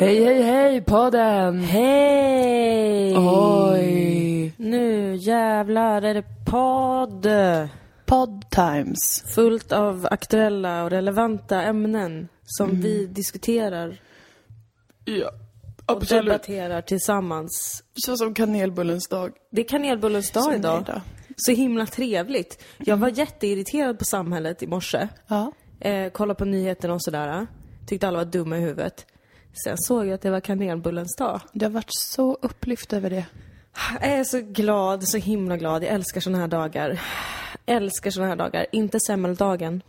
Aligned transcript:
Hej, 0.00 0.24
hej, 0.24 0.42
hej 0.42 0.80
podden! 0.82 1.60
Hej! 1.60 3.14
Oj! 3.18 4.54
Nu 4.56 5.16
jävlar 5.16 6.02
är 6.02 6.14
det 6.14 6.24
podd! 6.50 7.26
Podd 8.06 8.50
times. 8.50 9.24
Fullt 9.34 9.72
av 9.72 10.06
aktuella 10.10 10.84
och 10.84 10.90
relevanta 10.90 11.62
ämnen 11.62 12.28
som 12.44 12.68
Mm. 12.70 12.82
vi 12.82 13.06
diskuterar 13.06 14.00
Ja, 15.04 15.30
och 15.86 15.96
absolut. 15.96 16.24
debatterar 16.24 16.80
tillsammans. 16.82 17.82
Så 17.94 18.16
som 18.16 18.34
kanelbullens 18.34 19.08
dag. 19.08 19.32
Det 19.52 19.60
är 19.64 19.68
kanelbullens 19.68 20.30
dag 20.30 20.42
Som 20.42 20.52
idag. 20.54 20.80
idag. 20.82 21.00
Så 21.36 21.52
himla 21.52 21.86
trevligt. 21.86 22.62
Jag 22.78 22.96
var 22.96 23.08
jätteirriterad 23.08 23.98
på 23.98 24.04
samhället 24.04 24.62
i 24.62 24.66
morse. 24.66 25.08
Ja. 25.28 25.52
Eh, 25.80 26.10
kollade 26.10 26.38
på 26.38 26.44
nyheterna 26.44 26.94
och 26.94 27.02
sådär. 27.02 27.46
Tyckte 27.86 28.08
alla 28.08 28.18
var 28.18 28.24
dumma 28.24 28.58
i 28.58 28.60
huvudet. 28.60 29.06
Sen 29.64 29.78
såg 29.78 30.06
jag 30.06 30.12
att 30.14 30.20
det 30.22 30.30
var 30.30 30.40
kanelbullens 30.40 31.16
dag. 31.16 31.40
Du 31.52 31.64
har 31.64 31.70
varit 31.70 31.86
så 31.88 32.38
upplyft 32.42 32.92
över 32.92 33.10
det. 33.10 33.26
Jag 34.00 34.10
är 34.12 34.24
så 34.24 34.40
glad, 34.40 35.08
så 35.08 35.16
himla 35.18 35.56
glad. 35.56 35.82
Jag 35.84 35.90
älskar 35.90 36.20
såna 36.20 36.38
här 36.38 36.48
dagar. 36.48 37.00
Älskar 37.66 38.10
såna 38.10 38.26
här 38.26 38.36
dagar. 38.36 38.66
Inte 38.72 39.00
semmeldagen. 39.00 39.82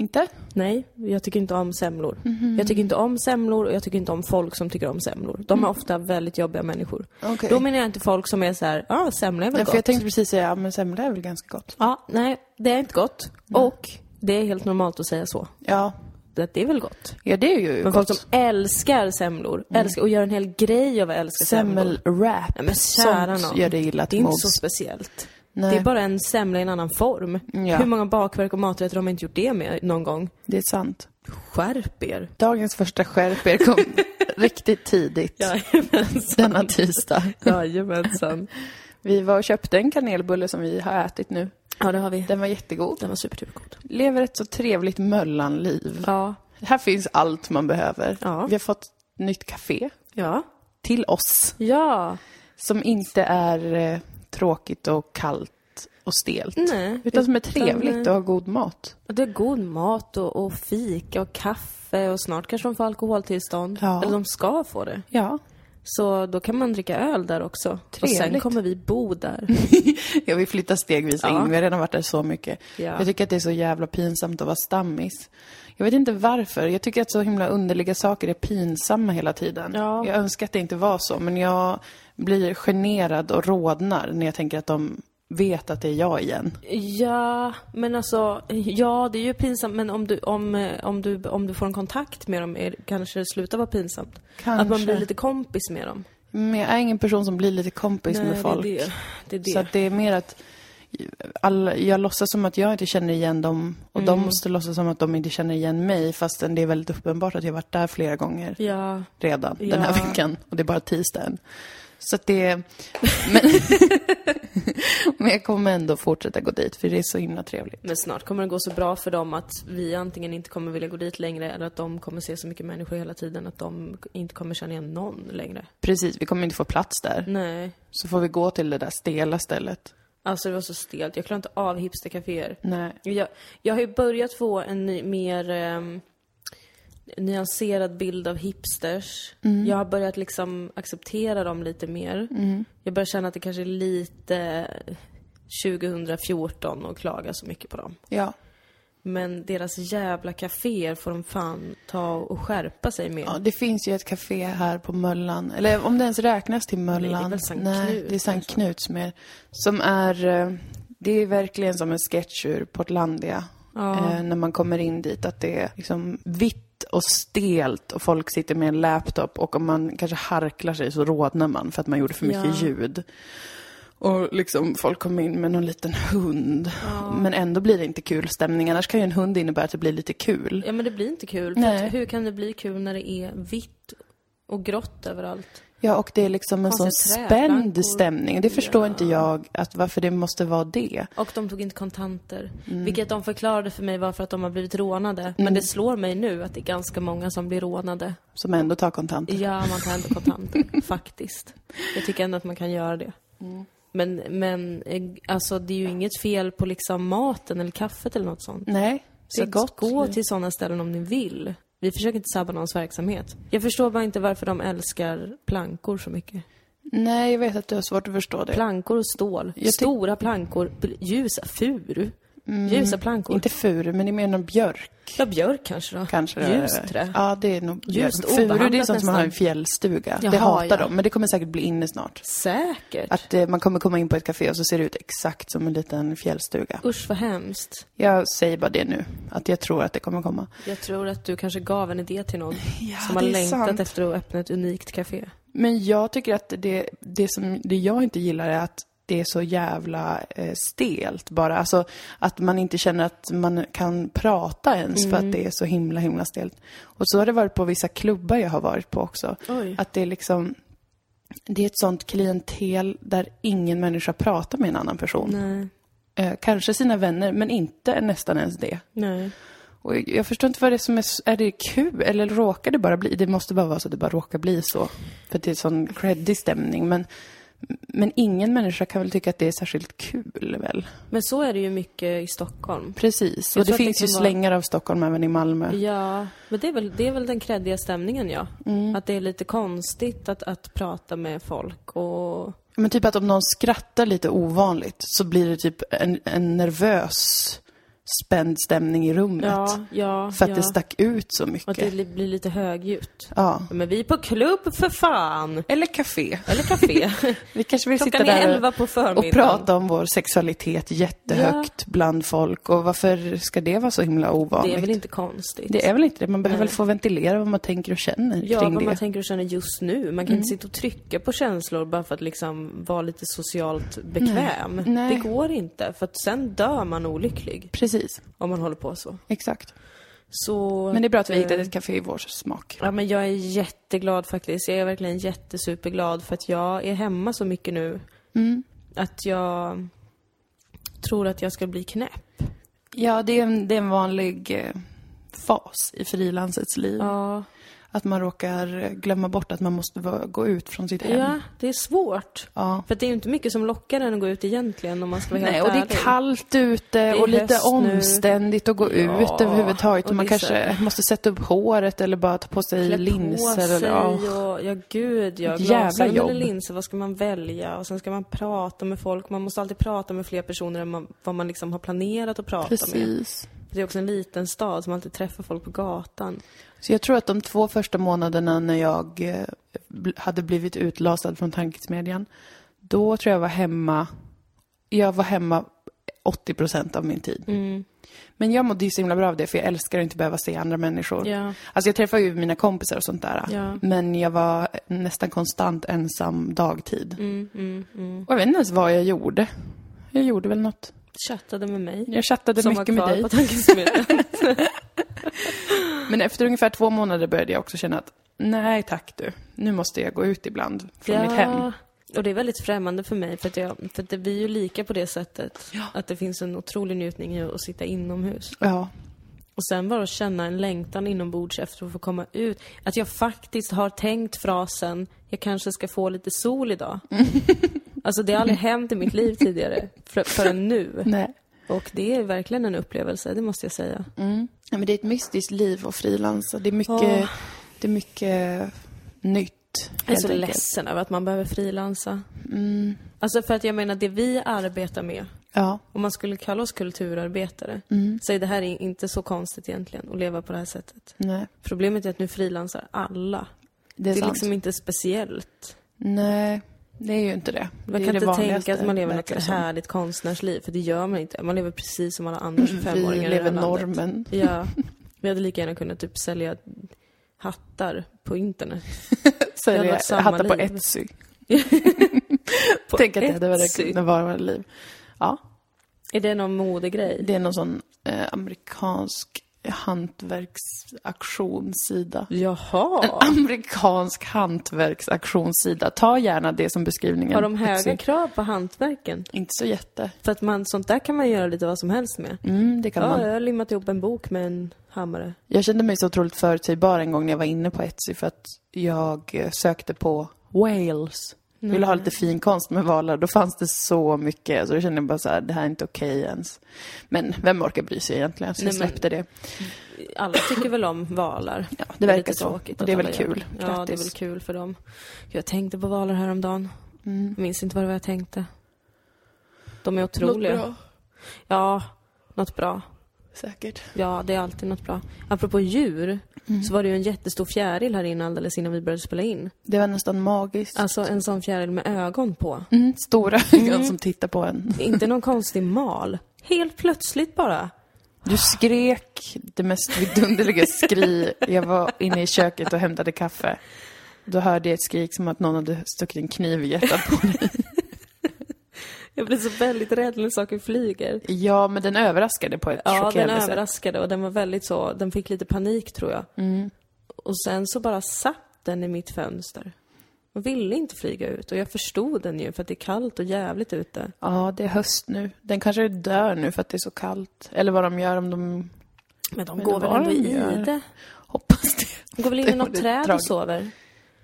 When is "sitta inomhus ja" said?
417.62-418.88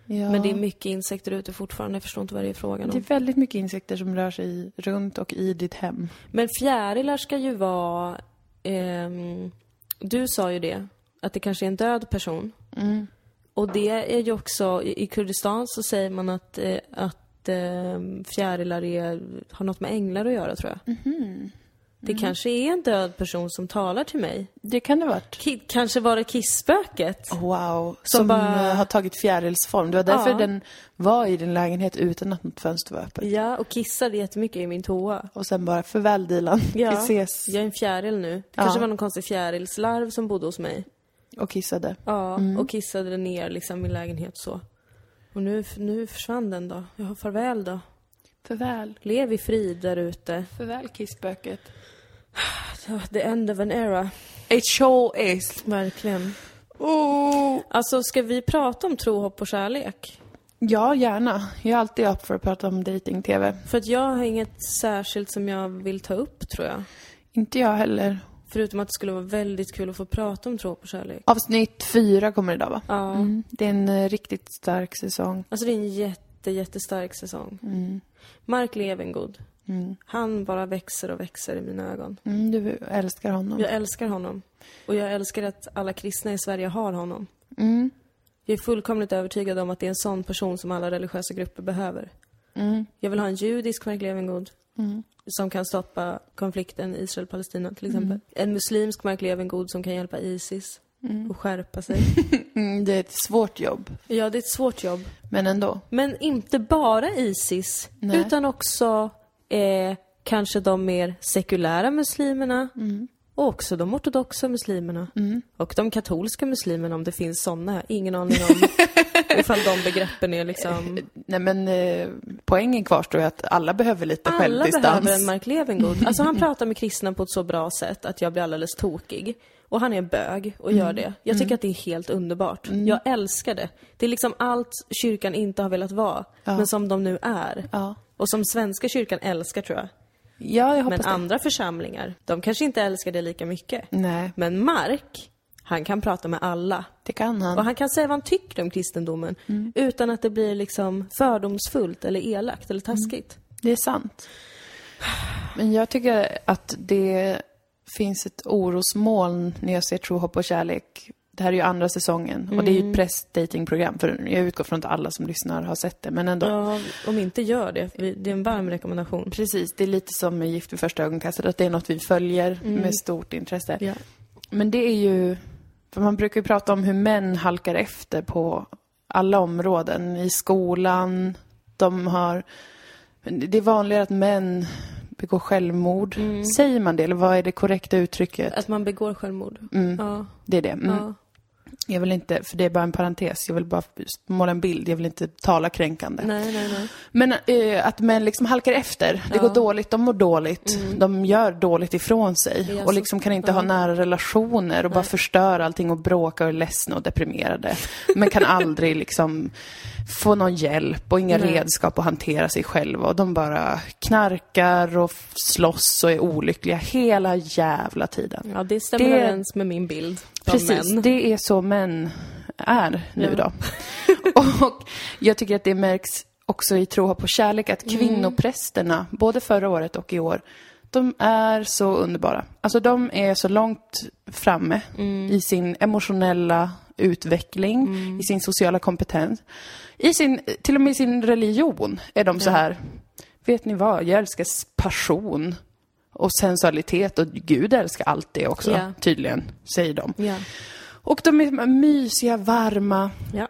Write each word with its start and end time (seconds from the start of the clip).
Ja. 0.06 0.30
Men 0.30 0.42
det 0.42 0.50
är 0.50 0.54
mycket 0.54 0.86
insekter 0.86 1.32
ute 1.32 1.52
fortfarande. 1.52 1.96
Jag 1.96 2.02
förstår 2.02 2.22
inte 2.22 2.34
vad 2.34 2.44
det 2.44 2.48
är 2.50 2.54
frågan 2.54 2.88
Det 2.90 2.94
är 2.94 2.98
om. 2.98 3.04
väldigt 3.08 3.36
mycket 3.36 3.54
insekter 3.54 3.96
som 3.96 4.16
rör 4.16 4.30
sig 4.30 4.72
runt 4.76 5.18
och 5.18 5.32
i 5.32 5.54
ditt 5.54 5.74
hem. 5.74 6.08
Men 6.30 6.48
fjärilar 6.58 7.16
ska 7.16 7.36
ju 7.38 7.54
vara... 7.54 8.20
ehm, 8.62 9.50
du 9.98 10.28
sa 10.28 10.52
ju 10.52 10.58
det, 10.58 10.86
att 11.22 11.32
det 11.32 11.40
kanske 11.40 11.64
är 11.64 11.68
en 11.68 11.76
död 11.76 12.10
person. 12.10 12.52
Mm. 12.76 13.06
Och 13.54 13.72
det 13.72 14.14
är 14.16 14.20
ju 14.20 14.32
också, 14.32 14.82
i 14.82 15.02
i 15.02 15.06
Kurdistan 15.06 15.66
så 15.68 15.82
säger 15.82 16.10
man 16.10 16.28
att, 16.28 16.58
eh, 16.58 16.78
att 16.92 17.48
eh, 17.48 18.00
fjärilar 18.34 18.84
är, 18.84 19.20
har 19.50 19.66
något 19.66 19.80
med 19.80 19.90
änglar 19.92 20.26
att 20.26 20.32
göra 20.32 20.56
tror 20.56 20.70
jag. 20.84 20.96
Mhm. 21.04 21.50
Det 22.06 22.14
kanske 22.14 22.50
är 22.50 22.72
en 22.72 22.82
död 22.82 23.16
person 23.16 23.50
som 23.50 23.68
talar 23.68 24.04
till 24.04 24.20
mig. 24.20 24.46
Det 24.62 24.80
kan 24.80 24.98
det 25.00 25.06
varit. 25.06 25.36
Ki- 25.38 25.60
kanske 25.66 26.00
var 26.00 26.16
det 26.16 26.24
kissspöket? 26.24 27.28
Wow. 27.40 27.96
Som 28.02 28.18
Som, 28.18 28.26
bara- 28.28 28.70
eh, 28.70 28.76
har 28.76 28.84
tagit 28.84 29.20
fjärilsform. 29.20 29.90
Det 29.90 29.96
var 29.96 30.04
därför 30.04 30.30
Ja. 30.30 30.36
den 30.36 30.60
var 30.96 31.26
i 31.26 31.36
din 31.36 31.54
lägenhet 31.54 31.96
utan 31.96 32.32
att 32.32 32.42
något 32.44 32.60
fönster 32.60 32.94
var 32.94 33.02
öppet. 33.02 33.24
Ja, 33.24 33.56
och 33.58 33.68
kissade 33.68 34.16
jättemycket 34.16 34.56
i 34.56 34.66
min 34.66 34.82
toa. 34.82 35.28
Och 35.32 35.46
sen 35.46 35.64
bara, 35.64 35.82
farväl 35.82 36.26
Dilan. 36.26 36.60
Ja, 36.74 36.90
Vi 36.90 36.96
ses. 36.96 37.48
jag 37.48 37.60
är 37.62 37.66
en 37.66 37.72
fjäril 37.80 38.18
nu. 38.18 38.34
Det 38.34 38.42
Ja. 38.54 38.62
kanske 38.62 38.80
var 38.80 38.86
någon 38.86 38.96
konstig 38.96 39.24
fjärilslarv 39.24 40.10
som 40.10 40.28
bodde 40.28 40.46
hos 40.46 40.58
mig. 40.58 40.84
Och 41.36 41.50
kissade. 41.50 41.96
Ja, 42.04 42.38
och 42.58 42.68
kissade 42.70 43.16
ner 43.16 43.50
liksom 43.50 43.82
min 43.82 43.92
lägenhet 43.92 44.36
så. 44.36 44.60
Och 45.34 45.42
nu, 45.42 45.64
nu 45.76 46.06
försvann 46.06 46.50
den 46.50 46.68
då. 46.68 46.84
Ja, 46.96 47.14
farväl 47.14 47.64
då. 47.64 47.80
Farväl. 48.48 48.94
Lev 49.02 49.32
i 49.32 49.38
frid 49.38 49.76
där 49.76 49.96
ute. 49.96 50.44
Farväl 50.58 50.88
kisspöket. 50.88 51.60
The 53.12 53.20
end 53.20 53.50
of 53.50 53.58
an 53.58 53.72
era. 53.72 54.10
It 54.48 54.66
sure 54.66 55.32
is. 55.32 55.62
Verkligen. 55.64 56.34
Oh. 56.78 57.60
Alltså, 57.70 58.02
ska 58.02 58.22
vi 58.22 58.42
prata 58.42 58.86
om 58.86 58.96
tro, 58.96 59.20
hopp 59.20 59.40
och 59.40 59.46
kärlek? 59.46 60.20
Ja, 60.58 60.94
gärna. 60.94 61.48
Jag 61.62 61.72
är 61.72 61.76
alltid 61.76 62.06
upp 62.06 62.26
för 62.26 62.34
att 62.34 62.42
prata 62.42 62.68
om 62.68 62.84
dating-tv. 62.84 63.56
För 63.66 63.78
att 63.78 63.86
jag 63.86 64.00
har 64.00 64.24
inget 64.24 64.64
särskilt 64.80 65.30
som 65.32 65.48
jag 65.48 65.68
vill 65.68 66.00
ta 66.00 66.14
upp, 66.14 66.48
tror 66.48 66.66
jag. 66.68 66.82
Inte 67.32 67.58
jag 67.58 67.72
heller. 67.72 68.18
Förutom 68.48 68.80
att 68.80 68.88
det 68.88 68.92
skulle 68.92 69.12
vara 69.12 69.22
väldigt 69.22 69.72
kul 69.72 69.90
att 69.90 69.96
få 69.96 70.04
prata 70.04 70.48
om 70.48 70.58
tro, 70.58 70.70
hopp 70.70 70.82
och 70.82 70.88
kärlek. 70.88 71.22
Avsnitt 71.24 71.84
fyra 71.84 72.32
kommer 72.32 72.54
idag 72.54 72.70
va? 72.70 72.82
Ja. 72.88 73.14
Mm. 73.14 73.42
Det 73.50 73.64
är 73.64 73.70
en 73.70 73.88
eh, 73.88 74.08
riktigt 74.08 74.54
stark 74.54 74.96
säsong. 75.00 75.44
Alltså, 75.48 75.66
det 75.66 75.72
är 75.72 75.76
en 75.76 75.88
jätte, 75.88 76.50
jättestark 76.50 77.14
säsong. 77.14 77.58
Mm. 77.62 78.00
Mark 78.44 78.76
Levengood. 78.76 79.38
Mm. 79.66 79.96
Han 80.06 80.44
bara 80.44 80.66
växer 80.66 81.10
och 81.10 81.20
växer 81.20 81.56
i 81.56 81.60
mina 81.60 81.92
ögon. 81.92 82.16
Mm, 82.24 82.50
du 82.50 82.70
älskar 82.88 83.30
honom. 83.30 83.58
Jag 83.60 83.72
älskar 83.72 84.06
honom. 84.06 84.42
Och 84.86 84.94
jag 84.94 85.12
älskar 85.12 85.42
att 85.42 85.68
alla 85.72 85.92
kristna 85.92 86.32
i 86.32 86.38
Sverige 86.38 86.66
har 86.66 86.92
honom. 86.92 87.26
Mm. 87.56 87.90
Jag 88.44 88.58
är 88.58 88.62
fullkomligt 88.62 89.12
övertygad 89.12 89.58
om 89.58 89.70
att 89.70 89.80
det 89.80 89.86
är 89.86 89.88
en 89.88 89.94
sån 89.96 90.24
person 90.24 90.58
som 90.58 90.70
alla 90.70 90.90
religiösa 90.90 91.34
grupper 91.34 91.62
behöver. 91.62 92.10
Mm. 92.54 92.86
Jag 93.00 93.10
vill 93.10 93.18
ha 93.18 93.26
en 93.26 93.34
judisk 93.34 93.86
Mark 93.86 94.02
Levengood 94.02 94.50
Mm. 94.78 95.02
som 95.26 95.50
kan 95.50 95.64
stoppa 95.64 96.18
konflikten 96.34 96.96
Israel-Palestina 96.96 97.70
till 97.74 97.86
exempel. 97.86 98.20
En 98.32 98.52
muslimsk 98.52 99.04
Mark 99.04 99.22
Levengood 99.22 99.70
som 99.70 99.82
kan 99.82 99.94
hjälpa 99.94 100.18
Isis 100.18 100.80
och 101.30 101.36
skärpa 101.36 101.82
sig. 101.82 102.00
Mm, 102.56 102.84
det 102.84 102.92
är 102.92 103.00
ett 103.00 103.12
svårt 103.12 103.60
jobb, 103.60 103.90
ja, 104.06 104.30
det 104.30 104.38
är 104.38 104.40
ett 104.40 104.48
svårt 104.48 104.84
jobb. 104.84 105.00
men 105.30 105.46
ändå. 105.46 105.80
Men 105.88 106.16
inte 106.20 106.58
bara 106.58 107.10
Isis, 107.10 107.90
Nej. 108.00 108.20
utan 108.20 108.44
också 108.44 109.10
eh, 109.58 109.96
kanske 110.22 110.60
de 110.60 110.84
mer 110.84 111.14
sekulära 111.20 111.90
muslimerna 111.90 112.68
och 113.34 113.46
också 113.48 113.76
de 113.76 113.94
ortodoxa 113.94 114.48
muslimerna. 114.48 115.06
Och 115.56 115.72
de 115.76 115.90
katolska 115.90 116.46
muslimerna 116.46 116.94
om 116.94 117.04
det 117.04 117.12
finns 117.12 117.42
sådana. 117.42 117.82
Ingen 117.88 118.14
aning 118.14 118.38
om 118.50 118.56
ifall 119.38 119.58
de 119.64 119.82
begreppen 119.84 120.34
är 120.34 120.44
liksom... 120.44 120.98
Nej 121.26 121.40
men 121.40 121.68
eh, 121.68 122.08
poängen 122.44 122.84
kvarstår 122.84 123.20
ju 123.20 123.26
att 123.26 123.44
alla 123.52 123.74
behöver 123.74 124.06
lite 124.06 124.30
Alla 124.30 124.38
självdistans. 124.38 124.82
behöver 124.84 125.14
en 125.14 125.24
Mark 125.24 125.46
Levengood. 125.46 126.06
Alltså 126.06 126.22
han 126.22 126.36
pratar 126.38 126.66
med 126.66 126.76
kristna 126.76 127.12
på 127.12 127.22
ett 127.22 127.30
så 127.30 127.42
bra 127.42 127.70
sätt 127.80 128.04
att 128.04 128.20
jag 128.22 128.32
blir 128.32 128.42
alldeles 128.42 128.74
tokig. 128.74 129.34
Och 129.68 129.80
han 129.80 129.92
är 129.92 130.02
bög 130.02 130.56
och 130.58 130.72
gör 130.72 130.92
det. 130.92 131.12
Jag 131.22 131.38
tycker 131.38 131.54
att 131.54 131.60
det 131.60 131.68
är 131.68 131.84
helt 131.86 132.10
underbart. 132.10 132.68
Jag 132.70 133.00
älskar 133.04 133.54
det. 133.54 133.68
Det 133.96 134.06
är 134.06 134.10
liksom 134.10 134.34
allt 134.38 134.70
kyrkan 135.02 135.34
inte 135.34 135.62
har 135.62 135.68
velat 135.68 135.92
vara, 135.92 136.24
Ja. 136.44 136.56
men 136.56 136.66
som 136.66 136.88
de 136.88 137.04
nu 137.04 137.18
är. 137.22 137.68
Ja. 137.72 137.94
Och 138.16 138.28
som 138.30 138.44
svenska 138.44 138.88
kyrkan 138.88 139.18
älskar 139.22 139.62
tror 139.62 139.78
jag. 139.78 139.88
ja, 140.38 140.76
jag 140.76 140.84
hoppas 140.84 140.98
Men 140.98 141.06
det. 141.06 141.14
andra 141.14 141.38
församlingar, 141.38 142.14
de 142.24 142.40
kanske 142.40 142.64
inte 142.64 142.82
älskar 142.82 143.12
det 143.12 143.22
lika 143.22 143.46
mycket. 143.46 143.84
Nej, 143.90 144.32
Men 144.36 144.64
Mark, 144.64 145.30
han 145.62 145.84
kan 145.84 146.00
prata 146.00 146.28
med 146.28 146.38
alla. 146.42 146.84
det 147.02 147.12
kan 147.12 147.42
han. 147.42 147.58
Och 147.58 147.64
han 147.64 147.74
kan 147.74 147.88
säga 147.90 148.06
vad 148.06 148.12
han 148.12 148.22
tycker 148.22 148.62
om 148.62 148.70
kristendomen 148.70 149.34
utan 149.74 150.10
att 150.10 150.22
det 150.22 150.30
blir 150.30 150.54
liksom 150.54 151.08
fördomsfullt 151.18 152.04
eller 152.04 152.20
elakt 152.20 152.70
eller 152.70 152.80
taskigt. 152.80 153.38
Det 153.62 153.72
är 153.72 153.76
sant. 153.76 154.28
Men 155.56 155.72
jag 155.72 155.88
tycker 155.88 156.38
att 156.44 156.74
det 156.78 157.42
finns 157.96 158.26
ett 158.26 158.42
orosmoln 158.44 159.54
när 159.60 159.72
jag 159.72 159.84
ser 159.84 159.98
Tro, 159.98 160.18
hopp 160.18 160.36
och 160.36 160.44
kärlek. 160.44 161.10
Det 161.36 161.42
här 161.42 161.52
är 161.52 161.56
ju 161.56 161.60
andra 161.60 161.88
säsongen 161.88 162.50
och 162.56 162.64
det 162.64 162.70
är 162.70 162.82
ju 162.82 162.90
ett 162.90 162.96
pressdatingprogram 162.96 163.98
för 163.98 164.28
jag 164.28 164.42
utgår 164.42 164.64
från 164.64 164.78
att 164.78 164.84
alla 164.84 165.10
som 165.10 165.26
lyssnar 165.26 165.62
har 165.62 165.74
sett 165.74 166.02
det. 166.02 166.10
Men 166.10 166.28
ändå. 166.28 166.46
Ja, 166.46 166.80
om 167.06 167.18
inte 167.18 167.42
gör 167.42 167.72
det. 167.72 167.90
Det 167.96 168.30
är 168.30 168.32
en 168.32 168.42
varm 168.42 168.70
rekommendation. 168.70 169.30
Precis, 169.30 169.74
det 169.76 169.84
är 169.84 169.88
lite 169.88 170.12
som 170.12 170.38
med 170.38 170.50
Gift 170.50 170.72
vid 170.72 170.80
första 170.80 171.04
ögonkastet, 171.04 171.46
att 171.46 171.56
det 171.56 171.64
är 171.64 171.70
något 171.70 171.90
vi 171.90 171.98
följer 171.98 172.60
med 172.64 172.94
stort 172.94 173.32
intresse. 173.32 173.78
Ja. 173.80 173.94
Men 174.50 174.70
det 174.70 174.78
är 174.78 174.94
ju, 174.94 175.36
för 175.92 176.00
man 176.00 176.16
brukar 176.16 176.40
ju 176.40 176.44
prata 176.44 176.72
om 176.72 176.84
hur 176.84 176.92
män 176.92 177.36
halkar 177.36 177.74
efter 177.74 178.22
på 178.22 178.66
alla 179.06 179.38
områden. 179.38 180.16
I 180.16 180.30
skolan, 180.30 181.36
de 181.76 182.06
har, 182.06 182.42
det 183.22 183.58
är 183.58 183.62
vanligare 183.62 184.02
att 184.02 184.10
män 184.10 184.66
begår 185.10 185.38
självmord. 185.38 186.16
Säger 186.56 186.80
man 186.80 186.96
det, 186.96 187.04
eller 187.04 187.14
vad 187.14 187.36
är 187.36 187.42
det 187.42 187.52
korrekta 187.52 187.96
uttrycket? 187.96 188.52
Att 188.52 188.68
man 188.68 188.84
begår 188.84 189.14
självmord. 189.14 189.58
Ja. 189.98 190.26
Det 190.44 190.56
är 190.56 190.62
det. 190.62 190.68
Mm. 190.68 190.96
ja. 190.96 191.14
Jag 191.86 192.00
vill 192.00 192.12
inte, 192.12 192.42
för 192.42 192.56
det 192.56 192.64
är 192.64 192.70
bara 192.70 192.84
en 192.84 192.92
parentes, 192.92 193.48
jag 193.48 193.54
vill 193.54 193.64
bara 193.64 193.82
måla 194.28 194.50
en 194.50 194.60
bild, 194.60 194.88
jag 194.88 194.96
vill 194.96 195.06
inte 195.06 195.28
tala 195.28 195.70
kränkande. 195.70 196.22
Nej, 196.26 196.52
nej, 196.52 196.68
nej. 196.78 196.88
Men 197.12 197.34
eh, 197.46 197.86
att 197.86 198.00
män 198.00 198.24
liksom 198.24 198.46
halkar 198.46 198.72
efter. 198.72 199.12
Det 199.12 199.36
Ja. 199.36 199.40
går 199.42 199.54
dåligt, 199.54 199.90
de 199.90 200.00
mår 200.00 200.12
dåligt. 200.12 200.78
De 200.98 201.24
gör 201.24 201.52
dåligt 201.52 201.94
ifrån 201.94 202.36
sig. 202.36 202.82
Och 202.84 202.94
liksom 202.94 203.20
kan 203.20 203.32
inte 203.32 203.50
ja. 203.50 203.54
ha 203.54 203.62
nära 203.62 203.94
relationer 203.94 204.84
och 204.84 204.90
bara 204.90 205.04
förstör 205.04 205.60
allting 205.60 205.90
och 205.90 205.98
bråka 205.98 206.44
och 206.44 206.48
är 206.48 206.52
ledsna 206.52 206.96
och 206.96 207.02
deprimerade. 207.02 207.76
Men 208.14 208.30
kan 208.30 208.44
aldrig 208.44 208.96
liksom 208.96 209.50
få 210.22 210.34
någon 210.34 210.54
hjälp 210.54 211.12
och 211.12 211.20
inga 211.20 211.38
Nej. 211.38 211.52
redskap 211.54 211.98
att 211.98 212.04
hantera 212.04 212.48
sig 212.48 212.62
själva. 212.64 213.06
Och 213.08 213.16
de 213.16 213.34
bara 213.34 213.80
knarkar 213.98 214.96
och 214.98 215.12
slåss 215.34 216.04
och 216.04 216.12
är 216.12 216.20
olyckliga 216.20 216.76
hela 216.76 217.36
jävla 217.36 218.06
tiden. 218.06 218.50
Ja, 218.54 218.64
det 218.64 218.80
stämmer 218.80 219.04
Det- 219.04 219.10
överens 219.16 219.54
med 219.54 219.66
min 219.66 219.86
bild 219.86 220.20
Precis, 220.44 220.68
män. 220.92 221.02
det 221.02 221.32
är 221.32 221.36
så 221.40 221.62
män 221.62 222.10
är 222.56 222.90
nu 223.14 223.24
Ja. 223.24 223.30
idag. 223.32 223.52
och 224.60 224.88
jag 225.18 225.36
tycker 225.36 225.56
att 225.56 225.64
det 225.64 225.74
märks 225.74 226.10
också 226.46 226.76
i 226.76 226.86
Tro, 226.86 227.10
och 227.10 227.22
kärlek 227.28 227.70
att 227.70 227.82
Mm. 227.86 227.98
kvinnoprästerna, 227.98 229.06
både 229.10 229.40
förra 229.40 229.68
året 229.68 229.96
och 229.96 230.12
i 230.12 230.18
år, 230.18 230.40
de 230.90 231.14
är 231.18 231.62
så 231.64 231.96
underbara. 231.96 232.44
Alltså 232.60 232.80
de 232.80 233.10
är 233.12 233.34
så 233.34 233.48
långt 233.48 234.02
framme 234.32 234.80
Mm. 234.98 235.30
i 235.32 235.40
sin 235.40 235.76
emotionella 235.80 236.70
utveckling, 236.96 237.88
i 238.20 238.22
sin 238.22 238.40
sociala 238.40 238.78
kompetens. 238.78 239.42
I 239.98 240.14
sin, 240.14 240.40
till 240.62 240.74
och 240.74 240.80
med 240.80 240.90
i 240.90 240.94
sin 240.94 241.22
religion 241.22 242.00
är 242.14 242.24
de 242.24 242.40
så 242.40 242.50
här, 242.50 242.76
vet 243.44 243.64
ni 243.64 243.74
vad, 243.74 244.04
jag 244.04 244.18
älskar 244.18 244.46
passion 244.76 245.54
och 246.12 246.32
sensualitet 246.32 247.18
och 247.18 247.26
Gud 247.26 247.74
älskar 247.74 248.04
allt 248.04 248.28
det 248.32 248.48
också, 248.48 248.70
Ja. 248.70 248.92
tydligen, 249.00 249.42
säger 249.74 249.94
de. 249.94 250.14
Ja. 250.16 250.36
Och 250.86 251.20
de 251.24 251.40
är 251.40 251.66
mysiga, 251.66 252.36
varma. 252.36 253.10
Ja. 253.34 253.48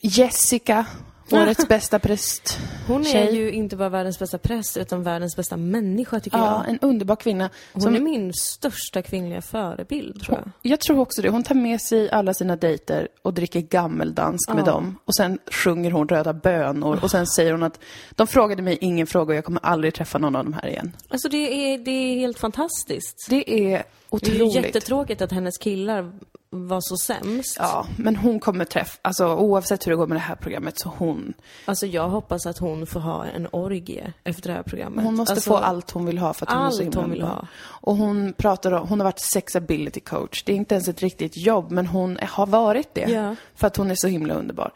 Jessica, 0.00 0.86
Årets 1.32 1.68
bästa 1.68 1.98
präst. 1.98 2.58
Hon 2.86 3.00
är 3.00 3.04
Tjej. 3.04 3.36
ju 3.36 3.52
inte 3.52 3.76
bara 3.76 3.88
världens 3.88 4.18
bästa 4.18 4.38
präst, 4.38 4.76
utan 4.76 5.02
världens 5.02 5.36
bästa 5.36 5.56
människa 5.56 6.20
tycker 6.20 6.38
Ja, 6.38 6.62
jag. 6.66 6.68
en 6.74 6.78
underbar 6.82 7.16
kvinna. 7.16 7.50
Hon 7.72 7.82
Som, 7.82 7.94
är 7.94 8.00
min 8.00 8.32
största 8.34 9.02
kvinnliga 9.02 9.42
förebild, 9.42 10.22
tror 10.22 10.38
jag. 10.38 10.50
jag 10.72 10.80
tror 10.80 10.98
också 10.98 11.22
det. 11.22 11.28
Hon 11.28 11.42
tar 11.42 11.54
med 11.54 11.80
sig 11.80 12.10
alla 12.10 12.34
sina 12.34 12.56
dejter 12.56 13.08
och 13.22 13.34
dricker 13.34 13.60
gammeldansk 13.60 14.48
med 14.48 14.58
Ja. 14.58 14.64
dem. 14.72 14.98
Och 15.04 15.14
sen 15.14 15.38
sjunger 15.50 15.90
hon 15.90 16.08
röda 16.08 16.32
bönor. 16.32 16.98
Och 17.02 17.10
sen 17.10 17.26
säger 17.26 17.52
hon 17.52 17.62
att 17.62 17.80
de 18.10 18.26
frågade 18.26 18.62
mig 18.62 18.78
ingen 18.80 19.06
fråga 19.06 19.32
och 19.32 19.36
jag 19.36 19.44
kommer 19.44 19.60
aldrig 19.64 19.94
träffa 19.94 20.18
någon 20.18 20.36
av 20.36 20.44
dem 20.44 20.52
här 20.62 20.68
igen. 20.68 20.96
Alltså 21.08 21.28
det 21.28 21.72
är, 21.74 21.78
det 21.78 21.90
är 21.90 22.16
helt 22.18 22.38
fantastiskt. 22.38 23.26
Det 23.30 23.36
är 23.36 23.44
Det 23.46 23.64
är 23.64 23.68
ju 23.76 23.82
otroligt. 24.10 24.54
jättetråkigt 24.54 25.22
att 25.22 25.32
hennes 25.32 25.58
killar 25.58 26.12
var 26.54 26.80
så 26.80 26.96
sämst. 26.96 27.56
Ja, 27.58 27.86
men 27.96 28.16
hon 28.16 28.40
kommer 28.40 28.64
träffa, 28.64 28.98
alltså 29.02 29.26
oavsett 29.34 29.86
hur 29.86 29.90
det 29.90 29.96
går 29.96 30.06
med 30.06 30.16
det 30.16 30.20
här 30.20 30.34
programmet 30.36 30.78
så 30.78 30.92
hon, 30.96 31.34
Alltså 31.64 31.86
jag 31.86 32.08
hoppas 32.08 32.46
att 32.46 32.58
hon 32.58 32.86
får 32.86 33.00
ha 33.00 33.24
en 33.24 33.48
orgie 33.52 34.12
efter 34.24 34.48
det 34.48 34.54
här 34.54 34.62
programmet. 34.62 35.04
hon 35.04 35.14
måste 35.14 35.32
alltså, 35.32 35.50
få 35.50 35.56
allt 35.56 35.90
hon 35.90 36.06
vill 36.06 36.18
ha 36.18 36.34
för 36.34 36.46
att 36.46 36.52
hon 36.52 36.66
är 36.66 36.70
så 36.70 36.76
allt 36.76 36.84
himla 36.84 37.00
hon 37.00 37.10
vill 37.10 37.22
ha. 37.22 37.46
Och 37.64 37.96
hon 37.96 38.32
pratar 38.32 38.72
om, 38.72 38.88
hon 38.88 39.00
har 39.00 39.04
varit 39.04 39.20
sexability 39.20 40.00
coach. 40.00 40.42
Det 40.44 40.52
är 40.52 40.56
inte 40.56 40.74
ens 40.74 40.88
ett 40.88 41.00
riktigt 41.00 41.36
jobb, 41.36 41.70
men 41.70 41.86
hon 41.86 42.18
har 42.22 42.46
varit 42.46 42.94
det. 42.94 43.10
Ja. 43.10 43.36
För 43.54 43.66
att 43.66 43.76
hon 43.76 43.90
är 43.90 43.94
så 43.94 44.08
himla 44.08 44.34
underbar. 44.34 44.72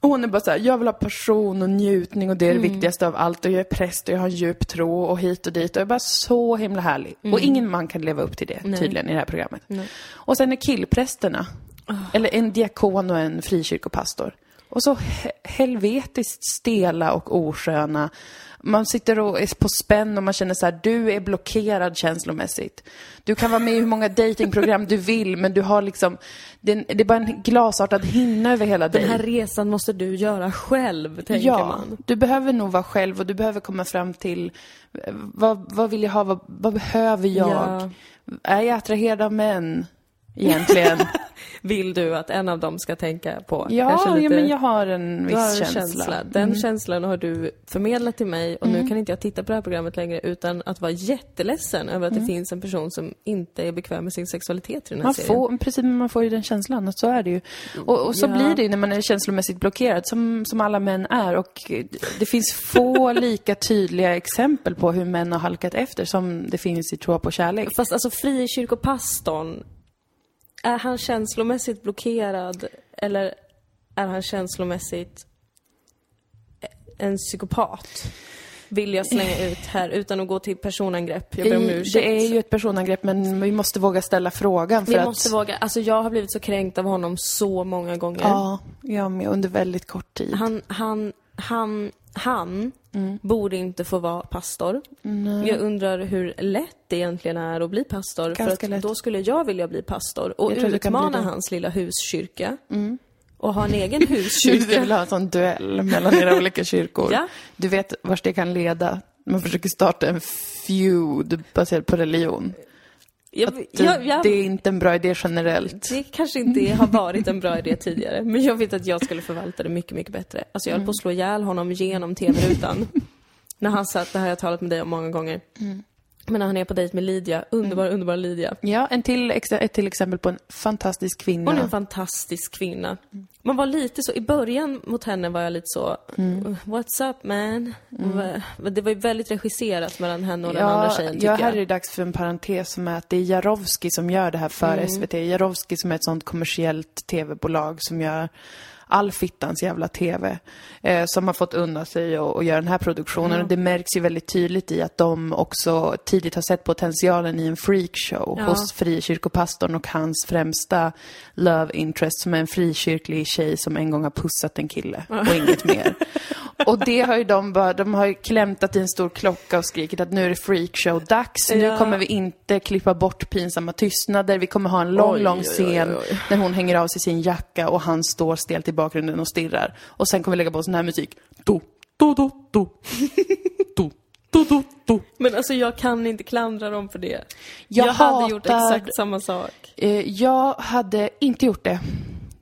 Och 0.00 0.08
hon 0.08 0.24
är 0.24 0.28
bara 0.28 0.40
så 0.40 0.50
här, 0.50 0.58
jag 0.58 0.78
vill 0.78 0.88
ha 0.88 0.92
passion 0.92 1.62
och 1.62 1.70
njutning 1.70 2.30
och 2.30 2.36
det 2.36 2.46
är 2.46 2.50
Mm. 2.50 2.62
det 2.62 2.68
viktigaste 2.68 3.06
av 3.06 3.16
allt. 3.16 3.44
Och 3.44 3.50
jag 3.50 3.60
är 3.60 3.64
präst 3.64 4.08
och 4.08 4.14
jag 4.14 4.18
har 4.18 4.28
en 4.28 4.34
djup 4.34 4.68
tro 4.68 5.02
och 5.02 5.20
hit 5.20 5.46
och 5.46 5.52
dit. 5.52 5.70
Och 5.70 5.76
jag 5.76 5.82
är 5.82 5.86
bara 5.88 5.98
så 5.98 6.56
himla 6.56 6.80
härlig. 6.80 7.14
Och 7.32 7.40
ingen 7.40 7.70
man 7.70 7.88
kan 7.88 8.02
leva 8.02 8.22
upp 8.22 8.36
till 8.36 8.46
det 8.46 8.54
Mm. 8.54 8.70
Nej. 8.70 8.80
tydligen 8.80 9.08
i 9.08 9.12
det 9.12 9.18
här 9.18 9.26
programmet. 9.26 9.62
Nej. 9.66 9.88
Och 10.12 10.36
sen 10.36 10.52
är 10.52 10.56
killprästerna. 10.56 11.46
Ah. 11.86 11.94
Eller 12.12 12.34
en 12.34 12.52
diakon 12.52 13.10
och 13.10 13.18
en 13.18 13.42
frikyrkopastor. 13.42 14.34
Och 14.68 14.82
så 14.82 14.94
he- 14.94 15.30
helvetiskt 15.44 16.44
stela 16.44 17.12
och 17.12 17.36
osköna. 17.36 18.10
Man 18.60 18.86
sitter 18.86 19.18
och 19.18 19.40
är 19.40 19.58
på 19.58 19.68
spänn 19.68 20.16
och 20.16 20.22
man 20.22 20.34
känner 20.34 20.54
så 20.54 20.66
här, 20.66 20.80
du 20.82 21.12
är 21.12 21.20
blockerad 21.20 21.96
känslomässigt. 21.96 22.88
Du 23.24 23.34
kan 23.34 23.50
vara 23.50 23.58
med 23.58 23.74
i 23.74 23.78
hur 23.78 23.86
många 23.86 24.08
datingprogram 24.08 24.86
du 24.86 24.96
vill, 24.96 25.36
men 25.36 25.54
du 25.54 25.62
har 25.62 25.82
liksom, 25.82 26.16
det 26.60 26.72
är, 26.72 26.84
det 26.94 27.00
är 27.00 27.04
bara 27.04 27.18
en 27.18 27.42
glasartad 27.42 28.04
hinna 28.04 28.52
över 28.52 28.66
hela 28.66 28.88
dig. 28.88 29.02
Den 29.02 29.10
här 29.10 29.18
resan 29.18 29.70
måste 29.70 29.92
du 29.92 30.16
göra 30.16 30.52
själv, 30.52 31.22
tänker 31.22 31.46
ja, 31.46 31.66
man. 31.66 31.96
du 32.06 32.16
behöver 32.16 32.52
nog 32.52 32.72
vara 32.72 32.82
själv 32.82 33.20
och 33.20 33.26
du 33.26 33.34
behöver 33.34 33.60
komma 33.60 33.84
fram 33.84 34.14
till, 34.14 34.52
eh, 35.04 35.14
vad, 35.14 35.72
vad 35.72 35.90
vill 35.90 36.02
jag 36.02 36.10
ha, 36.10 36.24
vad, 36.24 36.40
vad 36.46 36.74
behöver 36.74 37.28
jag? 37.28 37.48
Ja. 37.48 37.90
Är 38.42 38.62
jag 38.62 38.76
attraherad 38.76 39.22
av 39.22 39.32
män? 39.32 39.86
Egentligen. 40.38 40.98
Vill 41.62 41.94
du 41.94 42.16
att 42.16 42.30
en 42.30 42.48
av 42.48 42.58
dem 42.58 42.78
ska 42.78 42.96
tänka 42.96 43.40
på? 43.48 43.66
Ja, 43.70 44.14
lite- 44.14 44.24
ja, 44.24 44.30
men 44.30 44.48
jag 44.48 44.56
har 44.56 44.86
en 44.86 45.26
viss 45.26 45.36
har 45.36 45.48
en 45.50 45.54
känsla. 45.56 45.74
känsla. 45.80 46.16
Den 46.24 46.54
känslan 46.54 47.04
har 47.04 47.16
du 47.16 47.50
förmedlat 47.66 48.16
till 48.16 48.26
mig 48.26 48.56
och 48.56 48.68
nu 48.68 48.88
kan 48.88 48.96
inte 48.98 49.12
jag 49.12 49.20
titta 49.20 49.42
på 49.42 49.46
det 49.48 49.54
här 49.54 49.62
programmet 49.62 49.96
längre 49.96 50.20
utan 50.22 50.62
att 50.66 50.80
vara 50.80 50.90
jätteledsen 50.92 51.88
över 51.88 52.06
att 52.08 52.14
det 52.14 52.24
finns 52.26 52.52
en 52.52 52.60
person 52.60 52.90
som 52.90 53.14
inte 53.24 53.62
är 53.62 53.72
bekväm 53.72 54.04
med 54.04 54.12
sin 54.12 54.26
sexualitet 54.26 54.86
i 54.86 54.94
den 54.94 54.98
här 54.98 55.04
Man 55.04 55.14
serien. 55.14 55.26
får, 55.34 55.56
precis, 55.58 55.82
men 55.82 55.98
man 55.98 56.08
får 56.08 56.24
ju 56.24 56.30
den 56.30 56.42
känslan, 56.42 56.88
och 56.88 56.94
så 56.96 57.08
är 57.10 57.22
det 57.22 57.30
ju. 57.30 57.40
Och, 57.86 58.06
och 58.06 58.16
så 58.16 58.26
Ja. 58.26 58.30
blir 58.32 58.54
det 58.56 58.62
ju 58.62 58.68
när 58.68 58.76
man 58.76 58.92
är 58.92 59.00
känslomässigt 59.00 59.60
blockerad, 59.60 60.02
som, 60.06 60.44
som 60.46 60.60
alla 60.60 60.80
män 60.80 61.06
är. 61.10 61.36
Och 61.36 61.70
det 62.18 62.26
finns 62.26 62.52
få 62.52 63.12
lika 63.20 63.54
tydliga 63.54 64.16
exempel 64.16 64.74
på 64.74 64.92
hur 64.92 65.04
män 65.04 65.32
har 65.32 65.38
halkat 65.38 65.74
efter 65.74 66.04
som 66.04 66.50
det 66.50 66.58
finns 66.58 66.92
i 66.92 66.96
Tro 66.96 67.18
på 67.18 67.30
kärlek. 67.30 67.68
Fast 67.76 67.92
alltså 67.92 68.10
frikyrkopastorn, 68.10 69.64
är 70.62 70.78
han 70.78 70.98
känslomässigt 70.98 71.82
blockerad 71.82 72.64
eller 72.92 73.34
är 73.94 74.06
han 74.06 74.22
känslomässigt 74.22 75.26
en 76.98 77.16
psykopat? 77.16 78.12
Vill 78.68 78.94
jag 78.94 79.06
slänga 79.06 79.50
ut 79.50 79.58
här 79.58 79.88
utan 79.88 80.20
att 80.20 80.28
gå 80.28 80.38
till 80.38 80.56
personangrepp. 80.56 81.38
Jag 81.38 81.48
ber 81.48 81.56
om 81.56 81.62
ursäkt. 81.62 81.92
det 81.92 82.16
är 82.18 82.28
ju 82.28 82.38
ett 82.38 82.50
personangrepp, 82.50 83.02
men 83.02 83.40
vi 83.40 83.52
måste 83.52 83.80
våga 83.80 84.02
ställa 84.02 84.30
frågan. 84.30 84.86
För 84.86 84.92
Vi 84.92 84.98
att, 84.98 85.04
måste 85.04 85.30
våga. 85.30 85.56
Alltså 85.56 85.80
jag 85.80 86.02
har 86.02 86.10
blivit 86.10 86.32
så 86.32 86.40
kränkt 86.40 86.78
av 86.78 86.84
honom 86.84 87.14
så 87.18 87.64
många 87.64 87.96
gånger. 87.96 88.20
Ja, 88.20 88.58
jag 88.82 89.12
med, 89.12 89.26
under 89.28 89.48
väldigt 89.48 89.86
kort 89.86 90.14
tid. 90.14 90.34
Han, 90.34 90.62
han, 90.66 91.12
han, 91.36 91.92
han 92.14 92.72
Mm. 92.94 93.18
borde 93.22 93.56
inte 93.56 93.84
få 93.84 93.98
vara 93.98 94.22
pastor. 94.22 94.82
Jag 95.46 95.58
undrar 95.60 95.98
hur 95.98 96.34
lätt 96.38 96.76
det 96.88 96.96
egentligen 96.96 97.36
är 97.36 97.60
att 97.60 97.70
bli 97.70 97.84
pastor. 97.84 98.24
Ganska 98.24 98.44
för 98.44 98.52
att 98.52 98.70
lätt. 98.70 98.82
då 98.82 98.94
skulle 98.94 99.20
jag 99.20 99.44
vilja 99.44 99.68
bli 99.68 99.82
pastor 99.82 100.40
och 100.40 100.50
du 100.54 100.66
utmana. 100.66 101.18
Mm. 101.18 101.30
hans 101.30 101.50
lilla 101.50 101.68
huskyrka. 101.68 102.56
Och 103.36 103.54
ha 103.54 103.64
en 103.64 103.74
egen 103.82 104.00
Du 104.00 104.06
huskyrka. 104.06 104.80
vill 104.80 104.92
ha 104.92 105.00
en 105.00 105.06
sån 105.06 105.28
duell 105.28 105.82
mellan 105.82 106.14
era 106.14 106.36
olika 106.36 106.64
kyrkor. 106.64 107.12
Ja. 107.12 107.28
Du 107.56 107.68
vet 107.68 107.94
vart 108.02 108.24
det 108.24 108.32
kan 108.32 108.52
leda. 108.54 109.00
Man 109.26 109.40
försöker 109.40 109.68
starta 109.68 110.06
en 110.08 110.20
feud 110.66 111.42
baserad 111.54 111.86
på 111.86 111.96
religion. 111.96 112.54
Jag, 113.38 113.66
jag, 113.72 114.06
jag, 114.06 114.22
Det 114.22 114.28
är 114.28 114.44
inte 114.44 114.68
en 114.68 114.78
bra 114.78 114.94
idé 114.94 115.14
generellt. 115.24 115.88
det 115.90 116.02
kanske 116.02 116.40
inte 116.40 116.74
har 116.74 116.86
varit 116.86 117.28
en 117.28 117.40
bra 117.40 117.58
idé 117.58 117.76
tidigare, 117.76 118.22
men 118.22 118.42
jag 118.42 118.56
vet 118.56 118.72
att 118.72 118.86
jag 118.86 119.04
skulle 119.04 119.22
förvalta 119.22 119.62
det 119.62 119.68
mycket, 119.68 119.92
mycket 119.92 120.12
bättre. 120.12 120.44
Alltså 120.52 120.70
jag 120.70 120.76
höll 120.76 120.86
på 120.86 120.90
att 120.90 121.00
slå 121.00 121.10
ihjäl 121.10 121.42
honom 121.42 121.72
genom 121.72 122.14
tv-rutan. 122.14 122.88
när 123.58 123.70
han 123.70 123.86
satt, 123.86 124.12
det 124.12 124.18
här 124.18 124.26
har 124.26 124.30
jag 124.30 124.38
talat 124.38 124.60
med 124.60 124.70
dig 124.70 124.82
om 124.82 124.88
många 124.88 125.10
gånger. 125.10 125.40
Men 126.26 126.38
när 126.38 126.46
han 126.46 126.56
är 126.56 126.64
på 126.64 126.74
dejt 126.74 126.96
med 126.96 127.04
Lydia, 127.04 127.44
underbar, 127.50 127.88
underbar 127.88 128.16
Lydia. 128.16 128.54
Ja, 128.60 128.86
en 128.86 129.02
till, 129.02 129.30
ett 129.30 129.72
till 129.72 129.86
exempel 129.86 130.18
på 130.18 130.28
en 130.28 130.38
fantastisk 130.48 131.20
kvinna. 131.20 131.50
Hon 131.50 131.58
är 131.58 131.62
en 131.62 131.70
fantastisk 131.70 132.58
kvinna. 132.58 132.96
Man 133.48 133.56
var 133.56 133.66
lite 133.66 134.02
så, 134.02 134.12
i 134.12 134.20
början 134.20 134.80
mot 134.84 135.04
henne 135.04 135.28
var 135.28 135.40
jag 135.40 135.52
lite 135.52 135.66
så, 135.66 135.96
what's 136.64 137.10
up 137.10 137.16
man? 137.24 137.74
Va- 137.88 138.70
Det 138.70 138.80
var 138.80 138.90
ju 138.90 138.98
väldigt 138.98 139.30
regisserat 139.30 139.98
mellan 140.00 140.24
henne 140.24 140.48
och 140.48 140.54
den 140.54 140.66
andra 140.66 140.90
tjejen 140.90 141.12
tycker 141.14 141.26
ja, 141.26 141.32
jag. 141.32 141.38
här 141.38 141.52
är 141.52 141.56
det 141.56 141.64
dags 141.66 141.90
för 141.90 142.02
en 142.02 142.12
parentes 142.12 142.72
som 142.72 142.88
är 142.88 142.98
att 142.98 143.08
det 143.08 143.16
är 143.16 143.20
Jarowski 143.22 143.90
som 143.90 144.10
gör 144.10 144.30
det 144.30 144.38
här 144.38 144.48
för 144.48 144.72
Mm. 144.72 144.88
SVT. 144.88 145.12
Jarowski 145.14 145.76
som 145.76 145.90
är 145.92 145.94
ett 145.94 146.04
sånt 146.04 146.24
kommersiellt 146.24 147.06
tv-bolag 147.06 147.76
som 147.82 148.00
gör 148.00 148.28
all 148.88 149.12
fittans 149.12 149.62
jävla 149.62 149.88
TV. 149.88 150.38
Eh, 150.82 151.04
som 151.06 151.26
har 151.26 151.34
fått 151.34 151.54
unna 151.54 151.84
sig 151.84 152.16
att 152.16 152.20
och 152.22 152.44
göra 152.44 152.60
den 152.60 152.68
här 152.68 152.78
produktionen. 152.78 153.42
Och 153.42 153.48
det 153.48 153.56
märks 153.56 153.96
ju 153.96 154.00
väldigt 154.00 154.26
tydligt 154.32 154.72
i 154.72 154.82
att 154.82 154.98
de 154.98 155.32
också 155.32 155.96
tidigt 156.04 156.34
har 156.34 156.42
sett 156.42 156.64
potentialen 156.64 157.40
i 157.40 157.46
en 157.46 157.56
freakshow 157.56 158.34
Ja. 158.38 158.44
hos 158.44 158.72
frikyrkopastorn 158.72 159.74
och 159.74 159.86
hans 159.88 160.24
främsta 160.28 160.92
love 161.34 161.70
interest 161.74 162.20
som 162.22 162.34
är 162.34 162.38
en 162.40 162.46
frikyrklig 162.46 163.26
tjej 163.26 163.56
som 163.56 163.76
en 163.76 163.90
gång 163.90 164.02
har 164.04 164.10
pussat 164.10 164.58
en 164.58 164.68
kille 164.68 165.02
och 165.08 165.34
inget 165.36 165.64
mer. 165.64 165.94
Och 166.66 166.78
det 166.78 167.00
har 167.00 167.16
ju 167.16 167.24
de 167.24 167.52
bara, 167.52 167.72
de 167.72 167.94
har 167.94 168.06
ju 168.06 168.14
klämtat 168.14 168.76
i 168.76 168.78
en 168.80 168.88
stor 168.88 169.08
klocka 169.08 169.58
och 169.58 169.64
skrikit 169.64 170.00
att 170.00 170.12
nu 170.12 170.24
är 170.24 170.28
det 170.28 170.34
freakshow-dags. 170.34 171.50
Nu 171.54 171.60
Ja. 171.60 171.78
kommer 171.78 171.98
vi 171.98 172.04
inte 172.06 172.60
klippa 172.60 172.94
bort 172.94 173.30
pinsamma 173.30 173.72
tystnader. 173.72 174.38
Vi 174.38 174.46
kommer 174.46 174.70
ha 174.70 174.80
en 174.80 174.90
lång, 174.92 175.14
Oj, 175.14 175.20
lång 175.22 175.38
oj, 175.38 175.44
oj, 175.48 175.52
scen 175.54 175.96
oj. 175.96 176.18
när 176.30 176.36
hon 176.36 176.54
hänger 176.54 176.74
av 176.76 176.86
sig 176.88 177.00
sin 177.00 177.22
jacka 177.22 177.68
och 177.68 177.80
han 177.80 178.04
står 178.04 178.36
stelt 178.36 178.68
i 178.68 178.72
bakgrunden 178.78 179.20
och 179.20 179.28
stirrar. 179.28 179.78
Och 179.80 180.08
sen 180.08 180.22
kommer 180.22 180.36
vi 180.36 180.38
lägga 180.38 180.50
på 180.50 180.62
sån 180.62 180.74
här 180.74 180.82
musik. 180.82 181.16
Do, 181.44 181.60
do, 181.96 182.14
do, 182.14 182.30
do. 182.50 182.68
Do, 183.76 183.90
do, 184.30 184.44
do, 184.48 184.62
do. 184.86 185.00
Men 185.18 185.34
alltså 185.34 185.54
jag 185.54 185.76
kan 185.78 186.06
inte 186.06 186.24
klandra 186.24 186.70
dem 186.70 186.88
för 186.88 186.98
det. 186.98 187.24
Jag 187.68 187.84
hade 187.92 188.30
gjort 188.30 188.46
hatar- 188.46 188.74
exakt 188.76 188.96
samma 188.96 189.20
sak. 189.20 189.72
Eh, 189.76 190.08
jag 190.10 190.54
hade 190.54 191.10
inte 191.20 191.46
gjort 191.46 191.64
det. 191.64 191.80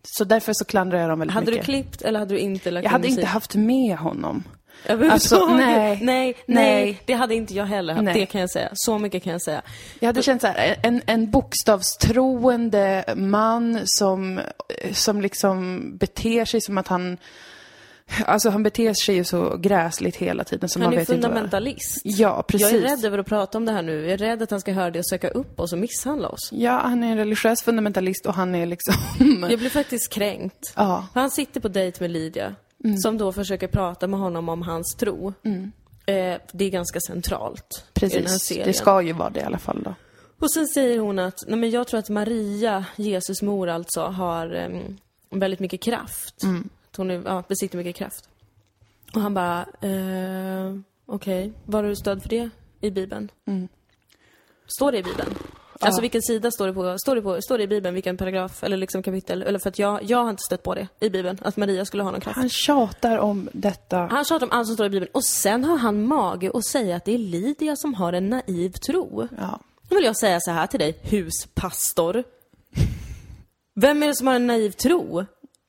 Så 0.03 0.25
därför 0.25 0.53
så 0.55 0.65
klandrar 0.65 0.99
jag 1.01 1.11
dem 1.11 1.19
väldigt 1.19 1.35
Hade 1.35 1.47
du 1.47 1.51
mycket. 1.53 1.65
klippt 1.65 2.03
eller 2.03 2.19
hade 2.19 2.35
du 2.35 2.39
inte 2.41 2.71
lagt 2.71 2.85
jag 2.85 2.91
hade 2.91 3.09
inte 3.09 3.21
musik? 3.21 3.31
haft 3.33 3.55
med 3.55 3.97
honom. 3.99 4.45
Alltså, 4.89 5.47
nej. 5.57 5.99
nej, 6.03 6.37
nej, 6.47 7.03
det 7.05 7.13
hade 7.13 7.35
inte 7.35 7.55
jag 7.55 7.65
heller 7.65 7.95
haft. 7.95 8.15
Det 8.15 8.27
kan 8.27 8.41
jag 8.41 8.51
säga. 8.51 8.69
Så 8.75 8.99
mycket 8.99 9.23
kan 9.23 9.33
jag 9.33 9.43
säga. 9.43 9.63
Jag 9.99 10.07
hade 10.07 10.23
känt 10.23 10.41
så 10.41 10.47
här, 10.47 10.77
en, 10.83 11.03
en 11.07 11.31
bokstavstroende 11.31 13.05
man 13.17 13.81
som, 13.85 14.41
som 14.93 15.21
liksom 15.21 15.83
beter 15.97 16.45
sig 16.45 16.61
som 16.61 16.79
att 16.79 16.89
han... 16.89 17.17
Alltså 18.27 18.51
han 18.51 18.63
beter 18.63 18.95
sig 18.95 19.15
ju 19.15 19.25
så 19.25 19.57
gräsligt 19.57 20.17
hela 20.17 20.45
tiden 20.45 20.69
så 20.69 20.79
Han 20.79 20.85
man 20.85 20.93
är 20.93 20.97
vet 20.99 21.09
inte 21.09 21.29
vad... 21.29 21.31
fundamentalist. 21.31 22.01
Ja, 22.05 22.43
precis. 22.49 22.73
Jag 22.73 22.81
är 22.83 22.97
rädd 22.97 23.05
över 23.05 23.19
att 23.19 23.27
prata 23.27 23.59
om 23.59 23.67
det 23.67 23.73
här 23.73 23.83
nu. 23.83 24.03
Jag 24.03 24.13
är 24.13 24.19
rädd 24.19 24.43
att 24.43 24.51
han 24.51 24.61
ska 24.61 24.73
höra 24.73 24.91
det 24.91 24.99
och 24.99 25.09
söka 25.09 25.29
upp 25.29 25.61
oss 25.61 25.73
och 25.73 25.79
misshandla 25.79 26.29
oss. 26.29 26.49
Ja, 26.53 26.81
han 26.85 27.05
är 27.05 27.11
en 27.13 27.17
religiös 27.17 27.63
fundamentalist 27.63 28.27
och 28.27 28.35
han 28.35 28.55
är 28.55 28.67
liksom... 28.67 28.95
Jag 29.51 29.59
blir 29.59 29.71
faktiskt 29.71 30.13
kränkt. 30.13 30.73
ja. 30.77 31.07
Han 31.15 31.31
sitter 31.31 31.61
på 31.61 31.69
dejt 31.69 31.99
med 32.01 32.11
Lydia, 32.11 32.55
Mm. 32.85 32.99
som 32.99 33.19
då 33.19 33.33
försöker 33.33 33.69
prata 33.69 34.07
med 34.07 34.21
honom 34.21 34.49
om 34.49 34.63
hans 34.63 34.95
tro. 34.99 35.33
Eh, 36.07 36.41
det 36.53 36.65
är 36.65 36.71
ganska 36.71 37.01
centralt 37.01 37.85
i 37.95 38.01
den 38.01 38.11
här 38.11 38.21
Precis. 38.23 38.43
serien. 38.43 38.67
Det 38.67 38.73
ska 38.73 39.03
ju 39.03 39.13
vara 39.13 39.31
det 39.31 39.41
i 39.41 39.43
alla 39.43 39.59
fall 39.59 39.83
då. 39.83 39.95
Och 40.39 40.53
sen 40.53 40.67
säger 40.69 40.99
hon 40.99 41.19
att, 41.19 41.39
nej 41.47 41.59
men 41.59 41.71
jag 41.71 41.87
tror 41.87 42.01
att 42.01 42.09
Maria, 42.09 42.85
Jesus 42.97 43.43
mor 43.43 43.69
alltså, 43.69 44.01
har 44.01 44.51
em, 44.55 44.97
väldigt 45.31 45.61
mycket 45.61 45.81
kraft. 45.81 46.43
Mm. 46.43 46.69
Hon 46.97 47.11
är, 47.11 47.23
ja, 47.25 47.43
besitter 47.49 47.79
mycket 47.79 47.97
kraft. 47.97 48.29
Och 49.15 49.21
han 49.21 49.35
bara, 49.35 49.67
eh, 49.81 50.79
okej, 51.07 51.53
var 51.65 51.83
har 51.83 51.89
du 51.89 51.97
stöd 51.97 52.23
för 52.23 52.29
det 52.29 52.51
i 52.81 52.91
Bibeln? 52.91 53.31
Mm. 53.45 53.69
Står 54.67 54.93
det 54.93 54.99
i 54.99 55.03
Bibeln? 55.03 55.35
Alltså 55.81 56.01
vilken 56.01 56.23
sida 56.23 56.51
står 56.51 56.67
det 56.67 56.73
på? 56.73 56.99
Står 56.99 57.17
det, 57.17 57.23
på, 57.23 57.43
står 57.43 57.59
det 57.59 57.65
i 57.65 57.67
Bibeln, 57.67 57.95
vilken 57.95 58.17
paragraf 58.17 58.63
eller 58.65 58.77
liksom 58.77 59.03
kapitel? 59.03 59.43
Eller 59.43 59.59
för 59.59 59.69
att 59.69 59.79
jag, 59.79 60.03
jag 60.03 60.19
har 60.19 60.31
inte 60.31 60.43
stött 60.43 60.63
på 60.63 60.75
det 60.75 60.89
i 61.01 61.11
Bibeln, 61.11 61.39
att 61.43 61.57
Maria 61.57 61.85
skulle 61.85 62.03
ha 62.03 62.11
någon 62.11 62.21
kraft. 62.21 62.37
Han 62.37 62.49
tjatar 62.49 63.19
om 63.19 63.49
detta. 63.53 63.97
Han 63.97 64.25
tjatar 64.25 64.47
om 64.47 64.53
allt 64.53 64.67
som 64.67 64.77
står 64.77 64.87
i 64.87 64.91
Bibeln. 64.91 65.11
Och 65.15 65.25
sen 65.25 65.65
har 65.65 65.79
han 65.79 66.07
mage 66.07 66.51
att 66.55 66.65
säga 66.65 66.97
att 66.97 67.05
det 67.05 67.15
är 67.15 67.19
Lydia 67.19 67.77
som 67.77 67.95
har 67.95 68.13
en 68.13 68.29
naiv 68.29 68.71
tro. 68.71 69.29
Ja. 69.39 69.61
Då 69.89 69.97
vill 69.97 70.05
jag 70.05 70.17
säga 70.17 70.41
så 70.41 70.51
här 70.51 70.67
till 70.67 70.81
dig, 70.81 70.99
huspastor. 71.03 72.25
Vem 73.75 74.03
är 74.03 74.07
det 74.07 74.15
som 74.15 74.27
har 74.27 74.35
en 74.35 74.47
naiv 74.47 74.71
tro? 74.71 75.25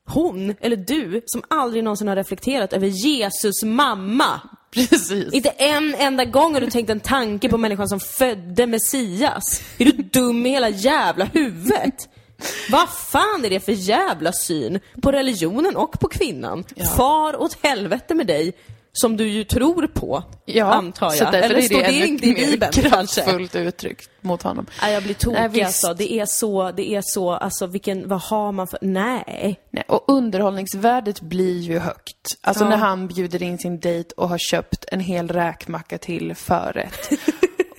Hon 0.06 0.54
eller 0.60 0.76
du 0.76 1.22
som 1.26 1.42
aldrig 1.48 1.84
någonsin 1.84 2.08
har 2.08 2.16
reflekterat 2.16 2.72
över 2.72 2.86
Jesus 2.86 3.62
mamma. 3.64 4.40
Precis. 4.74 5.32
Inte 5.32 5.48
en 5.48 5.94
enda 5.94 6.24
gång 6.24 6.54
har 6.54 6.60
du 6.60 6.70
tänkt 6.70 6.90
en 6.90 7.00
tanke 7.00 7.48
på 7.48 7.58
människan 7.58 7.88
som 7.88 8.00
födde 8.00 8.66
Messias. 8.66 9.62
Är 9.78 9.84
du 9.84 9.92
dum 9.92 10.46
i 10.46 10.50
hela 10.50 10.68
jävla 10.68 11.24
huvudet? 11.24 12.08
Vad 12.70 12.88
fan 12.88 13.44
är 13.44 13.50
det 13.50 13.60
för 13.60 13.72
jävla 13.72 14.32
syn 14.32 14.80
på 15.02 15.12
religionen 15.12 15.76
och 15.76 16.00
på 16.00 16.08
kvinnan? 16.08 16.64
Far 16.96 17.42
åt 17.42 17.58
helvete 17.62 18.14
med 18.14 18.26
dig, 18.26 18.52
som 19.00 19.16
du 19.16 19.28
ju 19.28 19.44
tror 19.44 19.86
på, 19.86 20.22
Ja, 20.44 20.64
antar 20.64 21.10
så 21.10 21.24
jag. 21.24 21.32
därför 21.32 21.44
Eller 21.46 21.58
är 21.58 21.62
står 21.62 21.78
det 21.82 21.92
inte 22.06 22.26
i 22.26 22.34
Bibeln 22.34 22.72
kanske? 22.72 22.82
kraftfullt 23.22 23.56
uttryckt 23.56 24.10
mot 24.20 24.42
honom. 24.42 24.66
Nej, 24.82 24.92
jag 24.94 25.02
blir 25.02 25.14
tokig 25.14 25.38
Nej, 25.40 25.48
visst. 25.48 25.64
alltså. 25.64 25.94
Det 25.94 26.12
är 26.12 26.26
så, 26.26 26.70
det 26.70 26.90
är 26.94 27.02
så, 27.04 27.30
alltså 27.30 27.66
vilken, 27.66 28.08
vad 28.08 28.20
har 28.20 28.52
man 28.52 28.66
för, 28.66 28.78
nej. 28.82 29.60
Nej, 29.70 29.84
och 29.88 30.04
underhållningsvärdet 30.08 31.20
blir 31.20 31.58
ju 31.60 31.78
högt. 31.78 32.16
Alltså 32.40 32.64
Ja. 32.64 32.70
när 32.70 32.76
han 32.76 33.08
bjuder 33.08 33.42
in 33.42 33.58
sin 33.58 33.80
dejt 33.80 34.10
och 34.16 34.28
har 34.28 34.38
köpt 34.38 34.84
en 34.92 35.00
hel 35.00 35.28
räkmacka 35.28 35.98
till 35.98 36.34
förrätt. 36.34 37.10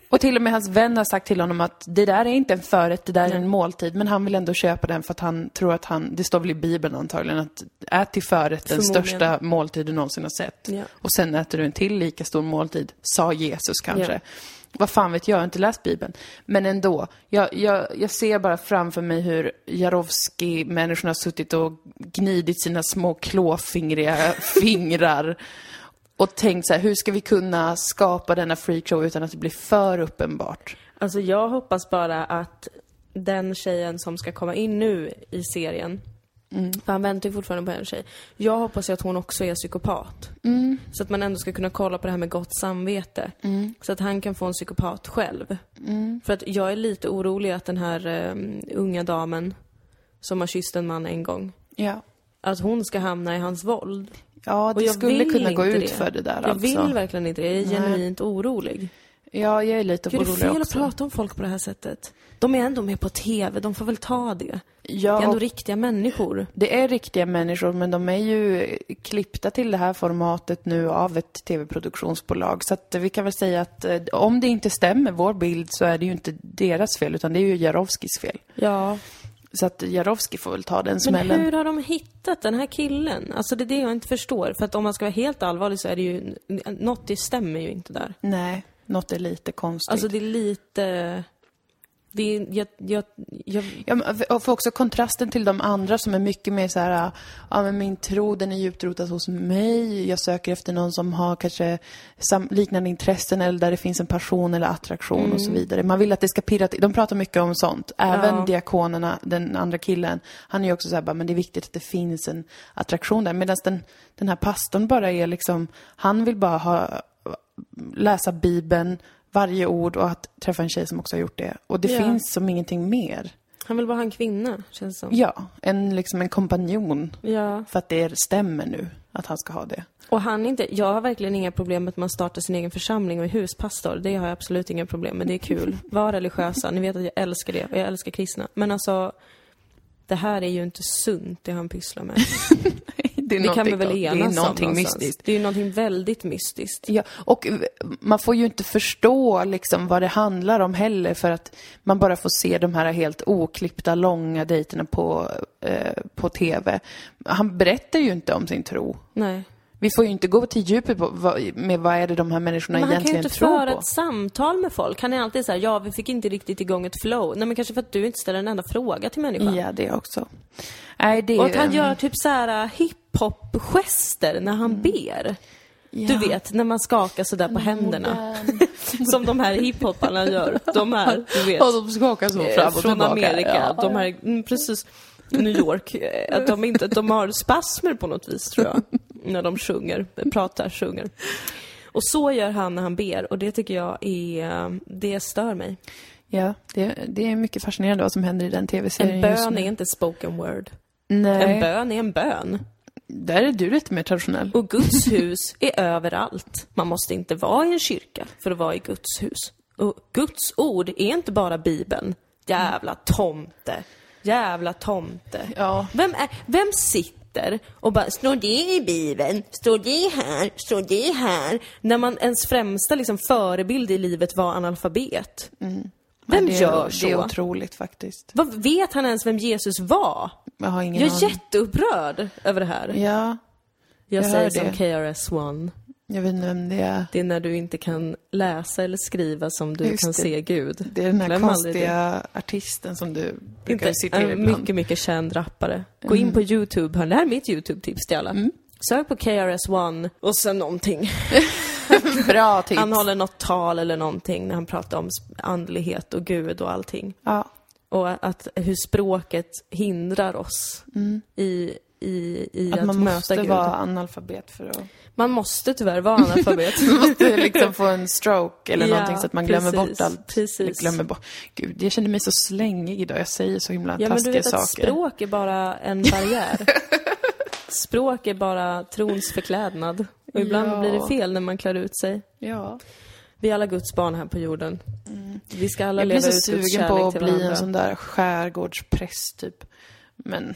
och 0.10 0.20
till 0.20 0.36
och 0.36 0.42
med 0.42 0.54
hans 0.54 0.68
vän 0.70 0.98
har 0.98 1.04
sagt 1.04 1.28
till 1.28 1.42
honom 1.42 1.62
att 1.62 1.84
det 1.88 2.06
där 2.06 2.26
är 2.26 2.30
inte 2.30 2.54
en 2.54 2.62
förrätt, 2.62 3.06
det 3.06 3.12
där 3.12 3.30
är 3.30 3.36
en 3.36 3.48
måltid. 3.48 3.96
Men 3.96 4.08
han 4.08 4.26
vill 4.26 4.36
ändå 4.36 4.54
köpa 4.54 4.88
den 4.88 5.04
för 5.04 5.12
att 5.12 5.20
han 5.20 5.50
tror 5.50 5.74
att 5.74 5.86
han, 5.86 6.16
det 6.16 6.24
står 6.24 6.40
väl 6.40 6.52
i 6.52 6.56
Bibeln 6.56 6.96
antagligen, 6.96 7.40
att 7.40 7.64
ät 7.92 8.12
till 8.12 8.24
förrätt 8.24 8.68
den 8.68 8.84
största 8.84 9.40
måltid 9.42 9.86
du 9.86 9.94
någonsin 9.94 10.24
har 10.24 10.30
sett. 10.30 10.70
Ja. 10.70 10.84
Och 10.92 11.12
sen 11.12 11.36
äter 11.36 11.58
du 11.58 11.66
en 11.66 11.72
till 11.72 11.98
lika 11.98 12.24
stor 12.24 12.42
måltid, 12.42 12.92
sa 13.02 13.34
Jesus 13.34 13.80
kanske. 13.84 14.14
Ja. 14.14 14.20
Vad 14.72 14.90
fan 14.90 15.12
vet 15.12 15.28
jag, 15.28 15.36
jag 15.36 15.40
har 15.40 15.46
inte 15.46 15.60
läst 15.60 15.84
Bibeln. 15.84 16.14
Men 16.46 16.66
ändå, 16.66 17.08
jag, 17.30 17.54
jag, 17.54 17.88
jag 17.98 18.12
ser 18.12 18.40
bara 18.40 18.58
framför 18.58 19.02
mig 19.02 19.22
hur 19.22 19.52
Jarowski-människorna 19.66 21.10
har 21.10 21.14
suttit 21.14 21.54
och 21.54 21.74
gnidit 22.00 22.64
sina 22.64 22.84
små 22.84 23.14
klåfingriga 23.14 24.16
fingrar 24.62 25.38
och 26.20 26.36
tänkt 26.36 26.68
så 26.68 26.74
här, 26.74 26.80
hur 26.82 26.96
ska 26.96 27.12
vi 27.12 27.22
kunna 27.22 27.76
skapa 27.76 28.36
denna 28.36 28.56
freakshow 28.56 29.06
utan 29.06 29.24
att 29.24 29.32
det 29.32 29.38
blir 29.38 29.50
för 29.50 30.00
uppenbart? 30.00 30.78
Alltså 30.98 31.20
jag 31.20 31.50
hoppas 31.50 31.90
bara 31.90 32.26
att 32.26 32.68
den 33.14 33.56
tjejen 33.56 34.00
som 34.00 34.18
ska 34.18 34.32
komma 34.32 34.56
in 34.56 34.80
nu 34.80 35.14
i 35.32 35.44
serien, 35.44 36.02
för 36.86 36.92
han 36.92 37.02
väntar 37.02 37.30
ju 37.30 37.34
fortfarande 37.34 37.72
på 37.72 37.78
en 37.80 37.86
tjej. 37.86 38.04
Jag 38.38 38.58
hoppas 38.58 38.90
ju 38.90 38.94
att 38.94 39.02
hon 39.02 39.18
också 39.18 39.46
är 39.46 39.56
psykopat. 39.56 40.30
Så 40.92 41.04
att 41.04 41.10
man 41.10 41.24
ändå 41.24 41.38
ska 41.40 41.52
kunna 41.52 41.70
kolla 41.70 41.98
på 41.98 42.08
det 42.08 42.12
här 42.12 42.18
med 42.18 42.30
gott 42.30 42.56
samvete. 42.60 43.32
Så 43.82 43.92
att 43.92 44.00
han 44.00 44.22
kan 44.22 44.36
få 44.36 44.46
en 44.46 44.54
psykopat 44.54 45.08
själv. 45.08 45.58
För 46.24 46.34
att 46.34 46.44
jag 46.48 46.72
är 46.72 46.76
lite 46.76 47.10
orolig 47.10 47.52
att 47.52 47.66
den 47.66 47.78
här 47.78 48.08
eh, 48.08 48.34
unga 48.76 49.04
damen 49.04 49.54
som 50.22 50.40
har 50.40 50.48
kysst 50.48 50.76
en 50.76 50.88
man 50.88 51.06
en 51.06 51.24
gång, 51.24 51.52
Ja. 51.76 52.02
att 52.42 52.60
hon 52.60 52.86
ska 52.86 53.00
hamna 53.00 53.36
i 53.36 53.40
hans 53.40 53.64
våld. 53.64 54.12
Ja, 54.46 54.74
det 54.78 54.88
skulle 54.90 55.26
kunna 55.26 55.52
gå 55.52 55.66
ut 55.66 55.82
det. 55.82 55.88
för 55.88 56.12
det 56.12 56.22
där 56.22 56.40
Jag 56.42 56.50
alltså. 56.50 56.84
vill 56.86 56.94
verkligen 56.94 57.28
inte 57.28 57.42
det. 57.42 57.48
Jag 57.48 57.58
är 57.74 57.80
Nej. 57.80 57.90
genuint 57.92 58.22
orolig. 58.22 58.90
Ja, 59.32 59.64
jag 59.64 59.80
är 59.80 59.84
lite 59.84 60.10
Gud, 60.10 60.20
det 60.20 60.24
är 60.24 60.26
orolig 60.26 60.40
fel 60.40 60.50
att 60.52 60.62
också. 60.62 60.78
prata 60.80 61.04
om 61.04 61.12
folk 61.12 61.36
på 61.36 61.42
det 61.42 61.48
här 61.48 61.58
sättet. 61.58 62.14
De 62.40 62.56
är 62.56 62.60
ändå 62.60 62.82
med 62.82 63.00
på 63.00 63.10
TV, 63.10 63.60
de 63.60 63.74
får 63.76 63.86
väl 63.86 63.98
ta 63.98 64.36
det. 64.36 64.60
Ja, 64.82 65.12
Det 65.18 65.24
är 65.24 65.26
ändå 65.26 65.40
riktiga 65.40 65.76
människor. 65.76 66.48
det 66.54 66.80
är 66.80 66.88
riktiga 66.88 67.26
människor, 67.26 67.74
men 67.74 67.92
de 67.92 68.10
är 68.10 68.18
ju 68.18 68.68
klippta 69.02 69.52
till 69.52 69.72
det 69.72 69.78
här 69.78 69.94
formatet 69.94 70.66
nu 70.66 70.90
av 70.90 71.18
ett 71.18 71.34
tv-produktionsbolag. 71.46 72.64
Så 72.64 72.74
att 72.74 72.96
vi 73.00 73.10
kan 73.10 73.24
väl 73.24 73.34
säga 73.34 73.62
att 73.62 73.86
eh, 73.86 74.02
om 74.14 74.40
det 74.40 74.48
inte 74.48 74.70
stämmer, 74.70 75.12
vår 75.12 75.34
bild, 75.34 75.68
så 75.72 75.86
är 75.86 75.98
det 75.98 76.06
ju 76.06 76.12
inte 76.12 76.34
deras 76.42 76.98
fel, 76.98 77.16
utan 77.16 77.34
det 77.34 77.40
är 77.40 77.46
ju 77.48 77.56
Jarowskis 77.58 78.20
fel. 78.22 78.38
Ja. 78.56 78.98
Så 79.54 79.66
att 79.66 79.82
Jarowski 79.82 80.38
får 80.38 80.52
väl 80.52 80.64
ta 80.64 80.84
den 80.84 80.94
Men 80.94 81.00
smällen. 81.00 81.42
hur 81.42 81.52
har 81.52 81.64
de 81.64 81.84
hittat 81.84 82.42
den 82.42 82.54
här 82.54 82.66
killen? 82.66 83.34
Alltså 83.36 83.56
det 83.56 83.64
är 83.64 83.66
det 83.66 83.78
jag 83.78 83.92
inte 83.92 84.08
förstår. 84.08 84.54
För 84.58 84.66
att 84.66 84.76
om 84.76 84.84
man 84.84 84.94
ska 84.94 85.06
vara 85.06 85.14
helt 85.14 85.44
allvarlig 85.44 85.80
så 85.80 85.88
är 85.88 85.96
det 85.96 86.02
ju, 86.02 86.36
något 86.80 87.08
det 87.08 87.18
stämmer 87.18 87.60
ju 87.60 87.72
inte 87.72 87.94
där. 87.94 88.14
Nej, 88.22 88.64
något 88.86 89.12
är 89.12 89.20
lite 89.20 89.52
konstigt. 89.52 89.92
Alltså 89.92 90.08
det 90.08 90.18
är 90.18 90.22
lite, 90.22 91.24
det 92.12 92.36
är, 92.36 92.48
jag, 92.52 92.68
jag, 92.78 93.04
jag, 93.46 93.64
Ja, 93.86 93.96
men 93.96 94.06
och 94.30 94.44
för 94.44 94.52
också 94.52 94.72
kontrasten 94.72 95.30
till 95.30 95.44
de 95.46 95.62
andra 95.62 95.98
som 95.98 96.14
är 96.14 96.20
mycket 96.20 96.54
mer 96.54 96.68
så 96.68 96.80
här, 96.80 97.12
ja 97.50 97.62
men 97.64 97.78
min 97.78 97.96
tro 97.96 98.36
den 98.36 98.52
är 98.52 98.56
djupt 98.58 98.84
rotad 98.84 99.06
hos 99.10 99.28
mig, 99.28 100.08
jag 100.10 100.20
söker 100.20 100.52
efter 100.52 100.74
någon 100.74 100.92
som 100.92 101.14
har 101.14 101.36
kanske 101.36 101.78
sam- 102.18 102.48
liknande 102.52 102.90
intressen 102.90 103.42
eller 103.42 103.60
där 103.60 103.72
det 103.72 103.78
finns 103.78 104.00
en 104.00 104.08
passion 104.08 104.54
eller 104.54 104.68
attraktion 104.68 105.34
och 105.34 105.42
så 105.42 105.52
vidare. 105.52 105.84
Man 105.84 106.00
vill 106.00 106.12
att 106.12 106.20
det 106.20 106.30
ska 106.30 106.42
pirra 106.42 106.68
till. 106.68 106.82
De 106.82 106.94
pratar 106.94 107.16
mycket 107.16 107.42
om 107.42 107.56
sånt. 107.56 107.92
Även 107.98 108.36
Ja. 108.36 108.46
diakonerna, 108.46 109.20
den 109.22 109.56
andra 109.56 109.78
killen, 109.78 110.20
han 110.28 110.62
är 110.62 110.66
ju 110.68 110.74
också 110.74 110.90
så 110.90 110.96
här, 110.96 111.02
bara, 111.02 111.14
men 111.14 111.28
det 111.28 111.34
är 111.34 111.36
viktigt 111.36 111.66
att 111.66 111.74
det 111.74 111.80
finns 111.80 112.28
en 112.28 112.44
attraktion 112.74 113.24
där. 113.24 113.34
Medan 113.34 113.56
den, 113.64 113.84
den 114.16 114.30
här 114.30 114.36
pastorn 114.36 114.88
bara 114.88 115.12
är 115.12 115.28
liksom, 115.28 115.68
han 115.96 116.26
vill 116.26 116.36
bara 116.36 116.58
ha, 116.58 117.02
läsa 117.96 118.32
Bibeln, 118.32 118.98
varje 119.32 119.66
ord 119.66 119.98
och 119.98 120.10
att 120.10 120.30
träffa 120.42 120.64
en 120.64 120.70
tjej 120.70 120.88
som 120.88 121.00
också 121.00 121.16
har 121.16 121.22
gjort 121.22 121.38
det. 121.38 121.58
Och 121.68 121.80
det 121.80 121.92
Ja. 121.92 122.04
finns 122.04 122.32
som 122.32 122.50
ingenting 122.50 122.90
mer. 122.90 123.32
han 123.66 123.78
vill 123.78 123.88
bara 123.88 123.94
ha 123.98 124.02
en 124.02 124.12
kvinna, 124.12 124.64
känns 124.72 125.00
som. 125.00 125.10
Ja, 125.12 125.46
en, 125.62 125.96
liksom 125.96 126.22
en 126.22 126.30
kompanjon. 126.30 127.16
Ja. 127.22 127.64
För 127.70 127.80
att 127.80 127.90
det 127.90 128.20
stämmer 128.20 128.66
nu 128.66 128.88
att 129.12 129.26
han 129.26 129.38
ska 129.38 129.54
ha 129.54 129.66
det. 129.66 129.84
Och 130.10 130.22
han 130.22 130.46
inte, 130.46 130.76
jag 130.76 130.94
har 130.94 131.02
verkligen 131.02 131.36
inga 131.36 131.52
problem 131.52 131.84
med 131.84 131.90
att 131.92 131.98
man 131.98 132.10
startar 132.10 132.42
sin 132.42 132.56
egen 132.56 132.72
församling 132.72 133.20
och 133.20 133.26
är 133.26 133.30
huspastor. 133.30 133.96
Det 133.96 134.16
har 134.16 134.26
jag 134.28 134.32
absolut 134.34 134.70
inga 134.70 134.86
problem 134.86 135.18
med. 135.18 135.28
Det 135.28 135.34
är 135.34 135.38
kul. 135.38 135.78
Var 135.92 136.12
religiösa. 136.12 136.72
Ni 136.72 136.82
vet 136.82 136.96
att 136.96 137.04
jag 137.04 137.12
älskar 137.16 137.54
det. 137.54 137.66
Och 137.66 137.78
jag 137.78 137.88
älskar 137.88 138.12
kristna. 138.12 138.48
Men 138.54 138.72
alltså, 138.72 139.12
det 140.08 140.16
här 140.16 140.42
är 140.42 140.48
ju 140.50 140.64
inte 140.64 140.80
sunt, 140.84 141.40
det 141.44 141.52
han 141.52 141.70
pysslar 141.70 142.04
med. 142.04 142.18
Det, 143.30 143.36
är 143.36 143.40
Det 143.40 143.54
kan 143.56 143.66
vi 143.66 143.72
väl 143.72 143.88
det 143.88 144.08
är 144.08 144.16
enas 144.16 144.36
någonting 144.36 144.74
mystiskt. 144.74 145.26
Det 145.26 145.32
är 145.32 145.34
ju 145.34 145.42
någonting 145.42 145.72
väldigt 145.72 146.24
mystiskt. 146.24 146.90
Ja, 146.90 147.04
och 147.10 147.48
man 148.00 148.20
får 148.20 148.36
ju 148.36 148.46
inte 148.46 148.64
förstå 148.64 149.44
liksom 149.44 149.88
vad 149.88 150.02
det 150.02 150.08
handlar 150.08 150.60
om 150.60 150.74
heller 150.74 151.14
för 151.14 151.32
att 151.32 151.56
man 151.84 152.00
bara 152.00 152.16
får 152.16 152.30
se 152.30 152.58
de 152.58 152.74
här 152.74 152.92
helt 152.92 153.24
oklippta 153.26 153.96
långa 153.96 154.46
dejterna 154.46 154.86
på, 154.86 155.32
eh, 155.62 156.04
på 156.16 156.30
TV. 156.30 156.80
Han 157.26 157.58
berättar 157.58 158.00
ju 158.00 158.12
inte 158.12 158.34
om 158.34 158.48
sin 158.48 158.64
tro. 158.64 158.98
Nej. 159.14 159.44
Vi 159.82 159.90
får 159.96 160.06
ju 160.06 160.12
inte 160.12 160.28
gå 160.28 160.46
till 160.46 160.62
djupet 160.62 160.98
på 160.98 161.10
vad, 161.14 161.56
med 161.56 161.80
vad 161.80 161.96
är 161.96 162.08
det 162.08 162.16
de 162.16 162.32
här 162.32 162.40
människorna 162.40 162.80
Men 162.80 162.88
han 162.88 162.98
kan 162.98 163.04
ju 163.04 163.10
egentligen 163.10 163.26
inte 163.26 163.38
tror 163.38 163.48
föra 163.48 163.72
på. 163.72 163.80
ett 163.80 163.86
samtal 163.86 164.58
med 164.58 164.74
folk. 164.74 165.02
Han 165.02 165.14
är 165.14 165.22
alltid 165.22 165.46
så 165.46 165.52
här, 165.52 165.60
ja 165.60 165.80
vi 165.80 165.92
fick 165.92 166.10
inte 166.10 166.30
riktigt 166.30 166.62
igång 166.62 166.86
ett 166.86 167.02
flow. 167.02 167.38
Nej 167.38 167.48
men 167.48 167.56
kanske 167.56 167.74
för 167.74 167.82
att 167.82 167.92
du 167.92 168.06
inte 168.06 168.18
ställer 168.18 168.40
en 168.40 168.48
enda 168.48 168.64
fråga 168.72 169.10
till 169.10 169.22
människan. 169.22 169.56
Ja, 169.56 169.72
det 169.72 169.92
också. 169.92 170.28
Nej, 171.00 171.22
det 171.22 171.40
Och 171.40 171.46
att 171.46 171.56
han 171.56 171.74
gör 171.74 171.96
typ 171.96 172.12
så 172.16 172.30
här 172.30 172.64
uh, 172.64 172.72
hiphop-gester 172.76 174.42
när 174.42 174.54
han 174.54 174.82
ber. 174.82 175.36
Du 175.92 176.18
vet, 176.18 176.54
när 176.54 176.64
man 176.64 176.80
skakar 176.80 177.24
sådär 177.24 177.48
på 177.48 177.60
händerna. 177.60 178.36
Som 179.12 179.26
de 179.26 179.40
här 179.40 179.54
hiphoparna 179.54 180.26
gör. 180.26 180.60
De 180.74 180.94
här, 180.94 181.26
du 181.34 181.44
vet. 181.44 181.62
Och 181.62 181.74
de 181.74 181.92
skakar 181.92 182.30
så 182.30 182.44
fram 182.44 182.68
och 182.68 182.74
Från 182.74 182.92
tillbaka. 182.92 183.12
Amerika. 183.12 183.74
Ja. 183.78 183.84
De 183.84 183.96
här, 183.96 184.16
mm, 184.24 184.44
precis. 184.44 184.86
New 185.32 185.58
York. 185.58 185.96
eh, 185.96 186.38
Att 186.38 186.48
de 186.48 186.64
inte, 186.64 186.88
de 186.88 187.10
har 187.12 187.32
spasmer 187.32 187.94
på 187.94 188.08
något 188.08 188.28
vis 188.30 188.50
tror 188.50 188.68
jag. 188.68 188.82
När 189.24 189.42
de 189.42 189.58
sjunger, 189.58 190.06
pratar, 190.34 190.70
sjunger. 190.70 191.10
Och 191.86 192.04
så 192.04 192.32
gör 192.32 192.50
han 192.52 192.76
när 192.76 192.82
han 192.82 192.96
ber 192.96 193.32
och 193.34 193.40
det 193.40 193.52
tycker 193.52 193.74
jag 193.74 193.98
är, 194.02 194.80
det 194.86 195.20
stör 195.20 195.54
mig. 195.54 195.78
Ja, 196.28 196.54
det, 196.74 196.96
det 197.08 197.32
är 197.32 197.36
mycket 197.36 197.64
fascinerande 197.64 198.04
vad 198.04 198.12
som 198.12 198.24
händer 198.24 198.46
i 198.46 198.50
den 198.50 198.68
tv-serien 198.68 199.16
En 199.16 199.22
bön 199.22 199.58
är 199.58 199.68
inte 199.68 199.86
spoken 199.86 200.38
word. 200.38 200.70
Nej, 201.08 201.54
En 201.54 201.60
bön 201.60 201.92
är 201.92 202.00
en 202.00 202.12
bön. 202.12 202.60
där 203.08 203.44
är 203.44 203.52
du 203.52 203.70
lite 203.70 203.94
mer 203.94 204.04
traditionell. 204.04 204.52
Och 204.54 204.70
Guds 204.70 205.12
hus 205.12 205.40
är 205.60 205.80
överallt. 205.80 206.68
Man 206.74 206.88
måste 206.88 207.14
inte 207.14 207.36
vara 207.36 207.66
i 207.66 207.74
en 207.74 207.80
kyrka 207.80 208.28
för 208.44 208.52
att 208.52 208.58
vara 208.58 208.76
i 208.76 208.80
Guds 208.80 209.22
hus. 209.22 209.38
Och 209.78 209.94
Guds 210.14 210.54
ord 210.58 210.90
är 210.90 211.00
inte 211.00 211.32
bara 211.32 211.58
Bibeln. 211.58 212.16
Jävla 212.48 212.96
tomte. 212.96 213.84
Jävla 214.22 214.74
tomte. 214.74 215.42
Ja. 215.56 215.88
Vem, 215.94 216.14
är, 216.16 216.30
vem 216.46 216.68
sitter 216.74 217.60
och 217.74 217.94
bara, 217.94 218.12
står 218.12 218.36
det 218.36 218.76
i 218.76 218.82
Bibeln? 218.88 219.44
Står 219.52 219.78
det 219.78 220.24
här? 220.24 220.50
Står 220.56 220.82
det 220.82 221.12
här? 221.18 221.60
När 221.82 221.98
man 221.98 222.18
ens 222.22 222.46
främsta 222.48 222.96
liksom, 222.96 223.18
förebild 223.18 223.92
i 223.92 223.98
livet 223.98 224.38
var 224.38 224.54
analfabet. 224.56 225.52
Vem 226.26 226.46
det, 226.46 226.52
gör 226.54 226.90
så? 226.90 227.06
Det 227.06 227.12
är 227.12 227.18
otroligt 227.26 227.76
faktiskt. 227.76 228.32
Vad, 228.34 228.64
vet 228.64 228.94
han 228.94 229.06
ens 229.06 229.26
vem 229.26 229.38
Jesus 229.38 229.80
var? 229.80 230.32
Jag 230.58 230.70
har 230.70 230.82
ingen 230.82 231.02
Jag 231.04 231.12
är 231.12 231.16
aning. 231.16 231.30
jätteupprörd 231.30 232.28
över 232.44 232.60
det 232.60 232.66
här. 232.66 232.88
Ja, 232.96 233.38
Jag, 234.08 234.24
jag 234.24 234.32
säger 234.32 234.50
som. 234.50 234.72
KRS-One. 234.72 235.72
Jag 236.12 236.22
vet 236.22 236.34
inte 236.34 236.48
vem 236.48 236.70
det 236.70 236.76
är. 236.82 237.06
Det 237.12 237.20
är 237.20 237.24
när 237.24 237.40
du 237.40 237.56
inte 237.56 237.78
kan 237.78 238.16
läsa 238.32 238.84
eller 238.84 238.98
skriva 238.98 239.50
som 239.50 239.78
du 239.78 239.86
Just 239.86 240.04
kan 240.04 240.08
det. 240.12 240.14
se 240.14 240.42
Gud. 240.42 240.88
Det 240.94 241.02
är 241.04 241.06
den 241.08 241.22
här 241.22 241.28
Glöm 241.28 241.42
konstiga 241.42 242.26
artisten 242.34 242.96
som 242.96 243.14
du 243.14 243.36
brukar 243.66 243.88
Inte, 243.88 244.00
citera 244.00 244.32
ibland. 244.32 244.60
mycket, 244.60 244.76
mycket 244.76 244.98
känd 244.98 245.36
rappare. 245.36 245.84
Gå 246.04 246.16
in 246.16 246.32
på 246.32 246.42
YouTube, 246.42 246.98
hörni. 247.00 247.10
det 247.10 247.16
här 247.16 247.22
är 247.26 247.28
mitt 247.30 247.50
YouTube-tips 247.50 248.08
till 248.08 248.18
alla. 248.18 248.36
Sök 248.90 249.08
på 249.08 249.16
KRS-One 249.16 250.10
och 250.20 250.38
sen 250.38 250.58
någonting. 250.60 251.10
Bra 252.28 252.62
tips. 252.62 252.80
Han 252.80 252.94
håller 252.94 253.16
något 253.16 253.38
tal 253.38 253.80
eller 253.80 253.98
någonting 253.98 254.48
när 254.48 254.56
han 254.56 254.66
pratar 254.66 254.98
om 254.98 255.10
andlighet 255.38 256.14
och 256.14 256.26
Gud 256.26 256.62
och 256.62 256.72
allting. 256.72 257.14
Ja. 257.26 257.52
Och 257.90 258.10
att 258.28 258.48
hur 258.56 258.76
språket 258.88 259.50
hindrar 259.70 260.36
oss 260.36 260.84
i, 261.36 261.72
i, 262.00 262.48
i 262.54 262.74
att, 262.74 262.80
Att 262.80 262.86
man 262.86 262.98
måste 263.00 263.36
Gud. 263.36 263.48
vara 263.48 263.76
analfabet 263.76 264.52
för 264.52 264.66
att... 264.70 264.80
Man 265.16 265.32
måste 265.32 265.74
tyvärr 265.74 266.02
vara 266.02 266.16
analfabet. 266.16 266.74
Man 266.88 267.00
måste 267.10 267.38
liksom 267.38 267.74
få 267.74 267.86
en 267.88 268.08
stroke 268.08 268.74
eller 268.74 268.88
Ja, 268.88 268.94
någonting 268.94 269.18
så 269.18 269.26
att 269.26 269.34
man 269.34 269.46
glömmer 269.48 269.72
precis, 269.72 269.90
bort 269.98 270.02
allt. 270.02 270.28
precis. 270.28 270.80
Glömmer 270.80 271.04
bort. 271.04 271.26
Gud, 271.56 271.84
jag 271.84 271.92
känner 271.92 272.10
mig 272.10 272.20
så 272.20 272.32
slängig 272.32 273.02
idag. 273.02 273.20
Jag 273.20 273.28
säger 273.28 273.60
så 273.60 273.74
himla 273.74 273.98
Ja, 274.00 274.10
men 274.10 274.18
du 274.18 274.24
taskiga 274.24 274.34
vet 274.34 274.54
att 274.54 274.68
saker. 274.70 274.84
språk 274.84 275.22
är 275.22 275.28
bara 275.28 275.78
en 275.78 276.02
barriär. 276.02 276.66
språk 277.70 278.28
är 278.28 278.34
bara 278.34 278.84
trons 278.84 279.32
förklädnad. 279.32 280.06
Och 280.34 280.40
ibland 280.40 280.70
Ja. 280.72 280.80
blir 280.80 280.92
det 280.92 281.08
fel 281.08 281.34
när 281.34 281.42
man 281.42 281.58
klär 281.58 281.74
ut 281.76 281.98
sig. 281.98 282.22
Ja. 282.40 282.80
Vi 283.38 283.50
är 283.50 283.54
alla 283.54 283.66
Guds 283.66 283.96
barn 283.96 284.16
här 284.16 284.26
på 284.26 284.40
jorden. 284.40 284.80
Vi 285.56 285.70
ska 285.70 285.86
alla 285.86 286.02
Jag 286.02 286.08
blir 286.08 286.16
leva 286.22 286.32
så 286.32 286.52
ut 286.52 286.58
Guds 286.58 286.72
sugen 286.74 286.88
kärlek 286.88 286.90
på 287.02 287.08
att 287.08 287.12
till 287.14 287.22
bli 287.24 287.32
varandra. 287.32 287.50
en 287.50 287.58
sån 287.58 287.72
där 287.72 287.96
skärgårdspräst 287.96 289.38
typ. 289.40 289.66
Men, 290.16 290.54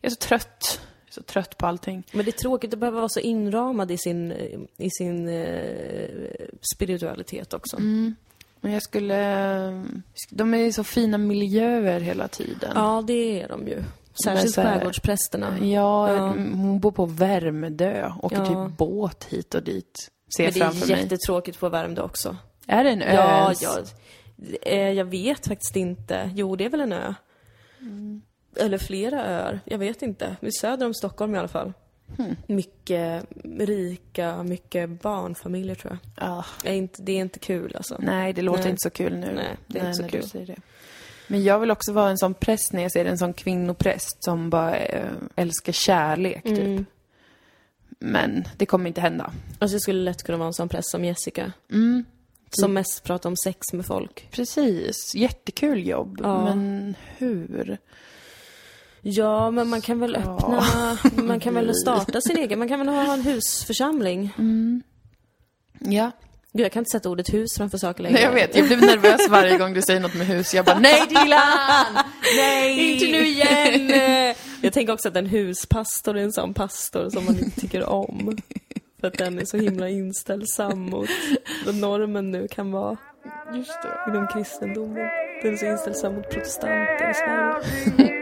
jag 0.00 0.10
är 0.10 0.10
så 0.10 0.16
trött. 0.16 0.80
Jag 1.04 1.08
är 1.08 1.12
så 1.12 1.22
trött 1.22 1.58
på 1.58 1.66
allting. 1.66 2.06
Men 2.12 2.24
det 2.24 2.30
är 2.30 2.38
tråkigt 2.42 2.72
att 2.72 2.78
behöva 2.80 2.96
vara 3.00 3.08
så 3.08 3.20
inramad 3.20 3.90
i 3.90 3.98
sin, 3.98 4.32
i 4.76 4.90
sin 4.90 5.28
eh, 5.28 6.08
spiritualitet 6.74 7.54
också. 7.54 7.76
Mm. 7.76 8.14
Men 8.60 8.72
jag 8.72 8.82
skulle... 8.82 9.16
De 10.30 10.54
är 10.54 10.58
i 10.58 10.72
så 10.72 10.84
fina 10.84 11.18
miljöer 11.18 12.00
hela 12.00 12.28
tiden. 12.28 12.72
Ja, 12.74 13.04
det 13.06 13.42
är 13.42 13.48
de 13.48 13.68
ju. 13.68 13.82
Särskilt 14.24 14.54
skärgårdsprästerna. 14.54 15.58
Ja, 15.58 16.14
Ja. 16.14 16.26
hon 16.28 16.80
bor 16.80 16.92
på 16.92 17.06
Värmdö. 17.06 18.12
Åker 18.22 18.36
Ja. 18.36 18.46
typ 18.68 18.78
båt 18.78 19.24
hit 19.24 19.54
och 19.54 19.62
dit. 19.62 20.08
Ser 20.36 20.44
Men 20.44 20.52
det 20.52 20.60
framför 20.60 20.86
är 20.86 20.92
mig. 20.94 21.02
jättetråkigt 21.02 21.60
på 21.60 21.68
Värmdö 21.68 22.02
också. 22.02 22.36
Är 22.66 22.84
det 22.84 22.90
en 22.90 23.02
ö 23.02 23.14
Ja, 23.14 23.42
ens? 23.44 23.62
ja. 23.62 23.78
Eh, 24.62 24.90
Jag 24.92 25.04
vet 25.04 25.46
faktiskt 25.46 25.76
inte. 25.76 26.30
Jo, 26.34 26.56
det 26.56 26.64
är 26.64 26.68
väl 26.70 26.80
en 26.80 26.92
ö. 26.92 27.14
Eller 28.60 28.78
flera 28.78 29.26
öar. 29.26 29.60
Jag 29.64 29.78
vet 29.78 30.02
inte. 30.02 30.36
Söder 30.60 30.86
om 30.86 30.94
Stockholm 30.94 31.34
i 31.34 31.38
alla 31.38 31.48
fall. 31.48 31.72
Mycket 32.46 33.24
rika, 33.58 34.42
mycket 34.42 35.02
barnfamiljer 35.02 35.74
tror 35.74 35.92
jag. 35.92 36.28
Ja. 36.28 36.44
Det 36.62 36.68
är 36.68 36.74
inte, 36.74 37.02
det 37.02 37.12
är 37.12 37.20
inte 37.20 37.38
kul 37.38 37.76
alltså. 37.76 37.96
Nej, 37.98 38.32
det 38.32 38.42
låter 38.42 38.60
Nej. 38.62 38.70
inte 38.70 38.82
så 38.82 38.90
kul 38.90 39.16
nu. 39.16 39.32
Nej, 39.34 39.56
det 39.66 39.78
är 39.78 39.88
inte 39.88 40.22
så 40.22 40.32
kul. 40.32 40.56
Men 41.28 41.44
jag 41.44 41.58
vill 41.58 41.70
också 41.70 41.92
vara 41.92 42.10
en 42.10 42.18
sån 42.18 42.34
präst 42.34 42.72
när 42.72 42.82
jag 42.82 42.92
ser 42.92 43.04
en 43.04 43.18
sån 43.18 43.32
kvinnopräst 43.32 44.24
som 44.24 44.50
bara 44.50 44.76
eh, 44.76 45.10
älskar 45.36 45.72
kärlek, 45.72 46.42
typ. 46.44 46.58
Mm. 46.58 46.86
Men 47.98 48.44
det 48.56 48.66
kommer 48.66 48.88
inte 48.88 49.00
hända. 49.00 49.32
Alltså 49.58 49.74
jag 49.74 49.82
skulle 49.82 50.00
lätt 50.00 50.22
kunna 50.22 50.38
vara 50.38 50.46
en 50.46 50.54
sån 50.54 50.68
präst 50.68 50.90
som 50.90 51.04
Jessica. 51.04 51.52
Mm. 51.72 52.04
Som 52.50 52.74
mest 52.74 53.04
pratar 53.04 53.30
om 53.30 53.36
sex 53.36 53.72
med 53.72 53.86
folk. 53.86 54.28
Precis. 54.30 55.14
Jättekul 55.14 55.86
jobb. 55.86 56.20
Ja. 56.22 56.44
Men 56.44 56.94
hur? 57.16 57.78
Ja, 59.08 59.50
men 59.50 59.68
man 59.68 59.80
kan 59.80 60.00
väl 60.00 60.18
Ja. 60.24 60.36
öppna, 61.02 61.22
man 61.22 61.40
kan 61.40 61.54
väl 61.54 61.74
starta 61.74 62.20
sin 62.20 62.36
egen, 62.38 62.58
man 62.58 62.68
kan 62.68 62.78
väl 62.78 62.88
ha 62.88 63.12
en 63.14 63.22
husförsamling. 63.22 64.30
Ja. 65.78 66.10
Gud, 66.52 66.64
jag 66.64 66.72
kan 66.72 66.80
inte 66.80 66.90
sätta 66.90 67.08
ordet 67.08 67.34
hus 67.34 67.56
framför 67.56 67.78
saker 67.78 68.02
längre. 68.02 68.14
Nej, 68.14 68.22
jag 68.24 68.32
vet. 68.32 68.56
Jag 68.56 68.66
blir 68.66 68.76
nervös 68.76 69.28
varje 69.28 69.58
gång 69.58 69.74
du 69.74 69.82
säger 69.82 70.00
något 70.00 70.14
med 70.14 70.26
hus. 70.26 70.54
Jag 70.54 70.64
bara, 70.64 70.78
nej 70.78 71.02
Dilan! 71.08 72.04
Nej! 72.36 72.92
Inte 72.92 73.06
nu 73.06 73.26
igen! 73.26 74.34
Jag 74.62 74.72
tänker 74.72 74.92
också 74.92 75.08
att 75.08 75.16
en 75.16 75.26
huspastor 75.26 76.16
är 76.16 76.22
en 76.22 76.32
sån 76.32 76.54
pastor 76.54 77.10
som 77.10 77.24
man 77.24 77.38
inte 77.38 77.60
tycker 77.60 77.84
om. 77.88 78.38
För 79.00 79.06
att 79.08 79.18
den 79.18 79.38
är 79.38 79.44
så 79.44 79.56
himla 79.56 79.88
inställsam 79.88 80.78
mot 80.82 81.08
vad 81.66 81.74
normen 81.74 82.30
nu 82.30 82.48
kan 82.48 82.72
vara 82.72 82.96
Just 83.54 83.82
det. 83.82 84.10
inom 84.10 84.26
kristendomen. 84.28 85.08
Den 85.42 85.52
är 85.52 85.56
så 85.56 85.66
inställsam 85.66 86.14
mot 86.14 86.30
protestanter 86.30 87.10
i 87.10 87.14
Sverige. 87.14 88.12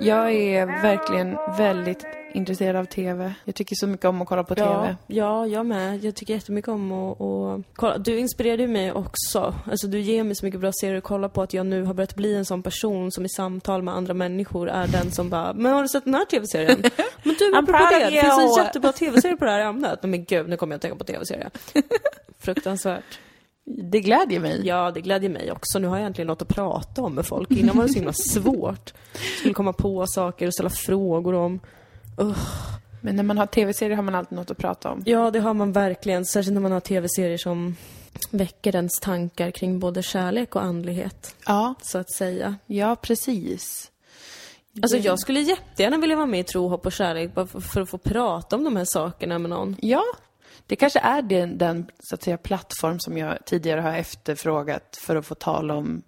Jag 0.00 0.32
är 0.32 0.66
verkligen 0.82 1.36
väldigt 1.58 2.06
intresserad 2.32 2.76
av 2.76 2.84
TV. 2.84 3.32
Jag 3.44 3.54
tycker 3.54 3.76
så 3.76 3.86
mycket 3.86 4.06
om 4.06 4.22
att 4.22 4.28
kolla 4.28 4.44
på 4.44 4.54
TV. 4.54 4.68
Ja, 4.68 4.96
ja, 5.06 5.46
jag 5.46 5.66
med. 5.66 6.04
Jag 6.04 6.14
tycker 6.14 6.34
jättemycket 6.34 6.68
om 6.68 6.92
att, 6.92 7.20
att 7.20 7.60
kolla. 7.74 7.98
Du 7.98 8.18
inspirerade 8.18 8.62
ju 8.62 8.68
mig 8.68 8.92
också. 8.92 9.54
Alltså 9.70 9.86
du 9.86 10.00
ger 10.00 10.24
mig 10.24 10.36
så 10.36 10.44
mycket 10.44 10.60
bra 10.60 10.72
serier 10.80 10.98
att 10.98 11.04
kolla 11.04 11.28
på 11.28 11.42
att 11.42 11.54
jag 11.54 11.66
nu 11.66 11.82
har 11.82 11.94
börjat 11.94 12.14
bli 12.14 12.34
en 12.34 12.44
sån 12.44 12.62
person 12.62 13.12
som 13.12 13.24
i 13.24 13.28
samtal 13.28 13.82
med 13.82 13.94
andra 13.94 14.14
människor 14.14 14.68
är 14.68 14.86
den 14.86 15.10
som 15.10 15.30
bara 15.30 15.52
Men 15.52 15.72
har 15.72 15.82
du 15.82 15.88
sett 15.88 16.04
den 16.04 16.14
här 16.14 16.24
TV-serien? 16.24 16.82
Men 17.22 17.34
du, 17.38 17.56
apropå 17.56 17.88
det, 17.90 18.04
det 18.04 18.20
finns 18.20 18.58
en 18.58 18.64
jättebra 18.64 18.92
TV-serie 18.92 19.36
på 19.36 19.44
det 19.44 19.50
här 19.50 19.60
ämnet. 19.60 20.02
Men 20.02 20.24
gud, 20.24 20.48
nu 20.48 20.56
kommer 20.56 20.72
jag 20.72 20.76
att 20.76 20.82
tänka 20.82 20.96
på 20.96 21.04
TV-serie. 21.04 21.50
Fruktansvärt. 22.38 23.18
Det 23.76 24.00
glädjer 24.00 24.40
mig. 24.40 24.66
Ja, 24.66 24.90
det 24.90 25.00
glädjer 25.00 25.30
mig 25.30 25.52
också. 25.52 25.78
Nu 25.78 25.86
har 25.86 25.96
jag 25.98 26.06
äntligen 26.06 26.26
något 26.26 26.42
att 26.42 26.48
prata 26.48 27.02
om 27.02 27.14
med 27.14 27.26
folk. 27.26 27.50
Innan 27.50 27.76
var 27.76 27.82
det 27.84 27.88
så 27.88 27.94
himla 27.94 28.12
svårt. 28.32 28.92
Skulle 29.38 29.54
komma 29.54 29.72
på 29.72 30.06
saker 30.06 30.46
och 30.46 30.54
ställa 30.54 30.70
frågor 30.70 31.34
om. 31.34 31.60
Men 33.00 33.16
när 33.16 33.22
man 33.22 33.38
har 33.38 33.46
TV-serier 33.46 33.96
har 33.96 34.02
man 34.02 34.14
alltid 34.14 34.38
något 34.38 34.50
att 34.50 34.58
prata 34.58 34.90
om. 34.90 35.02
Ja, 35.06 35.30
det 35.30 35.40
har 35.40 35.54
man 35.54 35.72
verkligen. 35.72 36.24
Särskilt 36.24 36.54
när 36.54 36.60
man 36.60 36.72
har 36.72 36.80
tv-serier 36.80 37.38
som 37.38 37.76
väcker 38.30 38.76
ens 38.76 39.00
tankar 39.00 39.50
kring 39.50 39.78
både 39.80 40.02
kärlek 40.02 40.56
och 40.56 40.62
andlighet, 40.62 41.34
Ja, 41.46 41.74
så 41.82 41.98
att 41.98 42.10
säga. 42.12 42.56
ja 42.66 42.96
precis. 42.96 43.90
Alltså 44.82 44.96
jag 44.96 45.18
skulle 45.20 45.40
jättegärna 45.40 45.96
vilja 45.98 46.16
vara 46.16 46.26
med 46.26 46.40
i 46.40 46.44
Tro, 46.44 46.68
hopp 46.68 46.86
och 46.86 46.92
kärlek 46.92 47.34
bara 47.34 47.46
för, 47.46 47.60
för 47.60 47.80
att 47.80 47.88
få 47.88 47.98
prata 47.98 48.56
om 48.56 48.64
de 48.64 48.76
här 48.76 48.84
sakerna 48.84 49.38
med 49.38 49.50
någon. 49.50 49.76
Ja, 49.80 50.02
det 50.68 50.76
kanske 50.76 50.98
är 50.98 51.22
den, 51.22 51.58
den 51.58 51.86
så 52.00 52.14
att 52.14 52.22
säga, 52.22 52.36
plattform 52.36 53.00
som 53.00 53.18
jag 53.18 53.38
tidigare 53.46 53.80
har 53.80 53.92
efterfrågat 53.96 54.98
för 55.00 55.16
att 55.16 55.26
få 55.26 55.34
tala 55.34 55.74
om 55.74 56.02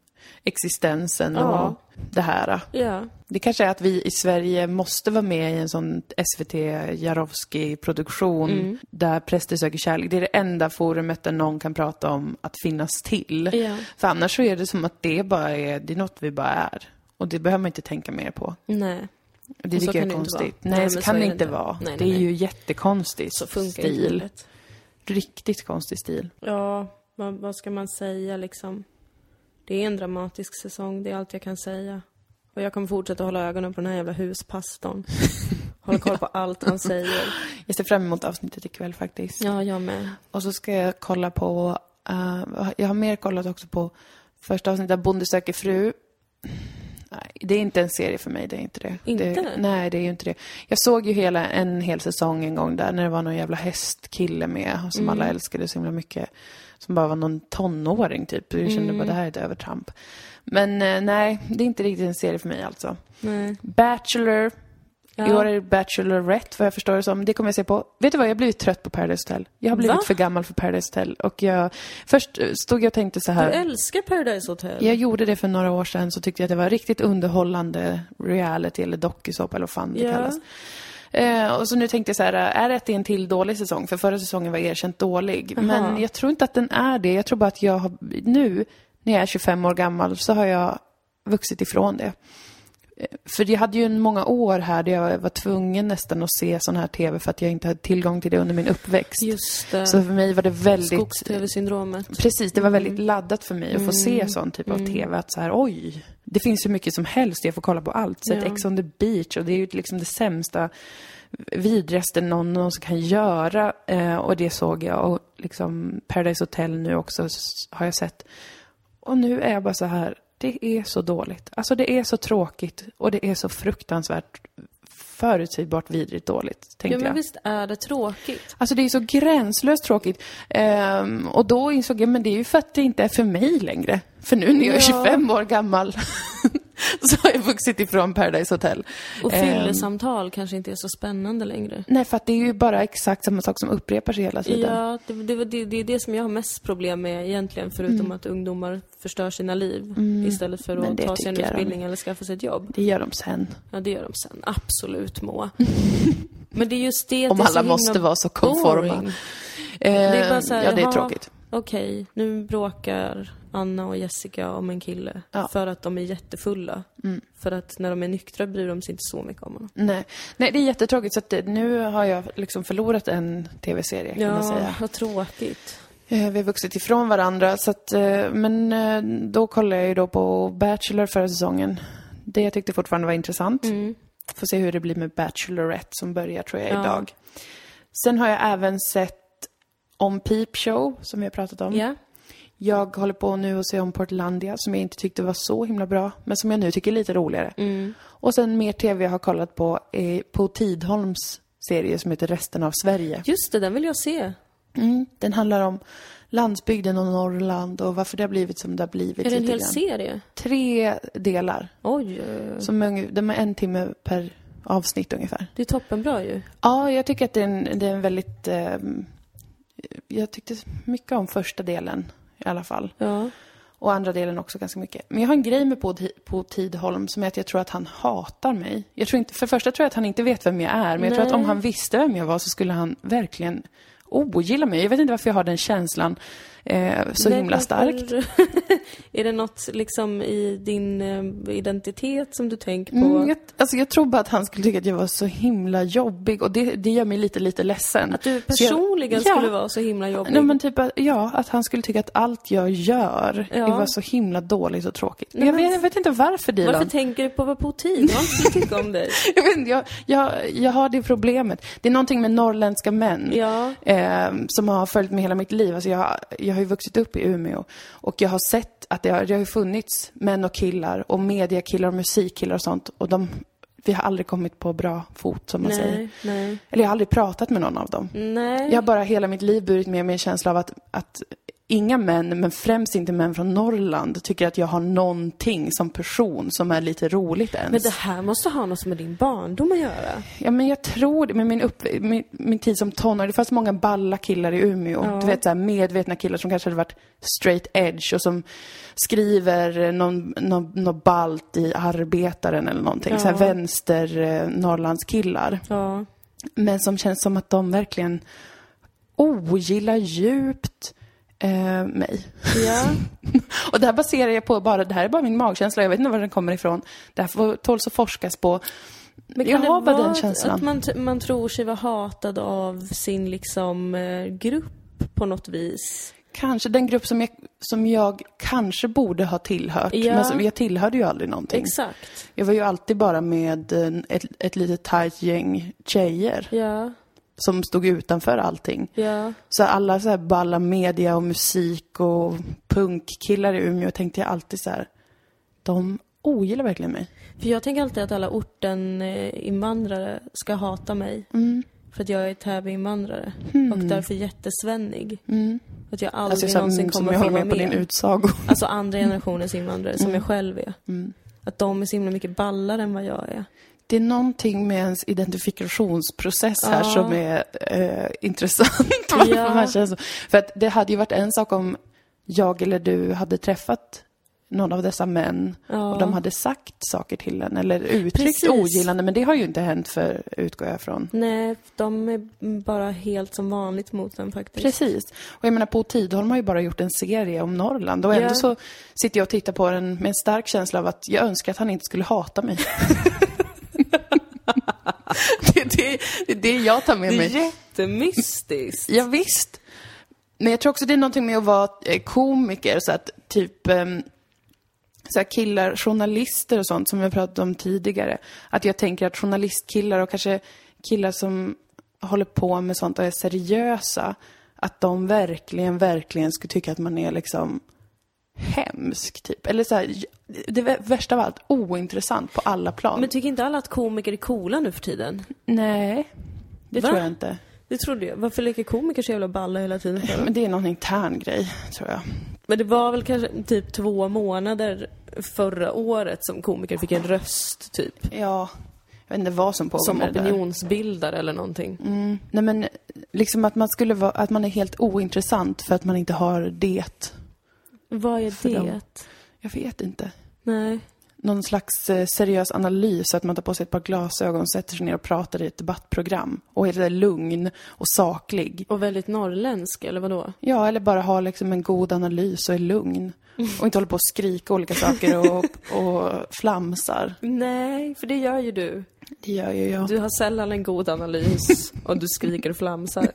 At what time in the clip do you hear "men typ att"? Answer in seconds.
250.42-250.90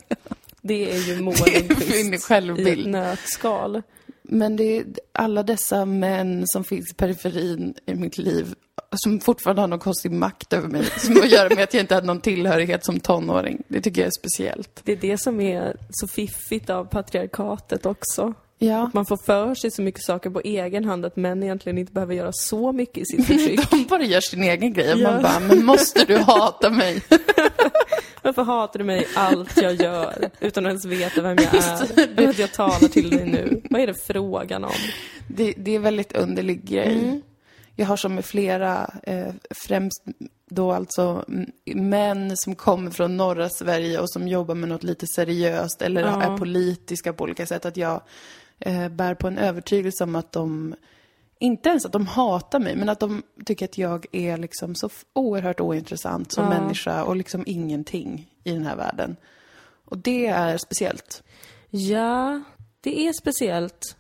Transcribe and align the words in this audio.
Det 0.62 0.92
är 0.92 0.98
ju 0.98 1.16
Lundqvist 1.16 2.32
i 2.60 2.70
ett 2.70 2.86
nötskal. 2.86 3.82
Men 4.28 4.56
det 4.56 4.78
är 4.78 4.86
alla 5.12 5.44
dessa 5.44 5.86
män 5.86 6.44
som 6.48 6.64
finns 6.64 6.92
i 6.92 6.96
periferin 6.96 7.74
i 7.86 7.96
mitt 7.96 8.18
liv 8.18 8.56
som 8.96 9.20
fortfarande 9.20 9.62
har 9.62 9.68
någon 9.68 9.80
konstig 9.80 10.12
makt 10.12 10.54
över 10.54 10.68
mig. 10.68 10.86
Som 10.98 11.16
har 11.16 11.24
att 11.24 11.32
göra 11.32 11.56
med 11.56 11.64
att 11.64 11.74
jag 11.74 11.82
inte 11.84 11.96
hade 11.96 12.08
någon 12.08 12.22
tillhörighet 12.22 12.86
som 12.86 13.00
tonåring. 13.00 13.64
Det 13.68 13.82
tycker 13.82 14.02
jag 14.02 14.08
är 14.08 14.20
speciellt. 14.20 14.82
Det 14.84 14.92
är 14.92 14.98
det 14.98 15.18
som 15.18 15.42
är 15.42 15.78
så 15.90 16.08
fiffigt 16.08 16.70
av 16.70 16.86
patriarkatet 16.86 17.86
också. 17.86 18.34
Ja. 18.58 18.90
Man 18.94 19.06
får 19.06 19.18
för 19.18 19.56
sig 19.56 19.72
så 19.72 19.82
mycket 19.82 20.04
saker 20.04 20.30
på 20.30 20.42
egen 20.42 20.86
hand 20.86 21.06
att 21.06 21.16
män 21.16 21.44
egentligen 21.44 21.78
inte 21.78 21.94
behöver 21.94 22.14
göra 22.14 22.32
så 22.34 22.72
mycket 22.72 22.98
i 22.98 23.06
sitt 23.06 23.28
förtryck. 23.28 23.70
De 23.70 23.84
bara 23.84 24.04
gör 24.04 24.22
sin 24.22 24.44
egen 24.44 24.74
grej. 24.74 24.94
Ja. 25.02 25.12
Man 25.12 25.22
bara, 25.24 25.40
men 25.40 25.66
måste 25.66 26.06
du 26.06 26.18
hata 26.18 26.70
mig? 26.70 27.02
Varför 28.22 28.44
hatar 28.44 28.80
du 28.80 28.86
mig 28.86 29.08
allt 29.16 29.58
jag 29.62 29.74
gör 29.74 30.30
utan 30.40 30.66
att 30.66 30.70
ens 30.70 30.86
veta 30.86 31.22
vem 31.22 31.38
jag 31.38 31.56
är? 31.56 32.24
Och 32.24 32.30
att 32.30 32.40
jag 32.40 32.52
talar 32.54 32.88
till 32.88 33.10
dig 33.10 33.26
nu. 33.26 33.62
Vad 33.70 33.82
är 33.82 33.88
det 33.88 33.94
frågan 34.08 34.64
om? 34.64 34.72
Det, 35.28 35.54
det 35.58 35.76
är 35.76 35.80
väldigt 35.80 36.16
underlig 36.16 36.66
grej. 36.66 37.22
Jag 37.76 37.86
har 37.86 37.98
som 37.98 38.16
med 38.16 38.26
flera, 38.26 38.92
eh, 39.04 39.28
främst 39.56 40.04
då 40.50 40.72
alltså 40.72 41.26
män 41.66 42.38
som 42.38 42.56
kommer 42.56 42.92
från 42.92 43.18
norra 43.18 43.50
Sverige 43.50 44.00
och 44.00 44.10
som 44.12 44.28
jobbar 44.28 44.56
med 44.56 44.70
något 44.70 44.84
lite 44.84 45.08
seriöst 45.08 45.82
eller 45.82 46.02
Ja. 46.02 46.22
är 46.22 46.38
politiska 46.38 47.14
på 47.14 47.24
olika 47.24 47.46
sätt. 47.46 47.66
Att 47.66 47.78
jag 47.78 48.02
eh, 48.60 48.90
bär 48.90 49.14
på 49.16 49.28
en 49.28 49.38
övertygelse 49.38 50.04
om 50.04 50.16
att 50.16 50.32
de, 50.32 50.76
inte 51.40 51.70
ens 51.70 51.86
att 51.86 51.92
de 51.92 52.08
hatar 52.08 52.60
mig, 52.60 52.76
men 52.76 52.90
att 52.90 53.00
de 53.00 53.24
tycker 53.46 53.66
att 53.66 53.78
jag 53.78 54.06
är 54.12 54.38
liksom 54.38 54.76
så 54.76 54.90
oerhört 55.14 55.60
ointressant 55.60 56.32
som 56.32 56.44
Ja. 56.44 56.50
människa 56.50 57.04
och 57.04 57.16
liksom 57.16 57.44
ingenting 57.48 58.32
i 58.44 58.52
den 58.52 58.66
här 58.66 58.76
världen. 58.76 59.16
Och 59.86 59.98
det 59.98 60.26
är 60.28 60.58
speciellt. 60.58 61.24
Ja, 61.70 62.42
det 62.82 63.08
är 63.08 63.14
speciellt. 63.14 63.96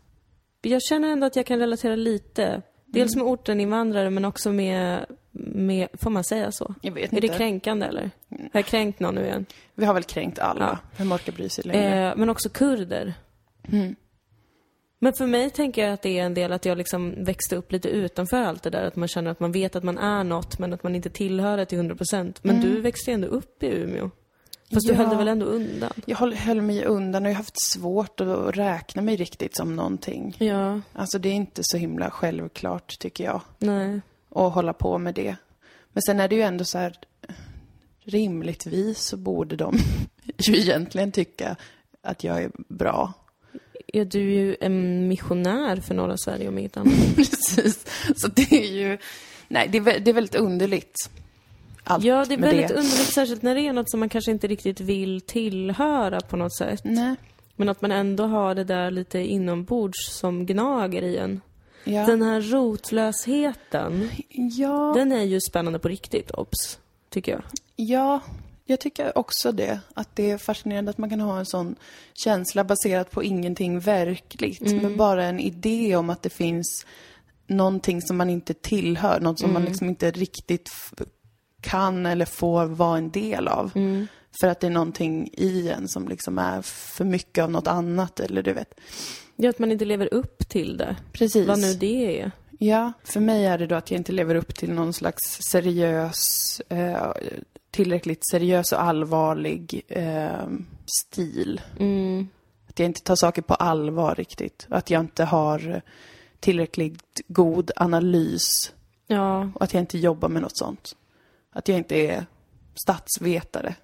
Jag 0.62 0.82
känner 0.82 1.08
ändå 1.10 1.28
att 1.28 1.36
jag 1.36 1.46
kan 1.46 1.60
relatera 1.60 1.96
lite. 1.96 2.62
Dels 2.86 3.16
med 3.16 3.26
orten-invandrare 3.26 4.10
men 4.10 4.26
också 4.26 4.52
med, 4.52 5.06
med, 5.32 5.88
får 5.94 6.10
man 6.10 6.24
säga 6.24 6.52
så? 6.52 6.76
Jag 6.82 6.92
vet 6.92 7.12
Är 7.14 7.16
inte. 7.18 7.28
det 7.28 7.38
kränkande 7.38 7.86
eller? 7.86 8.12
Har 8.30 8.50
jag 8.52 8.66
kränkt 8.66 9.00
någon 9.00 9.16
nu 9.16 9.26
igen? 9.26 9.46
Vi 9.76 9.86
har 9.86 9.94
väl 9.94 10.04
kränkt 10.04 10.40
alla. 10.40 10.80
Ja. 10.84 10.90
Vem 10.98 11.12
orkar 11.12 11.34
bry 11.34 11.50
sig 11.50 11.64
längre? 11.64 12.10
Eh, 12.10 12.16
men 12.18 12.30
också 12.30 12.50
kurder. 12.50 13.14
Mm. 13.72 13.96
Men 15.06 15.14
för 15.14 15.26
mig 15.28 15.50
tänker 15.50 15.84
jag 15.84 15.94
att 15.94 16.02
det 16.02 16.20
är 16.20 16.24
en 16.24 16.34
del 16.34 16.52
att 16.52 16.66
jag 16.66 16.78
liksom 16.78 17.24
växte 17.24 17.56
upp 17.56 17.72
lite 17.72 17.90
utanför 17.90 18.38
allt 18.42 18.64
det 18.64 18.70
där. 18.70 18.84
Att 18.84 18.96
man 18.96 19.08
känner 19.08 19.32
att 19.32 19.40
man 19.40 19.52
vet 19.52 19.76
att 19.76 19.84
man 19.84 19.98
är 19.98 20.24
något 20.24 20.60
men 20.60 20.74
att 20.74 20.84
man 20.84 20.96
inte 20.96 21.10
tillhör 21.10 21.58
det 21.58 21.66
till 21.66 21.80
100%. 21.80 22.36
Men 22.42 22.62
du 22.62 22.82
växte 22.82 23.12
ändå 23.12 23.28
upp 23.28 23.64
i 23.64 23.68
Umeå. 23.68 24.10
Fast 24.74 24.88
du 24.88 24.94
Mm. 24.94 25.02
Ja. 25.02 25.08
höll 25.08 25.10
dig 25.10 25.18
väl 25.18 25.28
ändå 25.28 25.46
undan? 25.46 25.90
Jag 26.06 26.18
höll, 26.18 26.34
höll 26.34 26.62
mig 26.62 26.86
undan 26.86 27.24
och 27.26 27.30
jag 27.30 27.34
har 27.36 27.38
haft 27.38 27.62
svårt 27.72 28.22
att 28.22 28.58
räkna 28.58 29.02
mig 29.02 29.16
riktigt 29.16 29.56
som 29.56 29.76
någonting. 29.76 30.36
Ja, 30.40 30.82
Alltså 30.94 31.20
det 31.20 31.30
är 31.30 31.34
inte 31.34 31.62
så 31.64 31.78
himla 31.78 32.12
självklart 32.12 33.00
tycker 33.00 33.24
jag. 33.24 33.42
nej. 33.60 34.02
Att 34.36 34.54
hålla 34.54 34.74
på 34.74 34.98
med 34.98 35.14
det. 35.16 35.36
Men 35.94 36.02
sen 36.02 36.20
är 36.20 36.28
det 36.28 36.36
ju 36.36 36.42
ändå 36.42 36.64
så 36.66 36.78
här, 36.78 36.94
rimligtvis 38.04 39.00
så 39.00 39.18
borde 39.18 39.56
de 39.56 39.78
ju 40.38 40.58
egentligen 40.58 41.12
tycka 41.12 41.56
att 42.02 42.24
jag 42.24 42.44
är 42.44 42.52
bra. 42.68 43.14
Ja, 43.86 44.06
du 44.06 44.20
är 44.20 44.40
ju 44.40 44.56
en 44.62 45.08
missionär 45.08 45.76
för 45.76 45.94
norra 45.94 46.18
Sverige 46.18 46.48
om 46.48 46.58
inget 46.58 46.78
annat. 46.78 46.94
Precis. 47.16 47.86
Så 48.16 48.28
det 48.28 48.52
är 48.52 48.72
ju, 48.72 48.98
nej 49.48 49.68
det 49.72 49.78
är, 49.78 50.00
det 50.00 50.12
är 50.12 50.14
väldigt 50.14 50.36
underligt. 50.36 51.10
Allt 51.84 52.04
Ja, 52.04 52.26
det 52.26 52.34
är 52.34 52.38
väldigt 52.38 52.68
det. 52.68 52.74
underligt, 52.74 53.14
särskilt 53.14 53.42
när 53.42 53.56
det 53.56 53.62
är 53.62 53.74
något 53.74 53.90
som 53.92 54.00
man 54.00 54.10
kanske 54.10 54.32
inte 54.32 54.48
riktigt 54.48 54.80
vill 54.80 55.22
tillhöra 55.22 56.22
på 56.22 56.38
något 56.38 56.58
sätt. 56.58 56.82
Nej. 56.84 57.16
Men 57.56 57.70
att 57.70 57.82
man 57.82 57.92
ändå 57.92 58.26
har 58.26 58.56
det 58.56 58.64
där 58.64 58.92
lite 58.92 59.20
inombords 59.20 60.10
som 60.10 60.46
gnager 60.46 61.02
i 61.02 61.18
en. 61.18 61.42
Ja. 61.84 62.06
Den 62.06 62.22
här 62.22 62.42
rotlösheten, 62.42 64.10
ja. 64.30 64.94
den 64.96 65.12
är 65.12 65.24
ju 65.24 65.40
spännande 65.42 65.80
på 65.80 65.88
riktigt, 65.88 66.32
obs. 66.32 66.80
Tycker 67.10 67.32
jag. 67.32 67.42
Ja, 67.76 68.20
jag 68.66 68.80
tycker 68.80 69.18
också 69.18 69.52
det. 69.52 69.80
Att 69.94 70.16
det 70.16 70.32
är 70.32 70.38
fascinerande 70.38 70.92
att 70.92 70.98
man 70.98 71.10
kan 71.10 71.20
ha 71.20 71.40
en 71.40 71.46
sån 71.46 71.76
känsla 72.14 72.64
baserat 72.64 73.12
på 73.12 73.24
ingenting 73.24 73.80
verkligt. 73.80 74.62
Men 74.82 74.98
bara 74.98 75.26
en 75.26 75.40
idé 75.40 75.96
om 75.96 76.10
att 76.10 76.22
det 76.22 76.30
finns 76.30 76.86
någonting 77.48 78.02
som 78.02 78.18
man 78.18 78.30
inte 78.30 78.54
tillhör. 78.54 79.20
Något 79.20 79.40
som 79.40 79.54
man 79.54 79.66
liksom 79.66 79.90
inte 79.90 80.12
riktigt 80.12 80.70
kan 81.62 82.06
eller 82.06 82.26
får 82.26 82.66
vara 82.66 82.98
en 82.98 83.12
del 83.12 83.48
av. 83.48 83.72
För 84.40 84.48
att 84.48 84.60
det 84.60 84.68
är 84.68 84.72
någonting 84.72 85.30
i 85.34 85.70
en 85.70 85.88
som 85.88 86.08
liksom 86.08 86.38
är 86.38 86.62
för 86.62 87.06
mycket 87.06 87.44
av 87.44 87.52
något 87.52 87.68
annat 87.68 88.20
eller 88.20 88.44
du 88.44 88.54
vet. 88.54 88.80
Ja, 89.36 89.50
att 89.50 89.60
man 89.60 89.72
inte 89.72 89.86
lever 89.86 90.14
upp 90.14 90.50
till 90.50 90.78
det. 90.78 90.96
Precis. 91.12 91.48
Vad 91.48 91.60
nu 91.60 91.74
det 91.74 92.22
är. 92.22 92.32
Ja, 92.60 92.94
för 93.04 93.20
mig 93.20 93.46
är 93.46 93.58
det 93.58 93.68
då 93.68 93.76
att 93.76 93.92
jag 93.92 94.00
inte 94.00 94.12
lever 94.12 94.36
upp 94.36 94.56
till 94.56 94.74
någon 94.74 94.94
slags 94.94 95.40
seriös, 95.52 96.62
eh, 96.70 97.12
tillräckligt 97.76 98.28
seriös 98.32 98.72
och 98.72 98.82
allvarlig 98.82 99.82
eh, 99.88 100.48
stil. 101.02 101.62
Mm. 101.80 102.28
Att 102.70 102.80
jag 102.80 102.86
inte 102.86 103.02
tar 103.02 103.16
saker 103.16 103.42
på 103.42 103.54
allvar 103.54 104.16
riktigt. 104.16 104.68
Att 104.70 104.90
jag 104.90 105.00
inte 105.00 105.24
har 105.24 105.82
tillräckligt 106.40 107.22
god 107.28 107.72
analys 107.76 108.74
Ja, 109.08 109.50
och 109.56 109.62
att 109.62 109.74
jag 109.74 109.82
inte 109.82 109.98
jobbar 109.98 110.30
med 110.30 110.42
något 110.42 110.58
sånt. 110.58 110.96
Att 111.52 111.68
jag 111.68 111.78
inte 111.78 111.96
är 111.96 112.26
statsvetare. 112.76 113.76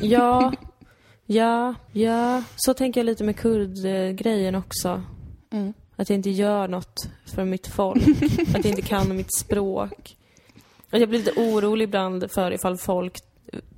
ja, 0.00 0.52
ja, 1.26 1.74
ja. 1.92 2.42
Så 2.56 2.74
tänker 2.74 3.00
jag 3.00 3.06
lite 3.06 3.24
med 3.24 3.36
kurdgrejen 3.36 4.54
också. 4.54 5.02
Mm. 5.50 5.74
Att 5.96 6.10
jag 6.10 6.16
inte 6.16 6.30
gör 6.30 6.68
något 6.68 7.08
för 7.26 7.44
mitt 7.44 7.66
folk. 7.66 8.02
att 8.54 8.64
jag 8.64 8.66
inte 8.66 8.82
kan 8.82 9.16
mitt 9.16 9.38
språk. 9.38 10.16
Att 10.96 11.00
jag 11.00 11.08
blir 11.08 11.18
lite 11.18 11.40
orolig 11.40 11.84
ibland 11.84 12.30
för 12.30 12.50
ifall 12.52 12.76
folk 12.78 13.16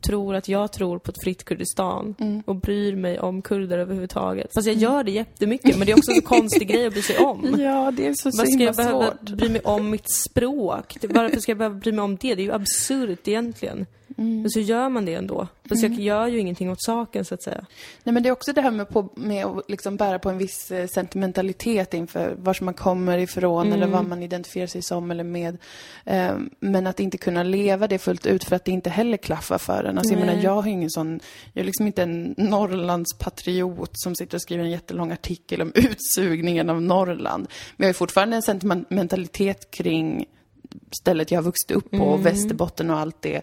tror 0.00 0.34
att 0.34 0.48
jag 0.48 0.72
tror 0.72 0.98
på 0.98 1.10
ett 1.10 1.22
fritt 1.24 1.44
Kurdistan 1.44 2.14
Mm. 2.20 2.42
och 2.46 2.56
bryr 2.56 2.96
mig 2.96 3.20
om 3.20 3.42
kurder 3.42 3.78
överhuvudtaget. 3.78 4.54
Fast 4.54 4.66
jag 4.66 4.76
gör 4.76 5.04
det 5.04 5.10
jättemycket, 5.10 5.78
men 5.78 5.86
det 5.86 5.92
är 5.92 5.96
också 5.98 6.10
en 6.12 6.22
konstig 6.22 6.68
grej 6.68 6.86
att 6.86 6.92
bry 6.92 7.02
sig 7.02 7.18
om. 7.18 7.54
Ja, 7.58 7.90
det 7.96 8.06
är 8.06 8.14
så, 8.14 8.30
Varför 8.38 8.52
ska 8.52 8.62
jag 8.64 8.76
behöva 8.76 9.06
svårt. 9.06 9.20
bry 9.30 9.48
mig 9.48 9.60
om 9.64 9.90
mitt 9.90 10.10
språk? 10.10 10.96
Varför 11.08 11.40
ska 11.40 11.50
jag 11.50 11.58
behöva 11.58 11.74
bry 11.76 11.92
mig 11.92 12.02
om 12.02 12.16
det? 12.16 12.34
Det 12.34 12.42
är 12.42 12.44
ju 12.44 12.52
absurt 12.52 13.28
egentligen. 13.28 13.86
Mm. 14.18 14.40
Men 14.40 14.50
så 14.50 14.60
gör 14.60 14.88
man 14.88 15.04
det 15.04 15.14
ändå. 15.14 15.48
Fast 15.68 15.82
jag 15.82 15.92
gör 15.92 16.26
ju 16.26 16.38
ingenting 16.38 16.70
åt 16.70 16.82
saken 16.82 17.24
så 17.24 17.34
att 17.34 17.42
säga. 17.42 17.66
Nej, 18.04 18.12
men 18.12 18.22
det 18.22 18.28
är 18.28 18.32
också 18.32 18.52
det 18.52 18.60
här 18.60 18.70
med, 18.70 18.88
på, 18.88 19.08
med 19.14 19.46
att 19.46 19.70
liksom 19.70 19.96
bära 19.96 20.18
på 20.18 20.30
en 20.30 20.38
viss 20.38 20.70
eh, 20.70 20.86
sentimentalitet 20.86 21.94
inför 21.94 22.34
var 22.38 22.64
man 22.64 22.74
kommer 22.74 23.18
ifrån 23.18 23.72
eller 23.72 23.86
vad 23.86 24.08
man 24.08 24.22
identifierar 24.22 24.66
sig 24.66 24.82
som 24.82 25.10
eller 25.10 25.24
med. 25.24 25.58
Eh, 26.04 26.36
men 26.60 26.86
att 26.86 27.00
inte 27.00 27.18
kunna 27.18 27.42
leva 27.42 27.88
det 27.88 27.98
fullt 27.98 28.26
ut 28.26 28.44
för 28.44 28.56
att 28.56 28.64
det 28.64 28.72
inte 28.72 28.90
heller 28.90 29.16
klaffar 29.16 29.58
för 29.58 29.84
en. 29.84 29.98
Alltså, 29.98 30.14
jag 30.14 30.20
menar, 30.20 30.42
jag 30.42 30.62
har 30.62 30.70
ingen 30.70 30.90
sån, 30.90 31.20
jag 31.52 31.62
är 31.62 31.66
liksom 31.66 31.86
inte 31.86 32.02
en 32.02 32.34
Norrlandspatriot 32.38 33.90
som 33.92 34.14
sitter 34.14 34.36
och 34.36 34.42
skriver 34.42 34.64
en 34.64 34.70
jättelång 34.70 35.12
artikel 35.12 35.62
om 35.62 35.72
utsugningen 35.74 36.70
av 36.70 36.82
Norrland. 36.82 37.46
Men 37.76 37.86
jag 37.86 37.88
har 37.88 37.98
fortfarande 37.98 38.36
en 38.36 38.42
sentimentalitet 38.42 39.70
kring 39.70 40.26
stället 40.96 41.30
jag 41.30 41.38
har 41.38 41.44
vuxit 41.44 41.70
upp 41.70 41.90
på, 41.90 42.04
och 42.04 42.26
Västerbotten 42.26 42.90
och 42.90 42.98
allt 42.98 43.22
det. 43.22 43.42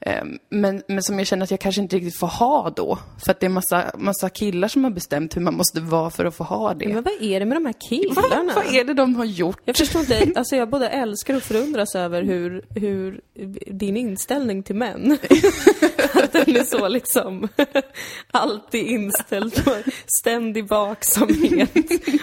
Ehm, 0.00 0.38
Men, 0.48 0.82
men 0.88 1.02
som 1.02 1.18
jag 1.18 1.26
känner 1.26 1.44
att 1.44 1.50
jag 1.50 1.60
kanske 1.60 1.80
inte 1.80 1.96
riktigt 1.96 2.18
får 2.18 2.26
ha 2.26 2.70
då. 2.70 2.98
För 3.24 3.30
att 3.30 3.40
det 3.40 3.46
är 3.46 3.50
massa, 3.50 3.84
massa 3.98 4.28
killar 4.28 4.68
som 4.68 4.84
har 4.84 4.90
bestämt 4.90 5.36
hur 5.36 5.40
man 5.40 5.54
måste 5.54 5.80
vara 5.80 6.10
för 6.10 6.24
att 6.24 6.34
få 6.34 6.44
ha 6.44 6.74
det. 6.74 6.88
Men 6.88 7.02
vad 7.02 7.22
är 7.22 7.40
det 7.40 7.46
med 7.46 7.56
de 7.56 7.66
här 7.66 7.74
killarna? 7.88 8.52
vad 8.56 8.74
är 8.74 8.84
det 8.84 8.94
de 8.94 9.14
har 9.14 9.24
gjort? 9.24 9.60
Jag 9.64 9.76
förstår 9.76 10.00
inte, 10.00 10.32
alltså 10.36 10.56
jag 10.56 10.70
både 10.70 10.88
älskar 10.88 11.36
och 11.36 11.42
förundras 11.42 11.94
över 11.94 12.22
hur, 12.22 12.64
hur 12.74 13.20
din 13.66 13.96
inställning 13.96 14.62
till 14.62 14.76
män, 14.76 15.18
att 16.14 16.32
den 16.32 16.56
är 16.56 16.64
så 16.64 16.88
liksom 16.88 17.48
alltid 18.30 18.86
inställd 18.86 19.64
på 19.64 19.76
ständig 20.20 20.68
vaksamhet 20.68 21.70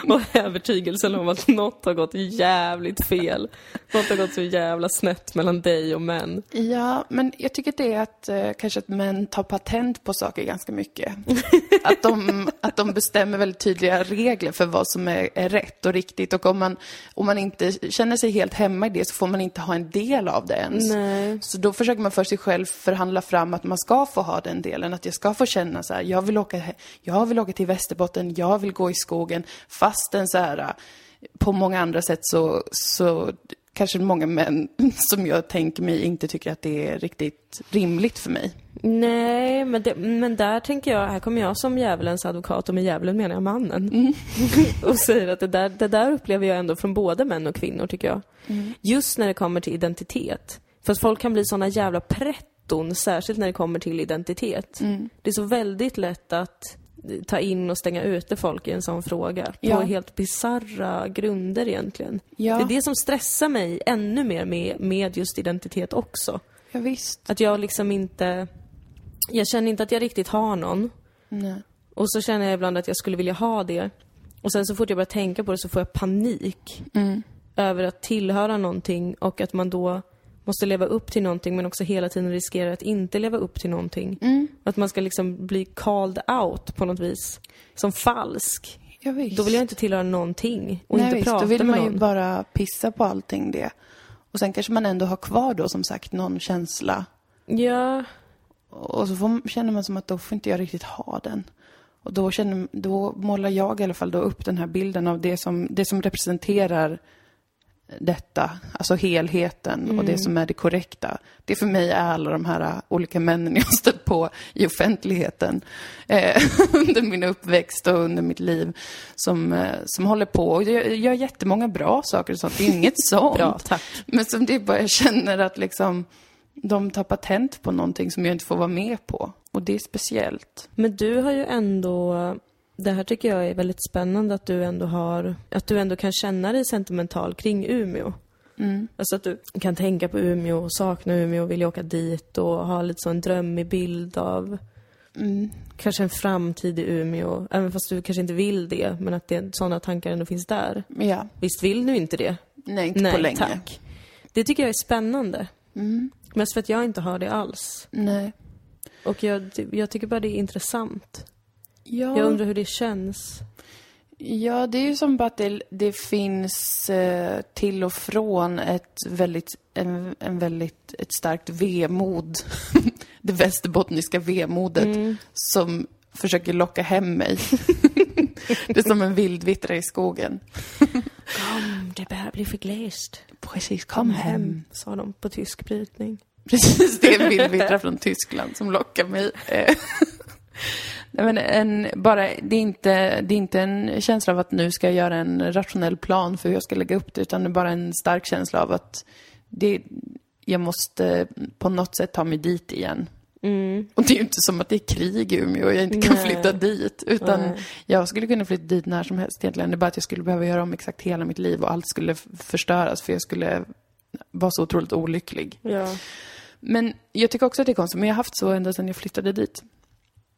och 0.08 0.22
övertygelsen 0.34 1.16
om 1.16 1.28
att 1.28 1.48
något 1.48 1.86
har 1.86 1.94
gått 1.94 2.14
jävligt 2.14 3.06
fel. 3.06 3.50
Något 3.94 4.10
har 4.10 4.16
gått 4.16 4.34
så 4.34 4.42
jävla 4.64 4.89
snett 4.89 5.36
mellan 5.36 5.61
dig 5.61 5.95
och 5.95 6.01
män. 6.01 6.43
Ja, 6.51 7.05
men 7.09 7.32
jag 7.38 7.53
tycker 7.53 7.74
det 7.78 7.93
är 7.93 8.01
att 8.01 8.30
eh, 8.30 8.51
kanske 8.57 8.80
att 8.80 8.88
män 8.88 9.28
tar 9.28 9.43
patent 9.43 10.03
på 10.03 10.14
saker 10.14 10.43
ganska 10.43 10.72
mycket. 10.72 11.14
att, 11.84 12.03
de, 12.03 12.49
att 12.61 12.76
de 12.76 12.93
bestämmer 12.93 13.38
väldigt 13.38 13.59
tydliga 13.59 14.03
regler 14.03 14.51
för 14.51 14.66
vad 14.66 14.88
som 14.88 15.07
är, 15.07 15.30
är 15.36 15.49
rätt 15.49 15.86
och 15.86 15.93
riktigt. 15.93 16.34
Och 16.34 16.45
om 16.45 16.59
man, 16.59 16.78
om 17.14 17.26
man 17.26 17.38
inte 17.38 17.72
känner 17.72 18.18
sig 18.18 18.32
helt 18.32 18.53
hemma 18.53 18.88
i 18.88 18.89
det 18.89 19.07
så 19.07 19.14
får 19.14 19.28
man 19.28 19.41
inte 19.41 19.61
ha 19.61 19.76
en 19.76 19.89
del 19.89 20.28
av 20.28 20.45
det 20.45 20.55
ens. 20.55 20.89
Nej. 20.89 21.39
Så 21.41 21.57
då 21.57 21.74
försöker 21.74 22.01
man 22.01 22.11
för 22.11 22.24
sig 22.24 22.38
själv 22.38 22.66
förhandla 22.66 23.22
fram 23.22 23.53
att 23.53 23.64
man 23.64 23.78
ska 23.78 24.05
få 24.05 24.22
ha 24.22 24.39
den 24.39 24.61
delen. 24.61 24.93
Att 24.93 25.05
jag 25.05 25.14
ska 25.14 25.34
få 25.34 25.45
känna 25.45 25.84
så 25.84 25.93
här, 25.93 26.01
jag 26.01 26.22
vill 26.22 26.38
åka, 26.38 26.61
jag 27.01 27.26
vill 27.26 27.39
åka 27.39 27.53
till 27.53 27.68
Västerbotten, 27.68 28.34
jag 28.38 28.59
vill 28.59 28.74
gå 28.74 28.91
i 28.91 28.93
skogen. 28.93 29.43
Fastän 29.68 30.28
så 30.28 30.38
här, 30.38 30.74
på 31.39 31.51
många 31.51 31.80
andra 31.80 32.01
sätt 32.01 32.20
så, 32.22 32.64
så 32.72 33.32
kanske 33.74 34.00
många 34.00 34.26
män 34.26 34.68
som 34.96 35.28
jag 35.28 35.48
tänker 35.48 35.84
mig 35.84 36.04
inte 36.04 36.28
tycker 36.28 36.52
att 36.52 36.62
det 36.62 36.88
är 36.88 37.00
riktigt 37.00 37.62
rimligt 37.70 38.20
för 38.20 38.30
mig. 38.30 38.54
Nej, 38.82 39.66
men, 39.66 39.82
det, 39.82 39.96
men 39.96 40.36
där 40.36 40.60
tänker 40.60 40.92
jag, 40.92 41.08
här 41.08 41.20
kommer 41.20 41.42
jag 41.42 41.58
som 41.58 41.78
djävulens 41.78 42.26
advokat, 42.26 42.70
och 42.70 42.76
med 42.76 42.84
djävulen 42.84 43.18
menar 43.18 43.36
jag 43.36 43.44
mannen. 43.44 43.90
Mm. 43.90 44.14
och 44.84 45.00
säger 45.00 45.28
att 45.28 45.40
det 45.40 45.48
där, 45.48 45.70
det 45.70 45.88
där 45.88 46.12
upplever 46.12 46.48
jag 46.48 46.58
ändå 46.58 46.76
från 46.76 46.94
både 46.94 47.26
män 47.26 47.48
och 47.48 47.56
kvinnor, 47.56 47.88
tycker 47.88 48.08
jag. 48.08 48.22
Mm. 48.48 48.74
Just 48.82 49.18
när 49.18 49.28
det 49.28 49.34
kommer 49.34 49.62
till 49.62 49.74
identitet. 49.74 50.60
För 50.86 50.94
att 50.94 51.00
folk 51.00 51.20
kan 51.20 51.34
bli 51.34 51.46
såna 51.46 51.68
jävla 51.68 52.00
pretton, 52.00 52.96
särskilt 52.96 53.40
när 53.40 53.48
det 53.48 53.54
kommer 53.54 53.80
till 53.80 54.00
identitet. 54.00 54.82
Mm. 54.82 55.10
Det 55.22 55.30
är 55.30 55.34
så 55.34 55.44
väldigt 55.44 55.98
lätt 55.98 56.34
att 56.34 56.78
ta 57.28 57.39
in 57.39 57.70
och 57.70 57.78
stänga 57.78 58.04
ute 58.04 58.36
folk 58.36 58.68
i 58.68 58.72
en 58.72 58.82
sån 58.82 59.04
fråga. 59.04 59.54
Ja. 59.60 59.76
På 59.76 59.82
helt 59.82 60.16
bizarra 60.16 61.08
grunder 61.08 61.68
egentligen. 61.68 62.20
Ja. 62.38 62.58
Det 62.58 62.64
är 62.64 62.76
det 62.76 62.82
som 62.82 62.95
stressar 62.95 63.49
mig 63.49 63.80
ännu 63.86 64.24
mer 64.24 64.45
med, 64.45 64.80
med 64.80 65.18
just 65.18 65.39
identitet 65.39 65.93
också. 65.93 66.39
Ja, 66.72 66.80
visst. 66.80 67.30
Att 67.30 67.39
jag 67.39 67.60
liksom 67.60 67.91
inte... 67.91 68.47
Jag 69.32 69.47
känner 69.47 69.70
inte 69.70 69.84
att 69.84 69.91
jag 69.91 70.01
riktigt 70.01 70.28
har 70.28 70.56
någon. 70.56 70.89
Nej. 71.30 71.56
Och 71.95 72.12
så 72.12 72.22
känner 72.22 72.45
jag 72.45 72.54
ibland 72.54 72.78
att 72.78 72.88
jag 72.88 72.97
skulle 72.97 73.18
vilja 73.18 73.34
ha 73.34 73.64
det. 73.64 73.89
Och 74.41 74.51
sen 74.51 74.66
så 74.66 74.76
fort 74.76 74.89
jag 74.89 74.97
börjar 74.97 75.06
tänka 75.06 75.43
på 75.43 75.51
det 75.51 75.58
så 75.58 75.70
får 75.70 75.80
jag 75.80 75.93
panik. 75.93 76.84
Över 77.56 77.84
att 77.84 78.01
tillhöra 78.01 78.58
någonting 78.58 79.16
och 79.20 79.41
att 79.41 79.54
man 79.54 79.70
då 79.70 80.01
måste 80.44 80.66
leva 80.66 80.86
upp 80.86 81.12
till 81.12 81.24
någonting 81.24 81.56
men 81.56 81.66
också 81.66 81.84
hela 81.84 82.10
tiden 82.10 82.32
riskerar 82.32 82.72
att 82.72 82.82
inte 82.82 83.20
leva 83.20 83.38
upp 83.38 83.60
till 83.60 83.70
någonting. 83.70 84.20
Att 84.64 84.78
man 84.78 84.89
ska 84.89 85.02
liksom 85.02 85.48
bli 85.48 85.66
called 85.66 86.20
out 86.41 86.76
på 86.76 86.86
något 86.86 87.00
vis. 87.00 87.39
Som 87.76 87.91
falsk. 87.91 88.80
Ja, 89.00 89.12
visst. 89.12 89.38
Då 89.38 89.44
vill 89.44 89.54
jag 89.54 89.62
inte 89.64 89.76
tillhöra 89.76 90.04
någonting 90.04 90.84
och 90.88 90.98
Nej, 90.98 91.06
inte 91.06 91.16
visst. 91.16 91.26
prata 91.28 91.39
Då 91.39 91.50
vill 91.50 91.58
med 91.64 91.68
man 91.68 91.80
någon. 91.80 91.94
ju 91.94 92.00
bara 92.00 92.44
pissa 92.44 92.91
på 92.91 93.04
allting 93.04 93.52
det. 93.52 93.70
Och 94.32 94.39
sen 94.39 94.54
kanske 94.54 94.72
man 94.74 94.86
ändå 94.86 95.06
har 95.06 95.18
kvar 95.18 95.54
då 95.54 95.70
som 95.70 95.84
sagt 95.84 96.12
någon 96.12 96.39
känsla. 96.39 97.06
Ja, 97.46 98.04
Och 98.70 99.08
så 99.08 99.16
får, 99.16 99.50
känner 99.50 99.72
man 99.72 99.84
som 99.84 99.98
att 99.98 100.08
då 100.08 100.18
får 100.18 100.36
inte 100.36 100.50
jag 100.50 100.60
riktigt 100.60 100.84
ha 100.84 101.20
den. 101.24 101.44
Och 102.04 102.14
då, 102.14 102.32
känner, 102.32 102.68
då 102.72 103.14
målar 103.18 103.50
jag 103.50 103.80
i 103.80 103.84
alla 103.84 103.94
fall 103.94 104.12
då 104.12 104.20
upp 104.20 104.46
den 104.46 104.58
här 104.58 104.68
bilden 104.68 105.08
av 105.08 105.22
det 105.22 105.38
som, 105.38 105.68
det 105.70 105.86
som 105.86 106.02
representerar 106.02 107.00
detta, 108.00 108.52
alltså 108.72 108.96
helheten 108.96 110.00
och 110.00 110.06
det 110.06 110.18
som 110.18 110.38
är 110.38 110.46
det 110.46 110.54
korrekta. 110.54 111.18
Det 111.46 111.56
för 111.56 111.66
mig 111.66 111.89
är 111.91 112.12
alla 112.12 112.32
de 112.32 112.46
här 112.46 112.82
olika 112.88 113.20
männen 113.20 113.56
jag 113.56 113.74
stött 113.74 114.06
på 114.06 114.30
i 114.54 114.66
offentligheten 114.66 115.62
eh, 116.08 116.41
under 116.74 117.02
min 117.02 117.24
uppväxt 117.24 117.88
och 117.88 118.00
under 118.00 118.22
mitt 118.22 118.39
liv 118.39 118.78
som, 119.16 119.54
eh, 119.54 119.76
som 119.86 120.06
håller 120.06 120.26
på 120.26 120.50
och 120.50 120.64
gör, 120.64 120.82
gör 120.82 121.14
jättemånga 121.14 121.68
bra 121.68 122.02
saker 122.06 122.34
och 122.34 122.39
sånt. 122.39 122.58
Det 122.58 122.68
är 122.68 122.72
inget 122.72 122.94
sånt. 123.10 123.38
bra. 123.38 123.60
Men 124.06 124.26
som 124.26 124.46
det 124.46 124.56
är 124.56 124.60
bara 124.60 124.80
jag 124.80 124.89
känner 124.89 125.38
att 125.38 125.58
liksom 125.58 126.06
de 126.54 126.91
tar 126.91 127.04
patent 127.04 127.62
på 127.62 127.72
någonting 127.72 128.12
som 128.12 128.26
jag 128.26 128.36
inte 128.36 128.46
får 128.46 128.56
vara 128.56 128.68
med 128.68 129.08
på. 129.08 129.34
Och 129.52 129.62
det 129.62 129.76
är 129.76 129.80
speciellt. 129.80 130.70
Men 130.76 130.96
du 130.96 131.22
har 131.22 131.32
ju 131.32 131.46
ändå, 131.46 132.36
det 132.76 132.92
här 132.92 133.04
tycker 133.04 133.30
jag 133.30 133.48
är 133.48 133.54
väldigt 133.56 133.84
spännande 133.90 134.36
att 134.36 134.46
du 134.46 134.64
ändå 134.64 134.86
har, 134.86 135.36
att 135.50 135.68
du 135.68 135.80
ändå 135.80 135.96
kan 135.96 136.12
känna 136.12 136.52
dig 136.54 136.66
sentimental 136.66 137.34
kring 137.34 137.66
Umeå. 137.68 138.14
Alltså 138.98 139.16
att 139.16 139.24
du 139.24 139.38
kan 139.62 139.76
tänka 139.76 140.08
på 140.08 140.20
Umeå, 140.20 140.70
sakna 140.70 141.16
Umeå, 141.16 141.46
vilja 141.46 141.68
åka 141.68 141.84
dit 141.84 142.38
och 142.38 142.68
ha 142.68 142.82
lite 142.82 143.00
så 143.02 143.10
en 143.10 143.22
drömmig 143.22 143.68
bild 143.68 144.18
av 144.18 144.58
kanske 145.78 146.04
en 146.04 146.10
framtid 146.10 146.80
i 146.80 146.84
Umeå. 146.84 147.48
Även 147.52 147.72
fast 147.72 147.90
du 147.90 148.02
kanske 148.02 148.22
inte 148.22 148.34
vill 148.34 148.70
det, 148.70 148.98
men 149.00 149.14
att 149.14 149.28
det, 149.28 149.56
sådana 149.56 149.80
tankar 149.80 150.12
ändå 150.12 150.26
finns 150.26 150.46
där. 150.46 150.84
Ja, 151.00 151.28
Visst 151.40 151.64
vill 151.64 151.86
du 151.86 151.96
inte 151.96 152.18
det? 152.18 152.38
nej, 152.56 152.88
inte 152.88 153.02
Nej, 153.02 153.12
på 153.12 153.18
länge. 153.18 153.38
tack. 153.38 153.80
Det 154.34 154.44
tycker 154.44 154.64
jag 154.64 154.70
är 154.70 154.84
spännande. 154.86 155.48
Mest 156.36 156.54
för 156.54 156.60
att 156.60 156.70
jag 156.70 156.84
inte 156.84 157.02
har 157.02 157.20
det 157.20 157.32
alls. 157.32 157.88
Nej. 157.92 158.32
Och 159.06 159.24
jag, 159.24 159.50
jag 159.72 159.90
tycker 159.90 160.08
bara 160.08 160.20
det 160.20 160.28
är 160.28 160.36
intressant. 160.40 161.26
Ja, 161.84 162.18
Jag 162.18 162.26
undrar 162.26 162.46
hur 162.46 162.54
det 162.54 162.68
känns. 162.68 163.40
ja, 164.18 164.68
det 164.68 164.78
är 164.78 164.82
ju 164.82 164.96
som 164.96 165.22
att 165.22 165.38
det, 165.38 165.62
det 165.70 165.92
finns 165.98 166.90
eh, 166.90 167.42
till 167.54 167.84
och 167.84 167.94
från 167.94 168.60
ett 168.60 168.96
väldigt, 169.10 169.56
en, 169.74 170.16
en 170.20 170.40
väldigt, 170.40 170.96
ett 171.00 171.14
starkt 171.14 171.50
vemod. 171.50 172.38
det 173.22 173.34
västerbottniska 173.34 174.20
vemodet 174.20 174.86
Mm. 174.86 175.18
som 175.34 175.88
försöker 176.14 176.54
locka 176.54 176.82
hem 176.82 177.14
mig. 177.14 177.38
det 178.68 178.78
är 178.78 178.88
som 178.88 179.02
en 179.02 179.16
vildvittra 179.16 179.76
i 179.76 179.82
skogen. 179.82 180.40
Kom, 180.80 181.94
det 181.96 182.10
börjar 182.10 182.32
bli 182.34 182.46
för 182.46 182.58
glest. 182.58 183.22
Precis, 183.40 183.86
kom 183.86 184.10
hem. 184.10 184.64
sa 184.72 184.96
de 184.96 185.14
på 185.14 185.30
tysk 185.30 185.66
brytning. 185.66 186.18
Precis, 186.50 187.00
det 187.00 187.16
är 187.16 187.20
en 187.20 187.30
vildvittra 187.38 187.80
från 187.80 187.98
Tyskland 187.98 188.58
som 188.58 188.72
lockar 188.72 189.06
mig. 189.08 189.32
Nej, 191.12 191.26
men 191.26 191.38
en, 191.38 191.88
bara, 191.95 192.30
det, 192.41 192.56
är 192.56 192.60
inte, 192.60 193.22
det 193.22 193.36
är 193.36 193.38
inte 193.38 193.62
en 193.62 194.01
känsla 194.01 194.34
av 194.34 194.39
att 194.39 194.51
nu 194.51 194.72
ska 194.72 194.88
jag 194.88 194.95
göra 194.95 195.16
en 195.16 195.54
rationell 195.54 195.97
plan 195.97 196.38
för 196.38 196.49
hur 196.49 196.54
jag 196.54 196.64
ska 196.64 196.76
lägga 196.76 196.95
upp 196.95 197.14
det, 197.14 197.22
utan 197.22 197.43
det 197.43 197.49
är 197.49 197.51
bara 197.51 197.72
en 197.72 197.93
stark 197.93 198.26
känsla 198.26 198.64
av 198.64 198.72
att 198.72 199.06
det, 199.49 199.82
jag 200.45 200.62
måste 200.62 201.28
på 201.58 201.70
något 201.70 201.97
sätt 201.97 202.14
ta 202.14 202.24
mig 202.24 202.38
dit 202.38 202.72
igen. 202.72 203.08
Och 203.93 204.04
det 204.04 204.14
är 204.14 204.16
ju 204.16 204.22
inte 204.22 204.36
som 204.38 204.62
att 204.62 204.70
det 204.70 204.76
är 204.76 204.95
krig 204.95 205.34
i 205.34 205.38
Umeå 205.38 205.66
och 205.66 205.76
jag 205.76 205.84
inte 205.84 206.08
kan 206.08 206.16
Nej. 206.16 206.26
flytta 206.26 206.51
dit. 206.51 207.04
Utan 207.08 207.41
Nej. 207.41 207.60
jag 207.86 208.08
skulle 208.08 208.28
kunna 208.28 208.45
flytta 208.45 208.64
dit 208.64 208.86
när 208.86 209.04
som 209.04 209.18
helst 209.18 209.43
egentligen. 209.43 209.70
Det 209.70 209.76
är 209.76 209.78
bara 209.78 209.88
att 209.88 209.97
jag 209.97 210.04
skulle 210.04 210.24
behöva 210.24 210.45
göra 210.45 210.64
om 210.64 210.74
exakt 210.74 211.01
hela 211.01 211.26
mitt 211.26 211.39
liv 211.39 211.62
och 211.62 211.72
allt 211.72 211.88
skulle 211.88 212.16
förstöras 212.38 213.01
för 213.01 213.14
jag 213.14 213.22
skulle 213.22 213.64
vara 214.32 214.51
så 214.51 214.64
otroligt 214.64 214.93
olycklig. 214.93 215.60
Ja. 215.62 215.95
Men 216.60 216.93
jag 217.12 217.30
tycker 217.32 217.45
också 217.45 217.62
att 217.62 217.66
det 217.66 217.72
är 217.72 217.76
konstigt, 217.76 217.99
men 217.99 218.08
jag 218.08 218.14
har 218.14 218.18
haft 218.18 218.38
så 218.38 218.51
ända 218.51 218.74
sedan 218.74 218.88
jag 218.88 218.95
flyttade 218.95 219.32
dit. 219.32 219.64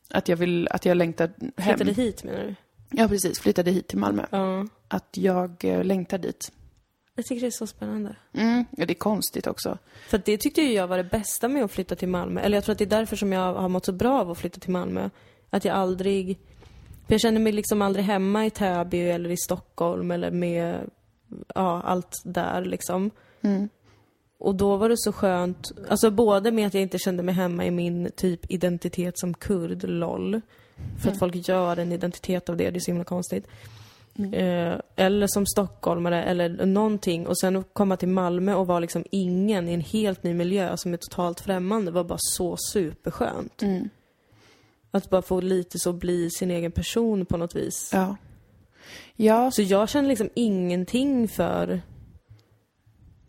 Att 0.09 0.27
jag 0.27 0.37
vill, 0.37 0.67
att 0.71 0.85
jag 0.85 0.97
längtar 0.97 1.31
hem. 1.57 1.77
Flyttade 1.77 2.01
hit 2.01 2.23
menar 2.23 2.39
du? 2.39 2.55
Ja, 2.91 3.07
precis. 3.07 3.39
Flyttade 3.39 3.71
hit 3.71 3.87
till 3.87 3.97
Malmö. 3.97 4.25
Ja. 4.29 4.67
Att 4.87 5.17
jag 5.17 5.65
eh, 5.65 5.83
längtar 5.83 6.17
dit. 6.17 6.51
Jag 7.15 7.25
tycker 7.25 7.41
det 7.41 7.47
är 7.47 7.51
så 7.51 7.67
spännande. 7.67 8.15
Mm, 8.33 8.65
ja, 8.71 8.85
det 8.85 8.93
är 8.93 8.95
konstigt 8.95 9.47
också. 9.47 9.77
För 10.07 10.21
det 10.25 10.37
tyckte 10.37 10.61
ju 10.61 10.73
jag 10.73 10.87
var 10.87 10.97
det 10.97 11.03
bästa 11.03 11.47
med 11.47 11.63
att 11.63 11.71
flytta 11.71 11.95
till 11.95 12.07
Malmö. 12.07 12.41
Eller 12.41 12.57
jag 12.57 12.63
tror 12.63 12.73
att 12.73 12.79
det 12.79 12.83
är 12.83 12.99
därför 12.99 13.15
som 13.15 13.33
jag 13.33 13.53
har 13.53 13.69
mått 13.69 13.85
så 13.85 13.91
bra 13.91 14.21
av 14.21 14.31
att 14.31 14.37
flytta 14.37 14.59
till 14.59 14.71
Malmö. 14.71 15.09
Att 15.49 15.65
jag 15.65 15.75
aldrig... 15.75 16.37
För 17.07 17.13
jag 17.13 17.21
känner 17.21 17.39
mig 17.39 17.51
liksom 17.53 17.81
aldrig 17.81 18.05
hemma 18.05 18.45
i 18.45 18.49
Täby 18.49 19.09
eller 19.09 19.29
i 19.29 19.37
Stockholm 19.37 20.11
eller 20.11 20.31
med, 20.31 20.89
ja, 21.55 21.81
allt 21.81 22.21
där 22.23 22.65
liksom. 22.65 23.11
Och 24.37 24.55
då 24.55 24.77
var 24.77 24.89
det 24.89 24.97
så 24.97 25.11
skönt, 25.11 25.71
alltså 25.89 26.11
både 26.11 26.51
med 26.51 26.67
att 26.67 26.73
jag 26.73 26.83
inte 26.83 26.97
kände 26.97 27.23
mig 27.23 27.35
hemma 27.35 27.65
i 27.65 27.71
min 27.71 28.11
typ 28.15 28.51
identitet 28.51 29.19
som 29.19 29.33
kurd, 29.33 29.83
LOL. 29.83 30.41
För 31.01 31.11
att 31.11 31.19
folk 31.19 31.47
gör 31.47 31.77
en 31.77 31.91
identitet 31.91 32.49
av 32.49 32.57
det, 32.57 32.69
det 32.69 32.77
är 32.77 32.79
så 32.79 32.91
himla 32.91 33.03
konstigt. 33.03 33.47
Eh, 34.33 34.75
eller 34.95 35.27
som 35.27 35.45
stockholmare 35.45 36.23
eller 36.23 36.65
någonting 36.65 37.27
och 37.27 37.39
sen 37.39 37.55
att 37.55 37.73
komma 37.73 37.97
till 37.97 38.07
Malmö 38.07 38.53
och 38.53 38.67
vara 38.67 38.79
liksom 38.79 39.03
ingen 39.11 39.69
i 39.69 39.73
en 39.73 39.81
helt 39.81 40.23
ny 40.23 40.33
miljö 40.33 40.77
som 40.77 40.93
är 40.93 40.97
totalt 40.97 41.39
främmande 41.39 41.91
var 41.91 42.03
bara 42.03 42.17
så 42.21 42.57
superskönt. 42.57 43.61
Att 44.91 45.09
bara 45.09 45.21
få 45.21 45.41
lite 45.41 45.79
så 45.79 45.93
bli 45.93 46.29
sin 46.29 46.51
egen 46.51 46.71
person 46.71 47.25
på 47.25 47.37
något 47.37 47.55
vis. 47.55 47.89
Ja. 47.93 48.15
Ja, 49.15 49.51
Så 49.51 49.61
jag 49.61 49.89
känner 49.89 50.09
liksom 50.09 50.29
ingenting 50.33 51.27
för, 51.27 51.81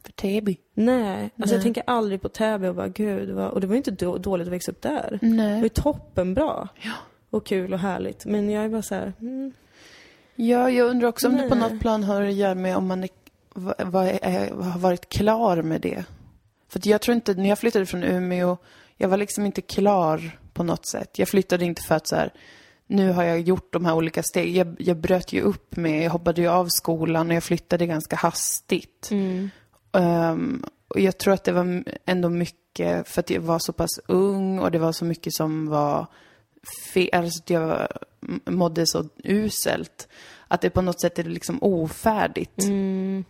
för 0.07 0.13
Täby. 0.13 0.57
nej, 0.75 1.31
alltså 1.39 1.55
jag 1.55 1.63
tänker 1.63 1.83
aldrig 1.87 2.23
på 2.23 2.29
Täby 2.29 2.67
och 2.67 2.75
bara 2.75 2.89
gud, 2.89 3.31
vad... 3.31 3.51
och 3.51 3.61
det 3.61 3.67
var 3.67 3.75
ju 3.75 3.79
inte 3.79 3.91
då, 3.91 4.19
dåligt 4.19 4.47
att 4.47 4.53
växa 4.53 4.73
upp 4.73 4.83
där. 4.83 5.19
Det 5.21 5.27
var 5.27 5.35
Nej. 5.35 5.63
ju 5.63 5.69
toppenbra. 5.69 6.69
Ja. 6.83 6.93
Och 7.31 7.47
kul 7.47 7.73
och 7.73 7.79
härligt. 7.79 8.25
Men 8.27 8.51
jag 8.51 8.65
är 8.65 8.69
bara 8.69 8.83
så 8.83 8.95
här, 8.95 9.13
mm, 9.21 9.53
Ja, 10.37 10.71
jag 10.71 10.91
undrar 10.91 11.09
också 11.09 11.29
om 11.29 11.37
det 11.37 11.49
på 11.49 11.55
Nej. 11.55 11.71
något 11.71 11.81
plan 11.81 12.05
har 12.05 12.23
att 12.23 12.35
göra 12.35 12.55
med 12.55 12.77
om 12.77 12.87
man 12.87 13.05
är, 13.05 13.11
vad, 13.55 13.75
vad 13.85 14.07
är, 14.23 14.51
har 14.63 14.79
varit 14.79 15.09
klar 15.09 15.63
med 15.63 15.81
det. 15.81 16.05
För 16.69 16.89
jag 16.89 17.01
tror 17.01 17.15
inte, 17.15 17.35
när 17.35 17.49
jag 17.49 17.59
flyttade 17.59 17.87
från 17.87 18.05
Umeå, 18.05 18.57
jag 18.97 19.09
var 19.09 19.17
liksom 19.17 19.47
inte 19.47 19.61
klar 19.61 20.39
på 20.53 20.63
något 20.63 20.87
sätt. 20.87 21.19
Jag 21.19 21.29
flyttade 21.29 21.65
inte 21.65 21.83
för 21.83 21.95
att 21.95 22.07
så 22.07 22.17
här, 22.17 22.33
nu 22.87 23.13
har 23.13 23.25
jag 23.25 23.41
gjort 23.41 23.73
de 23.73 23.85
här 23.85 23.95
olika 23.95 24.23
stegen. 24.23 24.55
Jag, 24.55 24.77
jag 24.79 24.97
bröt 24.97 25.33
ju 25.33 25.41
upp 25.41 25.77
med, 25.77 26.05
jag 26.05 26.11
hoppade 26.11 26.41
ju 26.41 26.49
av 26.49 26.67
skolan 26.69 27.29
och 27.29 27.35
jag 27.35 27.45
flyttade 27.45 27.87
ganska 27.87 28.17
hastigt. 28.17 29.11
Ehm, 29.97 30.65
och 30.89 31.01
jag 31.01 31.19
tror 31.19 31.35
att 31.35 31.45
det 31.45 31.53
var 31.53 31.85
ändå 32.07 32.29
mycket 32.29 33.09
för 33.09 33.21
att 33.21 33.31
jag 33.31 33.41
var 33.41 33.59
så 33.59 33.73
pass 33.73 34.01
ung 34.07 34.59
och 34.59 34.71
det 34.71 34.79
var 34.79 34.93
så 34.93 35.05
mycket 35.05 35.35
som 35.35 35.69
var 35.69 36.07
fel, 36.95 37.09
alltså 37.13 37.43
att 37.43 37.51
jag 37.51 37.87
mådde 38.47 38.87
så 38.87 39.05
uselt. 39.25 40.09
Att 40.49 40.61
det 40.61 40.71
på 40.71 40.83
något 40.83 41.01
sätt 41.01 41.19
är 41.19 41.25
liksom 41.25 41.59
ofärdigt, 41.63 42.61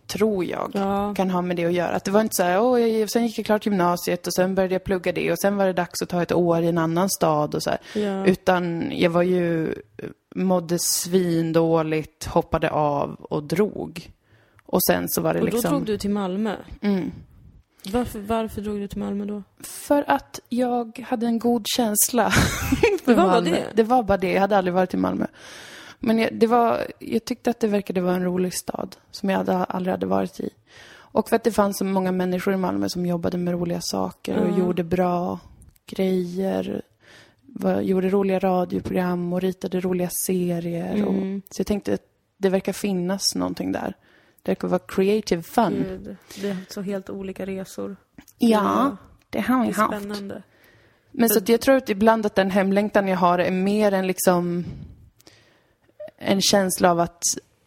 tror 0.07 0.45
jag, 0.45 0.71
Ja. 0.73 1.13
kan 1.17 1.29
ha 1.29 1.41
med 1.41 1.55
det 1.55 1.65
att 1.65 1.73
göra. 1.73 1.89
Att 1.95 2.03
det 2.03 2.11
var 2.11 2.21
inte 2.21 2.35
så 2.35 2.43
här, 2.43 2.61
åh, 2.61 2.81
jag, 2.81 3.09
sen 3.09 3.27
gick 3.27 3.37
jag 3.39 3.45
klart 3.45 3.65
gymnasiet 3.65 4.27
och 4.27 4.33
sen 4.33 4.55
började 4.55 4.75
jag 4.75 4.83
plugga 4.83 5.11
det 5.11 5.31
och 5.31 5.39
sen 5.39 5.57
var 5.57 5.65
det 5.65 5.73
dags 5.73 6.01
att 6.01 6.09
ta 6.09 6.21
ett 6.21 6.31
år 6.31 6.61
i 6.61 6.67
en 6.67 6.77
annan 6.77 7.09
stad 7.09 7.55
och 7.55 7.63
så. 7.63 7.71
Ja. 7.95 8.25
Utan 8.25 8.91
jag 8.95 9.09
var 9.09 9.21
ju, 9.23 9.75
mådde 10.35 10.77
svindåligt, 10.79 12.25
hoppade 12.25 12.69
av 12.69 13.09
och 13.19 13.43
drog. 13.43 14.11
Och 14.67 14.83
sen 14.83 15.09
så 15.09 15.21
var 15.21 15.33
det 15.33 15.39
Och 15.39 15.45
då 15.45 15.51
liksom... 15.51 15.71
drog 15.71 15.85
du 15.85 15.97
till 15.97 16.09
Malmö. 16.09 16.55
Mm. 16.81 17.11
Varför, 17.93 18.19
varför 18.19 18.61
drog 18.61 18.79
du 18.79 18.87
till 18.87 18.99
Malmö 18.99 19.25
då? 19.25 19.43
För 19.59 20.03
att 20.07 20.39
jag 20.49 21.05
hade 21.09 21.25
en 21.25 21.39
god 21.39 21.63
känsla 21.67 22.31
Det 23.05 23.07
var 23.07 23.15
bara 23.15 23.27
Malmö. 23.27 23.49
det? 23.49 23.65
Det 23.75 23.83
var 23.83 24.03
bara 24.03 24.17
det. 24.17 24.31
Jag 24.31 24.41
hade 24.41 24.57
aldrig 24.57 24.73
varit 24.73 24.93
i 24.93 24.97
Malmö. 24.97 25.25
Men 25.99 26.19
jag, 26.19 26.29
det 26.39 26.47
var, 26.47 26.79
jag 26.99 27.25
tyckte 27.25 27.49
att 27.49 27.59
det 27.59 27.67
verkade 27.67 28.01
vara 28.01 28.15
en 28.15 28.23
rolig 28.23 28.53
stad 28.53 28.95
som 29.11 29.29
jag 29.29 29.37
hade, 29.37 29.55
aldrig 29.57 29.91
hade 29.91 30.05
varit 30.05 30.39
i. 30.39 30.49
Och 30.89 31.29
för 31.29 31.35
att 31.35 31.43
det 31.43 31.51
fanns 31.51 31.77
så 31.77 31.85
många 31.85 32.11
människor 32.11 32.53
i 32.53 32.57
Malmö 32.57 32.89
som 32.89 33.05
jobbade 33.05 33.37
med 33.37 33.53
roliga 33.53 33.81
saker 33.81 34.37
och 34.37 34.49
Ja. 34.49 34.57
gjorde 34.57 34.83
bra 34.83 35.39
grejer. 35.85 36.81
Var, 37.45 37.81
gjorde 37.81 38.09
roliga 38.09 38.39
radioprogram 38.39 39.33
och 39.33 39.41
ritade 39.41 39.79
roliga 39.79 40.09
serier. 40.09 40.95
Mm. 40.95 41.07
Och, 41.07 41.55
så 41.55 41.59
jag 41.59 41.67
tänkte 41.67 41.93
att 41.93 42.01
det 42.37 42.49
verkar 42.49 42.73
finnas 42.73 43.35
någonting 43.35 43.71
där. 43.71 43.93
Det 44.47 44.51
verkar 44.51 44.67
vara 44.67 44.79
creative 44.87 45.43
fun. 45.43 45.85
Gud, 45.87 46.17
har 46.45 46.53
haft 46.53 46.71
så 46.71 46.81
helt 46.81 47.09
olika 47.09 47.45
resor. 47.45 47.95
Ja, 48.37 48.97
det 49.29 49.39
har 49.39 49.65
vi 49.65 49.71
haft. 49.71 49.97
spännande. 49.97 50.43
Men 51.11 51.29
så 51.29 51.37
att 51.37 51.49
jag 51.49 51.61
tror 51.61 51.75
att 51.75 51.89
ibland 51.89 52.25
att 52.25 52.35
den 52.35 52.51
hemlängtan 52.51 53.07
jag 53.07 53.17
har 53.17 53.39
är 53.39 53.51
mer 53.51 53.91
än 53.91 54.07
liksom 54.07 54.65
en 56.17 56.41
känsla 56.41 56.91
av 56.91 56.99
att, 56.99 57.23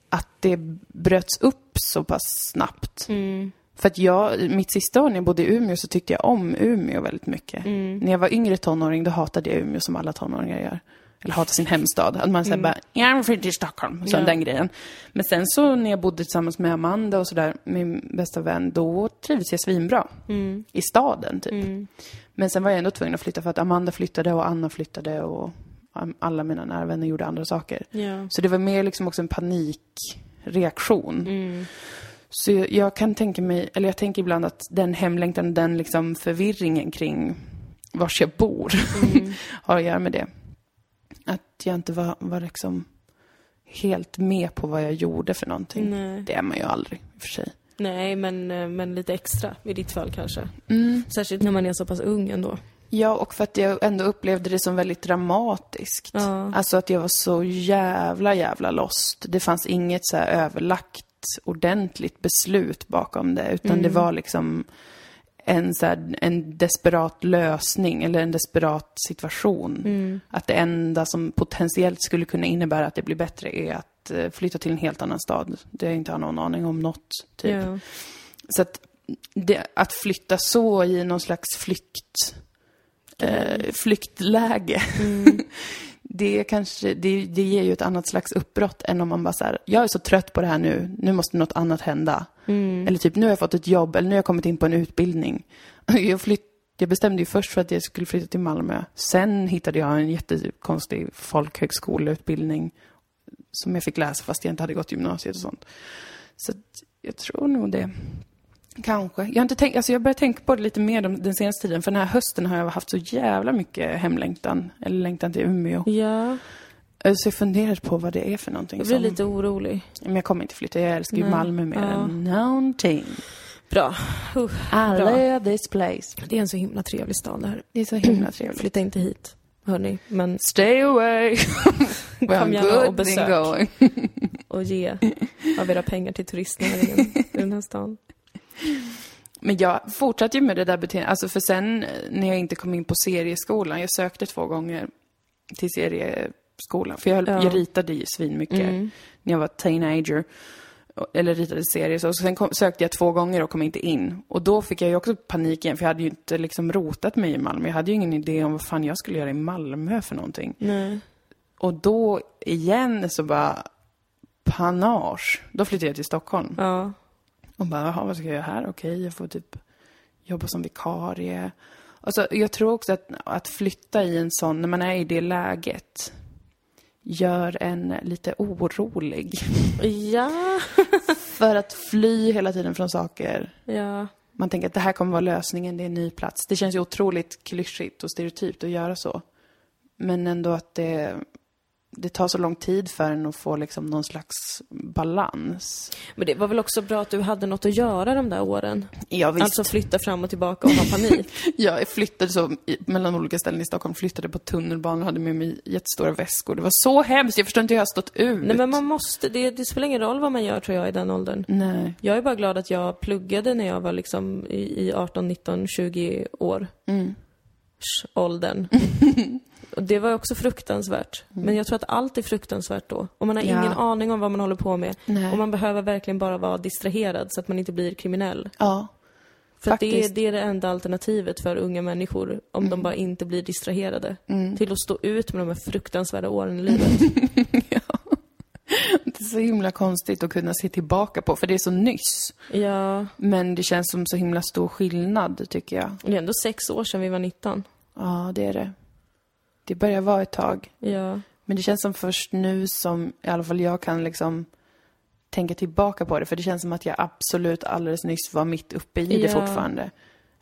att 0.08 0.28
det 0.40 0.56
bröts 0.88 1.40
upp 1.40 1.72
så 1.74 2.04
pass 2.04 2.50
snabbt. 2.52 3.06
Mm. 3.08 3.52
För 3.74 3.88
att 3.88 3.98
jag, 3.98 4.50
mitt 4.50 4.72
sista 4.72 5.02
år 5.02 5.08
när 5.08 5.16
jag 5.16 5.24
bodde 5.24 5.42
i 5.42 5.56
Umeå 5.56 5.76
så 5.76 5.88
tyckte 5.88 6.12
jag 6.12 6.24
om 6.24 6.54
Umeå 6.54 7.00
väldigt 7.00 7.26
mycket. 7.26 7.66
Mm. 7.66 7.98
När 7.98 8.12
jag 8.12 8.18
var 8.18 8.34
yngre 8.34 8.56
tonåring 8.56 9.04
då 9.04 9.10
hatade 9.10 9.50
jag 9.50 9.58
Umeå 9.58 9.80
som 9.80 9.96
alla 9.96 10.12
tonåringar 10.12 10.60
gör. 10.60 10.80
Eller 11.24 11.34
hatar 11.34 11.52
sin 11.52 11.66
hemstad. 11.66 12.16
Att 12.16 12.30
man 12.30 12.44
säger 12.44 12.56
bara, 12.62 12.74
jag 12.92 13.26
vill 13.26 13.40
till 13.40 13.52
Stockholm. 13.52 14.06
Så 14.06 14.16
Mm. 14.16 14.26
Ja. 14.26 14.32
den 14.32 14.40
grejen. 14.40 14.68
Men 15.12 15.24
sen 15.24 15.46
så 15.46 15.74
när 15.74 15.90
jag 15.90 16.00
bodde 16.00 16.16
tillsammans 16.16 16.58
med 16.58 16.72
Amanda 16.72 17.18
och 17.18 17.28
sådär, 17.28 17.54
min 17.64 18.10
bästa 18.14 18.40
vän, 18.40 18.70
då 18.70 19.08
trivdes 19.26 19.52
jag 19.52 19.60
svinbra. 19.60 20.06
Mm. 20.28 20.64
I 20.72 20.82
staden 20.82 21.40
typ. 21.40 21.52
Mm. 21.52 21.86
Men 22.34 22.50
sen 22.50 22.62
var 22.62 22.70
jag 22.70 22.78
ändå 22.78 22.90
tvungen 22.90 23.14
att 23.14 23.20
flytta 23.20 23.42
för 23.42 23.50
att 23.50 23.58
Amanda 23.58 23.92
flyttade 23.92 24.32
och 24.32 24.48
Anna 24.48 24.70
flyttade 24.70 25.22
och 25.22 25.50
alla 26.18 26.44
mina 26.44 26.64
nära 26.64 26.84
vänner 26.86 27.06
gjorde 27.06 27.26
andra 27.26 27.44
saker. 27.44 27.82
Ja. 27.90 28.26
Så 28.30 28.42
det 28.42 28.48
var 28.48 28.58
mer 28.58 28.82
liksom 28.82 29.08
också 29.08 29.22
en 29.22 29.28
panikreaktion. 29.28 31.20
Mm. 31.26 31.66
Så 32.30 32.52
jag, 32.52 32.72
jag 32.72 32.96
kan 32.96 33.14
tänka 33.14 33.42
mig, 33.42 33.70
eller 33.74 33.88
jag 33.88 33.96
tänker 33.96 34.22
ibland 34.22 34.44
att 34.44 34.60
den 34.70 34.94
hemlängtan, 34.94 35.54
den 35.54 35.76
liksom 35.78 36.14
förvirringen 36.14 36.90
kring 36.90 37.36
vars 37.92 38.20
jag 38.20 38.30
bor 38.36 38.72
Mm. 39.14 39.32
har 39.62 39.76
att 39.76 39.82
göra 39.82 39.98
med 39.98 40.12
det. 40.12 40.26
Att 41.30 41.62
jag 41.64 41.74
inte 41.74 41.92
var, 41.92 42.14
var 42.18 42.40
liksom 42.40 42.84
helt 43.64 44.18
med 44.18 44.54
på 44.54 44.66
vad 44.66 44.82
jag 44.82 44.92
gjorde 44.92 45.34
för 45.34 45.46
någonting. 45.46 45.90
Nej. 45.90 46.22
Det 46.22 46.34
är 46.34 46.42
man 46.42 46.56
ju 46.56 46.62
aldrig 46.62 47.00
i 47.00 47.18
och 47.18 47.22
för 47.22 47.28
sig. 47.28 47.52
Nej, 47.76 48.16
men, 48.16 48.50
eh, 48.50 48.68
men 48.68 48.94
lite 48.94 49.14
extra 49.14 49.56
i 49.62 49.74
ditt 49.74 49.92
fall 49.92 50.10
kanske. 50.10 50.48
Mm. 50.68 51.02
Särskilt 51.14 51.42
när 51.42 51.50
man 51.50 51.66
är 51.66 51.72
så 51.72 51.86
pass 51.86 52.00
ung 52.00 52.28
ändå. 52.28 52.58
Ja, 52.90 53.14
och 53.14 53.34
för 53.34 53.44
att 53.44 53.56
jag 53.56 53.78
ändå 53.82 54.04
upplevde 54.04 54.50
det 54.50 54.62
som 54.62 54.76
väldigt 54.76 55.02
dramatiskt. 55.02 56.10
Ja. 56.12 56.52
Alltså 56.54 56.76
att 56.76 56.90
jag 56.90 57.00
var 57.00 57.10
så 57.10 57.44
jävla, 57.44 58.34
jävla 58.34 58.70
lost. 58.70 59.26
Det 59.28 59.40
fanns 59.40 59.66
inget 59.66 60.06
så 60.06 60.16
här 60.16 60.26
överlagt, 60.26 61.04
ordentligt 61.44 62.20
beslut 62.20 62.88
bakom 62.88 63.34
det, 63.34 63.50
utan 63.52 63.82
det 63.82 63.88
var 63.88 64.12
liksom 64.12 64.64
en, 65.44 65.74
så 65.74 65.86
här, 65.86 66.16
en 66.20 66.58
desperat 66.58 67.24
lösning 67.24 68.02
eller 68.02 68.20
en 68.20 68.30
desperat 68.30 68.92
situation. 69.08 70.20
Att 70.28 70.46
det 70.46 70.54
enda 70.54 71.06
som 71.06 71.32
potentiellt 71.32 72.02
skulle 72.02 72.24
kunna 72.24 72.46
innebära 72.46 72.86
att 72.86 72.94
det 72.94 73.02
blir 73.02 73.16
bättre 73.16 73.56
är 73.56 73.74
att 73.74 74.10
eh, 74.10 74.30
flytta 74.30 74.58
till 74.58 74.72
en 74.72 74.78
helt 74.78 75.02
annan 75.02 75.20
stad. 75.20 75.56
Det 75.70 75.86
jag 75.86 75.94
inte 75.94 76.12
har 76.12 76.18
någon 76.18 76.38
aning 76.38 76.66
om 76.66 76.80
något, 76.80 77.08
typ. 77.36 77.64
Ja. 77.64 77.78
Så 78.48 78.62
att, 78.62 78.80
det, 79.34 79.66
att 79.74 79.92
flytta 79.92 80.38
så 80.38 80.84
i 80.84 81.04
någon 81.04 81.20
slags 81.20 81.56
flykt, 81.56 82.34
eh, 83.18 83.72
flyktläge, 83.72 84.82
det, 86.12 86.44
kanske, 86.44 86.94
det, 86.94 87.26
det 87.26 87.42
ger 87.42 87.62
ju 87.62 87.72
ett 87.72 87.82
annat 87.82 88.08
slags 88.08 88.32
uppbrott 88.32 88.82
än 88.82 89.00
om 89.00 89.08
man 89.08 89.22
bara 89.22 89.32
så 89.32 89.44
här, 89.44 89.58
jag 89.64 89.82
är 89.82 89.88
så 89.88 89.98
trött 89.98 90.32
på 90.32 90.40
det 90.40 90.46
här 90.46 90.58
nu, 90.58 90.90
nu 90.98 91.12
måste 91.12 91.36
något 91.36 91.52
annat 91.52 91.80
hända. 91.80 92.26
Eller 92.86 92.98
typ, 92.98 93.16
nu 93.16 93.26
har 93.26 93.30
jag 93.30 93.38
fått 93.38 93.54
ett 93.54 93.66
jobb, 93.66 93.96
eller 93.96 94.08
nu 94.08 94.14
har 94.14 94.18
jag 94.18 94.24
kommit 94.24 94.46
in 94.46 94.56
på 94.56 94.66
en 94.66 94.72
utbildning. 94.72 95.46
Jag, 95.86 96.20
flytt, 96.20 96.44
jag 96.78 96.88
bestämde 96.88 97.22
ju 97.22 97.26
först 97.26 97.50
för 97.50 97.60
att 97.60 97.70
jag 97.70 97.82
skulle 97.82 98.06
flytta 98.06 98.26
till 98.26 98.40
Malmö. 98.40 98.84
Sen 98.94 99.48
hittade 99.48 99.78
jag 99.78 100.00
en 100.00 100.10
jättekonstig 100.10 101.08
folkhögskoleutbildning 101.12 102.70
som 103.52 103.74
jag 103.74 103.84
fick 103.84 103.98
läsa 103.98 104.24
fast 104.24 104.44
jag 104.44 104.52
inte 104.52 104.62
hade 104.62 104.74
gått 104.74 104.92
gymnasiet 104.92 105.34
och 105.34 105.40
sånt. 105.40 105.64
Så 106.36 106.52
jag 107.02 107.16
tror 107.16 107.48
nog 107.48 107.72
det. 107.72 107.90
Kanske. 108.82 109.22
Jag 109.22 109.34
har 109.34 109.42
inte 109.42 109.54
tänkt, 109.54 109.76
alltså 109.76 109.92
jag 109.92 110.02
börjar 110.02 110.14
tänka 110.14 110.42
på 110.44 110.56
det 110.56 110.62
lite 110.62 110.80
mer 110.80 111.02
de, 111.02 111.22
den 111.22 111.34
senaste 111.34 111.66
tiden. 111.68 111.82
För 111.82 111.90
den 111.90 112.00
här 112.00 112.06
hösten 112.06 112.46
har 112.46 112.56
jag 112.56 112.68
haft 112.68 112.90
så 112.90 112.96
jävla 112.96 113.52
mycket 113.52 113.98
hemlängtan. 114.00 114.70
Eller 114.86 114.96
längtan 114.96 115.32
till 115.32 115.42
Umeå. 115.42 115.82
ja, 115.86 116.36
Eh, 117.04 117.12
Så 117.16 117.26
jag 117.26 117.34
funderar 117.34 117.74
på 117.74 117.98
vad 117.98 118.12
det 118.12 118.32
är 118.32 118.36
för 118.36 118.50
någonting. 118.50 118.78
jag 118.78 118.86
blir 118.86 118.96
som- 118.96 119.02
lite 119.02 119.24
orolig. 119.24 119.80
Men 120.02 120.14
jag 120.14 120.24
kommer 120.24 120.42
inte 120.44 120.54
flytta. 120.54 120.80
Jag 120.80 120.96
älskar 120.96 121.16
ju. 121.16 121.24
Malmö 121.28 121.64
mer 121.64 121.76
Ja. 121.76 122.04
än 122.04 122.24
någonting. 122.24 123.04
Bra. 123.70 123.94
Uh, 124.36 124.42
I 124.44 124.48
Bra. 124.72 124.98
love 124.98 125.40
this 125.44 125.68
place. 125.68 126.16
Det 126.28 126.36
är 126.36 126.40
en 126.40 126.48
så 126.48 126.56
himla 126.56 126.82
trevlig 126.82 127.16
stad 127.16 127.40
det 127.42 127.48
här. 127.48 127.62
Det 127.72 127.80
är 127.80 127.84
så 127.84 127.96
himla 127.96 128.30
trevligt. 128.32 128.60
Flytta 128.60 128.80
inte 128.80 129.00
hit, 129.00 129.36
hörni. 129.64 129.98
Men, 130.08 130.38
Stay 130.38 130.80
away. 130.82 131.36
Kom 132.18 132.52
gärna 132.52 132.86
och 132.88 132.94
besök. 132.94 133.68
och 134.48 134.62
ge 134.62 134.90
av 135.60 135.70
era 135.70 135.82
pengar 135.82 136.12
till 136.12 136.26
turistnäringen 136.26 136.98
i 137.00 137.24
den 137.32 137.52
här 137.52 137.60
stan. 137.60 137.96
Men 139.40 139.56
jag 139.56 139.80
fortsatte 139.94 140.36
ju 140.38 140.42
med 140.44 140.56
det 140.56 140.64
där 140.64 140.76
beteendet. 140.76 141.10
Alltså 141.10 141.28
för 141.28 141.40
sen 141.40 141.82
eh, 141.82 141.88
när 142.10 142.28
jag 142.28 142.38
inte 142.38 142.54
kom 142.54 142.74
in 142.74 142.84
på 142.84 142.94
serieskolan. 143.04 143.80
Jag 143.80 143.90
sökte 143.90 144.26
två 144.26 144.46
gånger 144.46 144.88
till 145.58 145.68
serieskolan. 145.70 146.98
För 146.98 147.10
jag, 147.10 147.16
höll, 147.16 147.28
Ja. 147.28 147.42
jag 147.44 147.54
ritade 147.54 147.92
ju 147.94 148.04
svinmycket 148.06 148.60
Mm. 148.60 148.90
när 149.22 149.32
jag 149.32 149.38
var 149.38 149.48
teenager. 149.48 150.24
eller 151.14 151.34
ritade 151.34 151.64
serier 151.64 151.98
så 151.98 152.12
sen 152.12 152.34
kom, 152.34 152.48
sökte 152.52 152.84
jag 152.84 152.92
två 152.92 153.12
gånger 153.12 153.42
och 153.42 153.50
kom 153.50 153.62
inte 153.62 153.78
in. 153.86 154.22
Och 154.28 154.42
då 154.42 154.62
fick 154.62 154.82
jag 154.82 154.90
ju 154.90 154.96
också 154.96 155.16
panik 155.16 155.64
igen, 155.64 155.76
för 155.76 155.84
jag 155.84 155.88
hade 155.88 156.02
ju 156.02 156.08
inte 156.08 156.38
liksom 156.38 156.72
rotat 156.72 157.16
mig 157.16 157.32
i 157.32 157.38
Malmö. 157.38 157.68
Jag 157.68 157.74
hade 157.74 157.90
ju 157.90 157.94
ingen 157.94 158.12
idé 158.12 158.44
om 158.44 158.52
vad 158.52 158.62
fan 158.62 158.84
jag 158.84 158.98
skulle 158.98 159.18
göra 159.18 159.30
i 159.30 159.34
Malmö 159.34 160.02
för 160.02 160.14
någonting. 160.14 160.54
Nej. 160.58 160.98
Och 161.58 161.74
då 161.74 162.20
igen 162.40 163.10
så 163.10 163.22
bara, 163.22 163.62
panage. 164.44 165.42
Då 165.52 165.64
flyttade 165.64 165.86
jag 165.86 165.94
till 165.96 166.04
Stockholm. 166.04 166.54
Ja. 166.58 166.92
Och 167.60 167.66
bara, 167.66 167.80
jaha, 167.80 168.04
vad 168.04 168.16
ska 168.16 168.26
jag 168.26 168.34
göra 168.34 168.42
här? 168.42 168.66
Okej, 168.68 169.04
jag 169.04 169.14
får 169.14 169.26
typ 169.28 169.58
jobba 170.24 170.46
som 170.48 170.62
vikarie. 170.62 171.50
Alltså, 172.00 172.26
jag 172.30 172.52
tror 172.52 172.72
också 172.72 172.92
att, 172.92 173.10
att 173.24 173.48
flytta 173.48 174.04
i 174.04 174.18
en 174.18 174.30
sån, 174.30 174.60
när 174.60 174.68
man 174.68 174.82
är 174.82 174.94
i 174.94 175.04
det 175.04 175.20
läget, 175.20 176.12
gör 177.02 177.56
en 177.60 177.94
lite 178.02 178.34
orolig. 178.38 179.38
Ja. 180.12 180.60
För 181.16 181.56
att 181.56 181.72
fly 181.72 182.32
hela 182.32 182.52
tiden 182.52 182.74
från 182.74 182.90
saker. 182.90 183.54
Ja. 183.64 184.06
Man 184.32 184.48
tänker 184.48 184.66
att 184.66 184.74
det 184.74 184.80
här 184.80 184.92
kommer 184.92 185.12
vara 185.12 185.20
lösningen, 185.20 185.76
det 185.76 185.84
är 185.84 185.86
en 185.86 185.94
ny 185.94 186.10
plats. 186.10 186.46
Det 186.46 186.56
känns 186.56 186.74
ju 186.74 186.80
otroligt 186.80 187.44
klyschigt 187.44 188.04
och 188.04 188.10
stereotypt 188.10 188.64
att 188.64 188.70
göra 188.70 188.96
så. 188.96 189.22
Men 189.96 190.26
ändå 190.26 190.50
att 190.50 190.74
det, 190.74 191.16
det 191.92 192.08
tar 192.08 192.28
så 192.28 192.38
lång 192.38 192.56
tid 192.56 192.90
för 192.90 193.10
en 193.10 193.26
att 193.26 193.36
få 193.36 193.56
liksom 193.56 193.86
någon 193.86 194.04
slags 194.04 194.62
balans. 194.70 195.92
Men 196.14 196.26
det 196.26 196.34
var 196.34 196.48
väl 196.48 196.58
också 196.58 196.82
bra 196.82 197.00
att 197.00 197.10
du 197.10 197.20
hade 197.20 197.46
något 197.46 197.66
att 197.66 197.76
göra 197.76 198.14
de 198.14 198.30
där 198.30 198.42
åren? 198.42 198.86
Ja, 199.08 199.30
visst. 199.30 199.44
Alltså 199.44 199.64
flytta 199.64 199.98
fram 199.98 200.24
och 200.24 200.30
tillbaka 200.30 200.66
och 200.66 200.72
ha 200.72 200.84
panik. 200.98 201.26
Jag 201.56 201.88
flyttade 201.88 202.32
så 202.32 202.56
mellan 202.86 203.14
olika 203.14 203.38
ställen 203.38 203.60
i 203.60 203.64
Stockholm, 203.64 203.94
flyttade 203.94 204.28
på 204.28 204.38
tunnelbanan 204.38 205.00
och 205.00 205.06
hade 205.06 205.20
med 205.20 205.36
mig 205.36 205.60
jättestora 205.64 206.12
väskor. 206.12 206.54
Det 206.54 206.62
var 206.62 206.70
så 206.72 207.02
hemskt, 207.02 207.38
jag 207.38 207.46
förstår 207.46 207.60
inte 207.60 207.74
hur 207.74 207.76
jag 207.76 207.82
har 207.82 207.86
stått 207.86 208.10
ut. 208.14 208.46
Nej 208.46 208.56
men 208.56 208.70
man 208.70 208.84
måste, 208.84 209.28
det, 209.28 209.50
det 209.50 209.64
spelar 209.64 209.86
ingen 209.86 210.00
roll 210.00 210.20
vad 210.20 210.32
man 210.32 210.44
gör 210.44 210.60
tror 210.60 210.78
jag 210.78 210.88
i 210.88 210.92
den 210.92 211.10
åldern. 211.10 211.44
Nej. 211.48 211.94
Jag 212.00 212.16
är 212.16 212.22
bara 212.22 212.34
glad 212.34 212.58
att 212.58 212.70
jag 212.70 213.00
pluggade 213.00 213.54
när 213.54 213.66
jag 213.66 213.80
var 213.80 213.92
liksom 213.92 214.46
i, 214.46 214.86
i 214.86 214.92
18, 214.92 215.28
19, 215.28 215.66
20 215.66 216.26
år. 216.38 216.66
Mm. 216.86 217.14
Åldern. 218.14 218.68
Och 219.76 219.82
det 219.82 219.98
var 219.98 220.14
också 220.14 220.34
fruktansvärt. 220.34 221.24
Men 221.28 221.56
jag 221.56 221.66
tror 221.66 221.76
att 221.76 221.84
allt 221.88 222.18
är 222.18 222.22
fruktansvärt 222.22 222.88
då. 222.88 223.08
Och 223.18 223.26
man 223.26 223.36
har 223.36 223.42
Mm. 223.42 223.54
Ja. 223.56 223.62
ingen 223.64 223.78
aning 223.78 224.10
om 224.12 224.20
vad 224.20 224.30
man 224.30 224.40
håller 224.40 224.54
på 224.56 224.76
med. 224.76 224.96
Nej. 225.06 225.32
Och 225.32 225.38
man 225.38 225.50
behöver 225.50 225.82
verkligen 225.82 226.18
bara 226.18 226.38
vara 226.38 226.58
distraherad 226.58 227.26
så 227.30 227.40
att 227.40 227.48
man 227.48 227.58
inte 227.58 227.72
blir 227.72 227.94
kriminell. 227.94 228.48
Ja. 228.58 228.86
För 229.62 229.76
det 229.80 230.04
är, 230.04 230.08
det 230.08 230.26
är 230.26 230.32
det 230.32 230.40
enda 230.40 230.70
alternativet 230.70 231.40
för 231.40 231.56
unga 231.56 231.82
människor, 231.82 232.40
om 232.52 232.70
de 232.70 232.82
bara 232.82 232.94
inte 232.94 233.24
blir 233.24 233.42
distraherade. 233.42 234.16
Mm. 234.26 234.56
Till 234.56 234.72
att 234.72 234.80
stå 234.80 234.98
ut 235.02 235.32
med 235.32 235.40
de 235.42 235.48
här 235.48 235.70
fruktansvärda 235.70 236.28
åren 236.28 236.58
i 236.58 236.62
livet. 236.62 236.90
Det 239.04 239.20
är 239.20 239.24
så 239.24 239.38
himla 239.38 239.70
konstigt 239.70 240.22
att 240.22 240.30
kunna 240.30 240.54
se 240.54 240.68
tillbaka 240.68 241.22
på, 241.22 241.36
för 241.36 241.46
det 241.46 241.54
är 241.54 241.58
så 241.58 241.70
nyss. 241.70 242.34
ja, 242.52 243.06
Men 243.16 243.54
det 243.54 243.62
känns 243.62 243.90
som 243.90 244.06
så 244.06 244.16
himla 244.16 244.42
stor 244.42 244.68
skillnad, 244.68 245.46
tycker 245.50 245.76
jag. 245.76 245.90
det 246.04 246.12
är 246.14 246.18
ändå 246.18 246.32
sex 246.42 246.70
år 246.70 246.84
sedan 246.84 247.00
vi 247.00 247.08
var 247.08 247.18
19. 247.18 247.64
Ja, 247.96 248.32
det 248.34 248.44
är 248.44 248.52
det. 248.52 248.70
Det 249.70 249.74
börjar 249.74 250.00
vara 250.00 250.22
ett 250.22 250.30
tag. 250.30 250.70
Ja. 250.78 251.20
Men 251.44 251.56
det 251.56 251.62
känns 251.62 251.80
som 251.82 251.94
först 251.94 252.32
nu 252.32 252.66
som 252.68 253.12
i 253.22 253.28
alla 253.28 253.44
fall 253.44 253.60
jag 253.60 253.80
kan 253.82 254.04
liksom 254.04 254.44
tänka 255.30 255.54
tillbaka 255.54 256.04
på 256.06 256.18
det. 256.18 256.26
För 256.26 256.36
det 256.36 256.42
känns 256.42 256.62
som 256.62 256.72
att 256.72 256.86
jag 256.86 256.94
absolut 256.98 257.64
alldeles 257.64 258.04
nyss 258.04 258.34
var 258.34 258.44
mitt 258.44 258.72
uppe 258.72 259.00
i 259.00 259.06
det 259.06 259.14
Ja. 259.18 259.28
fortfarande. 259.28 259.90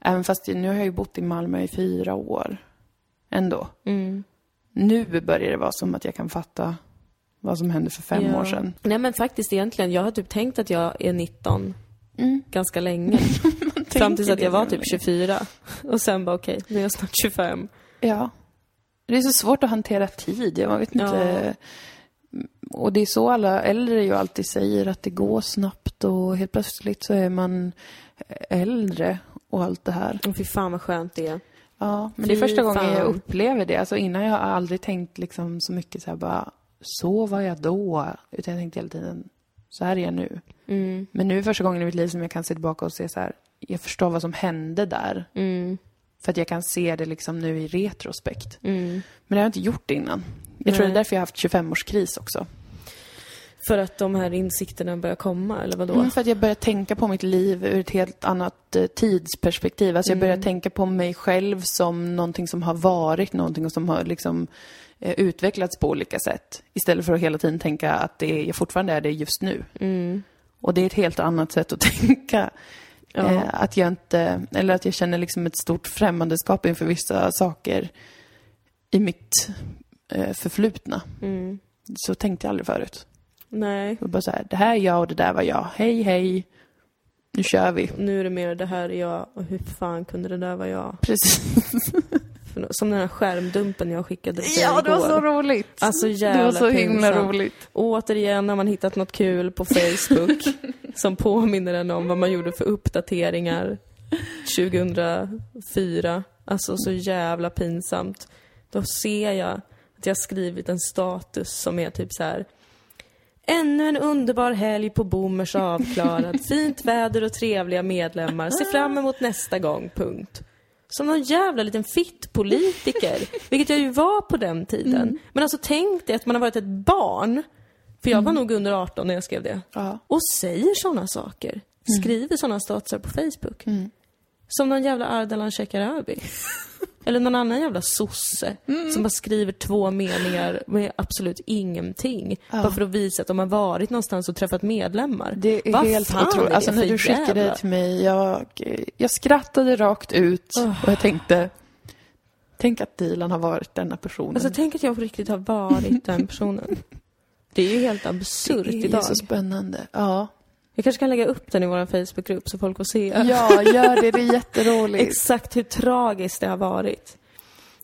Även 0.01 0.25
fast 0.25 0.47
nu 0.47 0.69
har 0.69 0.75
jag 0.75 0.85
ju 0.85 0.91
bott 0.91 1.19
i 1.19 1.23
Malmö 1.23 1.61
i 1.63 1.69
fyra 1.69 2.15
år. 2.15 2.57
Ändå. 3.31 3.69
Mm. 3.87 4.25
Nu 4.73 5.05
börjar 5.21 5.51
det 5.51 5.57
vara 5.57 5.73
som 5.73 5.95
att 5.95 6.05
jag 6.05 6.15
kan 6.15 6.29
fatta 6.29 6.77
vad 7.41 7.59
som 7.59 7.71
hände 7.71 7.91
för 7.91 8.03
fem 8.03 8.25
ja. 8.27 8.41
år 8.41 8.45
sedan. 8.45 8.75
Nej 8.83 8.99
men 8.99 9.13
faktiskt 9.13 9.53
egentligen, 9.53 9.93
jag 9.93 10.03
har 10.03 10.11
typ 10.11 10.29
tänkt 10.29 10.59
att 10.59 10.71
jag 10.71 10.97
är 11.01 11.13
19 11.13 11.75
Mm. 12.19 12.43
ganska 12.51 12.81
länge. 12.81 13.19
Fram 13.89 14.17
tills 14.17 14.31
att 14.31 14.41
jag 14.43 14.51
var 14.51 14.67
typ 14.67 14.81
24. 14.91 15.39
Och 15.85 16.01
sen 16.01 16.25
bara 16.25 16.37
okej, 16.37 16.59
nu 16.69 16.79
är 16.79 16.83
jag 16.83 16.93
snart 16.93 17.11
25. 17.23 17.69
Ja. 18.01 18.31
Det 19.09 19.17
är 19.17 19.23
så 19.23 19.33
svårt 19.33 19.65
att 19.65 19.71
hantera 19.71 20.07
tid. 20.07 20.59
Jag 20.59 20.79
vet 20.79 20.95
inte. 20.95 21.55
Och 22.71 22.93
det 22.93 23.01
är 23.01 23.07
så 23.07 23.31
alla 23.31 23.63
äldre 23.63 24.05
ju 24.05 24.15
alltid 24.15 24.47
säger 24.47 24.87
att 24.87 25.03
det 25.03 25.11
går 25.11 25.41
snabbt 25.41 26.05
och 26.05 26.37
helt 26.37 26.53
plötsligt 26.53 27.05
så 27.05 27.15
är 27.15 27.29
man 27.29 27.73
äldre 28.51 29.19
och 29.51 29.65
allt 29.65 29.85
det 29.85 29.93
här. 29.93 30.21
Och 30.27 30.37
fy 30.37 30.45
fan 30.45 30.73
vad 30.73 30.83
skönt 30.83 31.15
det 31.15 31.27
är. 31.27 31.41
Ja, 31.79 32.11
men 32.17 32.29
det 32.29 32.35
är 32.35 32.37
Fy 32.37 32.41
första 32.41 32.63
gången 32.63 32.85
jag 32.85 32.97
fan. 32.97 33.07
upplever 33.07 33.67
det. 33.67 33.77
Alltså 33.77 33.97
innan 33.97 34.23
jag 34.23 34.31
har 34.31 34.39
aldrig 34.39 34.81
tänkt 34.81 35.19
liksom 35.19 35.61
så 35.61 35.73
mycket 35.73 36.03
så 36.03 36.11
här 36.11 36.17
bara, 36.17 36.51
så 36.81 37.27
var 37.27 37.41
jag 37.41 37.61
då. 37.61 38.07
Utan 38.31 38.55
jag 38.55 38.61
tänkte 38.61 38.79
hela 38.79 38.89
tiden, 38.89 39.29
så 39.69 39.85
här 39.85 39.97
är 39.97 40.01
jag 40.01 40.15
nu. 40.15 40.41
Mm. 40.67 41.07
Men 41.13 41.29
nu 41.29 41.39
är 41.39 41.43
första 41.43 41.65
gången 41.65 41.83
i 41.83 41.85
mitt 41.85 41.95
liv 41.95 42.09
som 42.09 42.23
jag 42.23 42.31
kan 42.31 42.45
se 42.45 42.55
tillbaka 42.55 42.85
och 42.85 42.93
se 42.93 43.09
så 43.09 43.21
här, 43.21 43.33
jag 43.61 43.81
förstår 43.81 44.11
vad 44.11 44.21
som 44.21 44.33
hände 44.33 44.87
där. 44.87 45.29
Mm. 45.35 45.79
För 46.23 46.31
att 46.33 46.37
jag 46.37 46.49
kan 46.49 46.63
se 46.63 46.97
det 46.97 47.05
liksom 47.05 47.39
nu 47.39 47.59
i 47.61 47.67
retrospekt. 47.67 48.59
Mm. 48.63 49.03
Men 49.27 49.39
jag 49.39 49.45
har 49.45 49.47
inte 49.47 49.61
gjort 49.61 49.83
det 49.87 49.95
innan. 49.95 50.25
Jag 50.59 50.75
tror 50.75 50.83
det 50.83 50.89
Nej. 50.89 50.91
är 50.91 50.95
därför 50.95 51.17
jag 51.17 51.21
har 51.21 51.23
haft 51.23 51.37
25-årskris 51.37 52.19
också. 52.21 52.47
För 53.69 53.79
att 53.79 53.99
de 53.99 54.15
här 54.15 54.35
insikterna 54.35 54.97
börjar 54.97 55.17
komma, 55.17 55.63
eller 55.63 55.77
vadå? 55.77 55.95
Mm, 55.95 56.11
för 56.11 56.21
att 56.21 56.27
jag 56.27 56.37
börjar 56.37 56.55
tänka 56.55 56.97
på 56.97 57.09
mitt 57.09 57.23
liv 57.23 57.65
ur 57.65 57.81
ett 57.81 57.91
helt 57.91 58.25
annat 58.25 58.77
eh, 58.77 58.87
tidsperspektiv. 58.87 59.97
Alltså 59.97 60.13
jag 60.13 60.19
börjar 60.19 60.35
Mm. 60.35 60.43
tänka 60.45 60.71
på 60.71 60.87
mig 60.87 61.15
själv 61.15 61.61
som 61.65 62.17
någonting 62.17 62.49
som 62.49 62.63
har 62.63 62.75
varit 62.75 63.33
någonting 63.33 63.71
som 63.71 63.89
har 63.89 64.05
liksom 64.05 64.47
eh, 65.01 65.13
utvecklats 65.13 65.77
på 65.79 65.89
olika 65.89 66.19
sätt. 66.19 66.63
Istället 66.75 67.07
för 67.07 67.13
att 67.13 67.21
hela 67.21 67.39
tiden 67.39 67.59
tänka 67.59 67.93
att 67.93 68.19
det, 68.19 68.43
jag 68.45 68.57
fortfarande 68.57 68.93
är 68.93 69.01
det 69.01 69.11
just 69.11 69.43
nu. 69.43 69.65
Mm. 69.81 70.23
Och 70.61 70.75
det 70.75 70.81
är 70.81 70.87
ett 70.87 70.95
helt 70.95 71.21
annat 71.21 71.53
sätt 71.53 71.73
att 71.73 71.81
tänka. 72.01 72.51
Ja. 73.13 73.33
Eh, 73.33 73.43
att 73.63 73.77
jag 73.77 73.89
inte, 73.89 74.47
eller 74.55 74.75
att 74.75 74.85
jag 74.85 74.95
känner 74.95 75.19
liksom 75.19 75.47
ett 75.47 75.59
stort 75.59 75.87
främmandeskap 75.87 76.67
inför 76.67 76.87
vissa 76.87 77.33
saker 77.33 77.89
i 78.91 79.01
mitt 79.01 79.49
eh, 80.13 80.33
förflutna. 80.33 81.03
Mm. 81.23 81.59
Så 81.97 82.15
tänkte 82.15 82.47
jag 82.47 82.51
aldrig 82.51 82.67
förut. 82.67 83.07
Nej, 83.49 83.97
var 84.01 84.09
bara 84.09 84.23
så 84.23 84.31
här, 84.31 84.47
det 84.51 84.57
här 84.57 84.77
är 84.77 84.81
jag 84.81 85.01
och 85.01 85.07
det 85.07 85.15
där 85.15 85.33
var 85.33 85.43
jag. 85.43 85.67
Hej, 85.75 86.03
hej. 86.03 86.47
Nu 87.33 87.43
kör 87.43 87.73
vi. 87.73 87.91
nu 87.99 88.21
är 88.21 88.25
det 88.25 88.31
mer 88.31 88.55
det 88.55 88.67
här 88.67 88.89
är 88.89 89.01
jag 89.01 89.27
och 89.35 89.45
hur 89.45 89.59
fan 89.59 90.05
kunde 90.05 90.29
det 90.29 90.37
där 90.37 90.57
vara 90.57 90.69
jag? 90.69 90.97
Precis. 91.01 91.93
För 92.59 92.63
nå- 92.63 92.69
Som 92.71 92.91
den 92.91 92.99
här 93.01 93.09
skärmdumpen 93.09 93.91
jag 93.91 94.07
skickade 94.07 94.43
till 94.43 94.63
Ja, 94.63 94.81
det 94.83 94.91
var 94.91 94.97
igår. 94.99 95.09
så 95.09 95.21
roligt. 95.21 95.67
Alltså 95.81 96.07
det 96.07 96.13
jävla 96.13 96.45
var 96.45 96.53
så 96.53 96.69
himla 96.69 97.07
pinsamt. 97.09 97.29
roligt. 97.35 97.69
Återigen 97.73 98.49
har 98.49 98.57
man 98.57 98.67
hittat 98.67 98.97
något 98.97 99.13
kul 99.13 99.51
på 99.51 99.65
Facebook 99.65 100.43
som 100.95 101.17
påminner 101.17 101.75
en 101.75 101.91
om 101.91 102.09
vad 102.09 102.19
man 102.19 102.33
gjorde 102.33 102.53
för 102.53 102.65
uppdateringar 102.65 103.79
2004. 104.57 106.25
Alltså 106.45 106.77
så 106.77 106.91
jävla 106.93 107.51
pinsamt. 107.51 108.29
Då 108.73 108.83
ser 108.83 109.33
jag 109.33 109.61
att 109.99 110.07
jag 110.07 110.17
skrivit 110.17 110.69
en 110.69 110.79
status 110.79 111.51
som 111.51 111.79
är 111.79 111.91
typ 111.91 112.13
så 112.13 112.23
här. 112.23 112.45
Ännu 113.47 113.89
en 113.89 113.97
underbar 113.97 114.53
helg 114.53 114.91
på 114.91 115.05
Boomers 115.05 115.55
avklarad. 115.57 116.41
Fint 116.49 116.85
väder 116.85 117.25
och 117.25 117.33
trevliga 117.33 117.83
medlemmar. 117.83 118.51
Se 118.51 118.65
fram 118.65 118.99
emot 118.99 119.21
nästa 119.21 119.59
gång, 119.59 119.91
punkt. 119.95 120.43
Som 120.89 121.07
någon 121.07 121.23
jävla 121.23 121.63
liten 121.63 121.85
fittpolitiker. 121.85 123.29
Vilket 123.51 123.69
jag 123.69 123.79
ju 123.79 123.91
var 123.91 124.21
på 124.21 124.37
den 124.37 124.67
tiden. 124.67 125.19
Men 125.33 125.43
alltså 125.43 125.59
tänk 125.63 126.07
dig 126.07 126.17
att 126.17 126.27
man 126.27 126.37
har 126.37 126.41
varit 126.41 126.57
ett 126.57 126.65
barn. 126.65 127.43
För 128.03 128.11
jag 128.11 128.23
var 128.23 128.33
nog 128.33 128.51
under 128.51 128.73
18 128.73 129.07
när 129.07 129.15
jag 129.15 129.25
skrev 129.25 129.43
det. 129.43 129.61
Ja. 129.73 129.99
Och 130.07 130.21
säger 130.35 130.75
såna 130.75 131.07
saker. 131.07 131.61
Skriver 132.01 132.37
såna 132.37 132.61
statusar 132.61 132.99
på 132.99 133.09
Facebook. 133.09 133.65
Som 134.49 134.69
någon 134.69 134.83
jävla 134.83 135.07
Ardalan 135.07 135.51
Shekarabi. 135.51 136.17
Eller 137.05 137.21
någon 137.21 137.35
annan 137.35 137.61
jävla 137.61 137.83
sosse 137.83 138.57
som 138.93 139.03
bara 139.03 139.11
skriver 139.11 139.53
två 139.53 139.91
meningar 139.91 140.63
med 140.67 140.93
absolut 140.97 141.41
ingenting. 141.47 142.37
Bara 142.51 142.71
för 142.71 142.83
att 142.83 142.89
visa 142.89 143.23
att 143.23 143.29
de 143.29 143.39
har 143.39 143.47
varit 143.47 143.91
någonstans 143.91 144.29
och 144.29 144.37
träffat 144.37 144.63
medlemmar. 144.63 145.35
Det 145.37 145.69
är 145.69 145.73
Vad 145.73 145.87
helt 145.87 146.15
otroligt. 146.15 146.53
Alltså 146.53 146.71
när 146.71 146.87
du 146.87 146.99
skickade 146.99 147.43
det 147.43 147.57
till 147.57 147.69
mig, 147.69 148.03
jag, 148.03 148.47
jag 148.97 149.11
skrattade 149.11 149.77
rakt 149.77 150.13
ut 150.13 150.53
och 150.85 150.89
jag 150.89 151.01
tänkte, 151.01 151.51
tänk 152.57 152.81
att 152.81 152.99
Dilan 152.99 153.31
har 153.31 153.39
varit 153.39 153.75
denna 153.75 153.97
personen. 153.97 154.35
Alltså 154.37 154.51
tänk 154.55 154.75
att 154.75 154.83
jag 154.83 154.95
på 154.95 155.01
riktigt 155.01 155.29
har 155.29 155.39
varit 155.39 156.05
den 156.05 156.27
personen. 156.27 156.77
Det 157.55 157.63
är 157.63 157.75
ju 157.75 157.81
helt 157.81 158.07
absurt 158.07 158.67
det 158.67 158.77
är 158.77 158.85
idag. 158.85 159.05
så 159.05 159.15
spännande. 159.15 159.87
Ja. 159.93 160.27
Jag 160.79 160.85
kanske 160.85 161.01
kan 161.01 161.11
lägga 161.11 161.27
upp 161.27 161.53
den 161.53 161.63
i 161.63 161.67
vår 161.67 161.87
Facebookgrupp 161.87 162.49
så 162.49 162.59
folk 162.59 162.77
får 162.77 162.85
se. 162.85 163.07
ja, 163.29 163.63
gör 163.63 164.03
det. 164.03 164.11
Det 164.11 164.21
är 164.21 164.33
jätteroligt. 164.33 165.03
Exakt 165.09 165.57
hur 165.57 165.63
tragiskt 165.63 166.41
det 166.41 166.47
har 166.47 166.57
varit. 166.57 167.17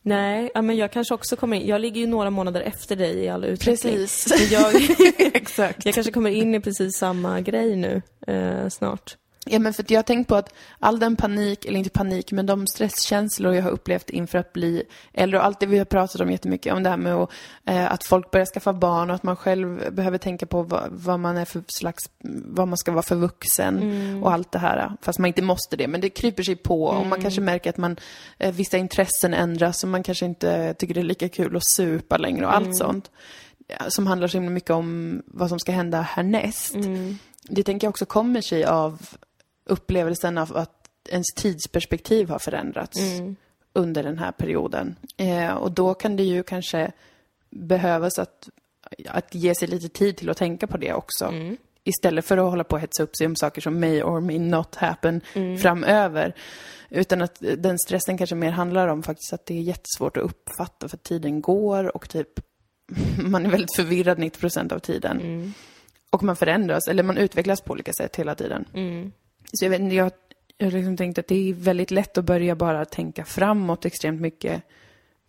Nej, 0.03 0.51
men 0.55 0.77
jag 0.77 0.93
kanske 0.93 1.15
också 1.15 1.37
kommer 1.37 1.57
in. 1.57 1.67
Jag 1.67 1.81
ligger 1.81 2.01
ju 2.01 2.07
några 2.07 2.31
månader 2.31 2.61
efter 2.61 2.97
dig 2.97 3.15
i 3.15 3.29
all 3.29 3.45
utveckling. 3.45 3.95
Precis. 3.95 4.53
Jag, 4.53 4.75
Exakt. 5.35 5.85
jag 5.85 5.95
kanske 5.95 6.13
kommer 6.13 6.31
in 6.31 6.55
i 6.55 6.61
precis 6.61 6.97
samma 6.97 7.41
grej 7.41 7.77
nu 7.77 8.03
eh, 8.27 8.69
snart. 8.69 9.17
Ja, 9.45 9.59
men 9.59 9.75
för 9.75 9.85
jag 9.89 9.99
har 9.99 10.03
tänkt 10.03 10.29
på 10.29 10.35
att 10.35 10.55
all 10.79 10.99
den 10.99 11.17
panik, 11.17 11.65
eller 11.65 11.79
inte 11.79 11.91
panik, 11.91 12.33
men 12.33 12.47
de 12.47 12.67
stresskänslor 12.67 13.55
jag 13.55 13.63
har 13.63 13.71
upplevt 13.71 14.11
inför 14.11 14.39
att 14.39 14.53
bli 14.53 14.83
äldre 15.13 15.39
och 15.39 15.45
allt 15.45 15.61
det 15.61 15.67
vi 15.67 15.79
har 15.79 15.85
pratat 15.85 16.21
om 16.21 16.31
jättemycket 16.31 16.73
om 16.73 16.83
det 16.83 16.91
här 16.91 16.97
med 16.97 17.15
att, 17.15 17.31
eh, 17.65 17.93
att 17.93 18.05
folk 18.05 18.31
börjar 18.31 18.47
skaffa 18.47 18.73
barn 18.73 19.11
och 19.11 19.17
att 19.17 19.23
man 19.23 19.37
själv 19.37 19.95
behöver 19.95 20.19
tänka 20.19 20.47
på 20.47 20.63
vad, 20.63 20.89
vad 20.91 21.21
man 21.21 21.37
är 21.37 21.45
för 21.45 21.63
slags, 21.69 22.05
vad 22.45 22.69
man 22.69 22.79
ska 22.79 22.93
vara 22.93 23.03
för 23.03 23.17
vuxen 23.17 24.23
och 24.23 24.33
allt 24.33 24.53
det 24.53 24.59
här. 24.59 24.93
Fast 25.03 25.19
man 25.19 25.29
inte 25.29 25.43
måste 25.43 25.77
det, 25.77 25.89
men 25.89 26.01
det 26.01 26.11
kryper 26.11 26.43
sig 26.43 26.57
på 26.57 26.85
och 26.85 27.07
man 27.07 27.23
kanske 27.23 27.41
märker 27.41 27.71
att 27.71 27.77
man, 27.77 27.97
eh, 28.39 28.55
vissa 28.55 28.77
intressen 28.77 29.35
ändras 29.35 29.83
och 29.85 29.89
man 29.89 30.03
kanske 30.03 30.27
inte 30.27 30.75
tycker 30.75 30.95
det 30.95 31.01
är 31.01 31.05
lika 31.05 31.29
kul 31.29 31.57
att 31.57 31.71
supa 31.77 32.17
längre 32.17 32.47
och 32.47 32.55
allt 32.55 32.77
sånt. 32.77 33.11
Som 33.89 34.07
handlar 34.07 34.29
så 34.29 34.37
himla 34.37 34.51
mycket 34.51 34.71
om 34.71 35.23
vad 35.27 35.49
som 35.49 35.59
ska 35.59 35.73
hända 35.73 36.01
härnäst. 36.01 36.75
Det 37.49 37.63
tänker 37.63 37.87
jag 37.87 37.91
också 37.91 38.07
kommer 38.07 38.41
sig 38.41 38.65
av 38.65 39.03
upplevelsen 39.65 40.39
av 40.39 40.57
att 40.57 40.89
ens 41.09 41.27
tidsperspektiv 41.37 42.29
har 42.29 42.39
förändrats 42.39 43.01
under 43.73 44.03
den 44.03 44.19
här 44.19 44.33
perioden. 44.33 44.97
Eh, 45.17 45.55
och 45.55 45.73
då 45.73 45.95
kan 45.95 46.17
det 46.17 46.23
ju 46.23 46.43
kanske 46.43 46.93
behövas 47.51 48.19
att, 48.19 48.49
att 49.09 49.35
ge 49.35 49.55
sig 49.55 49.69
lite 49.69 49.89
tid 49.89 50.17
till 50.17 50.31
att 50.31 50.37
tänka 50.37 50.67
på 50.67 50.77
det 50.77 50.93
också. 50.93 51.33
Istället 51.85 52.25
för 52.25 52.39
att 52.39 52.51
hålla 52.51 52.65
på 52.65 52.77
och 52.77 52.81
hetsa 52.81 53.03
upp 53.03 53.17
sig 53.17 53.27
om 53.27 53.37
saker 53.37 53.61
som 53.61 53.81
may 53.81 54.03
or 54.03 54.21
may 54.21 54.39
not 54.39 54.75
happen 54.75 55.21
framöver. 55.63 56.35
Utan 56.91 57.23
att 57.23 57.37
den 57.59 57.79
stressen 57.79 58.19
kanske 58.19 58.37
mer 58.37 58.51
handlar 58.51 58.89
om 58.89 59.03
faktiskt 59.03 59.33
att 59.33 59.47
det 59.47 59.55
är 59.55 59.63
jättesvårt 59.63 60.17
att 60.17 60.23
uppfatta 60.23 60.89
för 60.89 60.97
tiden 60.97 61.41
går 61.41 61.97
och 61.97 62.09
typ 62.09 62.41
man 63.19 63.47
är 63.47 63.51
väldigt 63.51 63.77
förvirrad 63.77 64.19
90 64.19 64.41
procent 64.41 64.73
av 64.73 64.79
tiden. 64.79 65.19
Och 66.11 66.23
man 66.23 66.37
förändras, 66.37 66.89
eller 66.89 67.03
man 67.03 67.19
utvecklas 67.19 67.61
på 67.61 67.73
olika 67.73 67.93
sätt 67.93 68.17
hela 68.17 68.35
tiden. 68.35 68.65
Så 69.55 69.65
jag 69.65 69.71
vet 69.71 69.93
jag, 69.93 70.13
jag 70.59 70.67
har 70.67 70.73
liksom 70.73 70.97
tänkt 70.97 71.19
att 71.19 71.27
det 71.27 71.51
är 71.51 71.55
väldigt 71.55 71.91
lätt 71.91 72.19
att 72.19 72.25
börja 72.25 72.57
bara 72.57 72.85
tänka 72.85 73.25
framåt 73.25 73.85
extremt 73.85 74.21
mycket. 74.21 74.63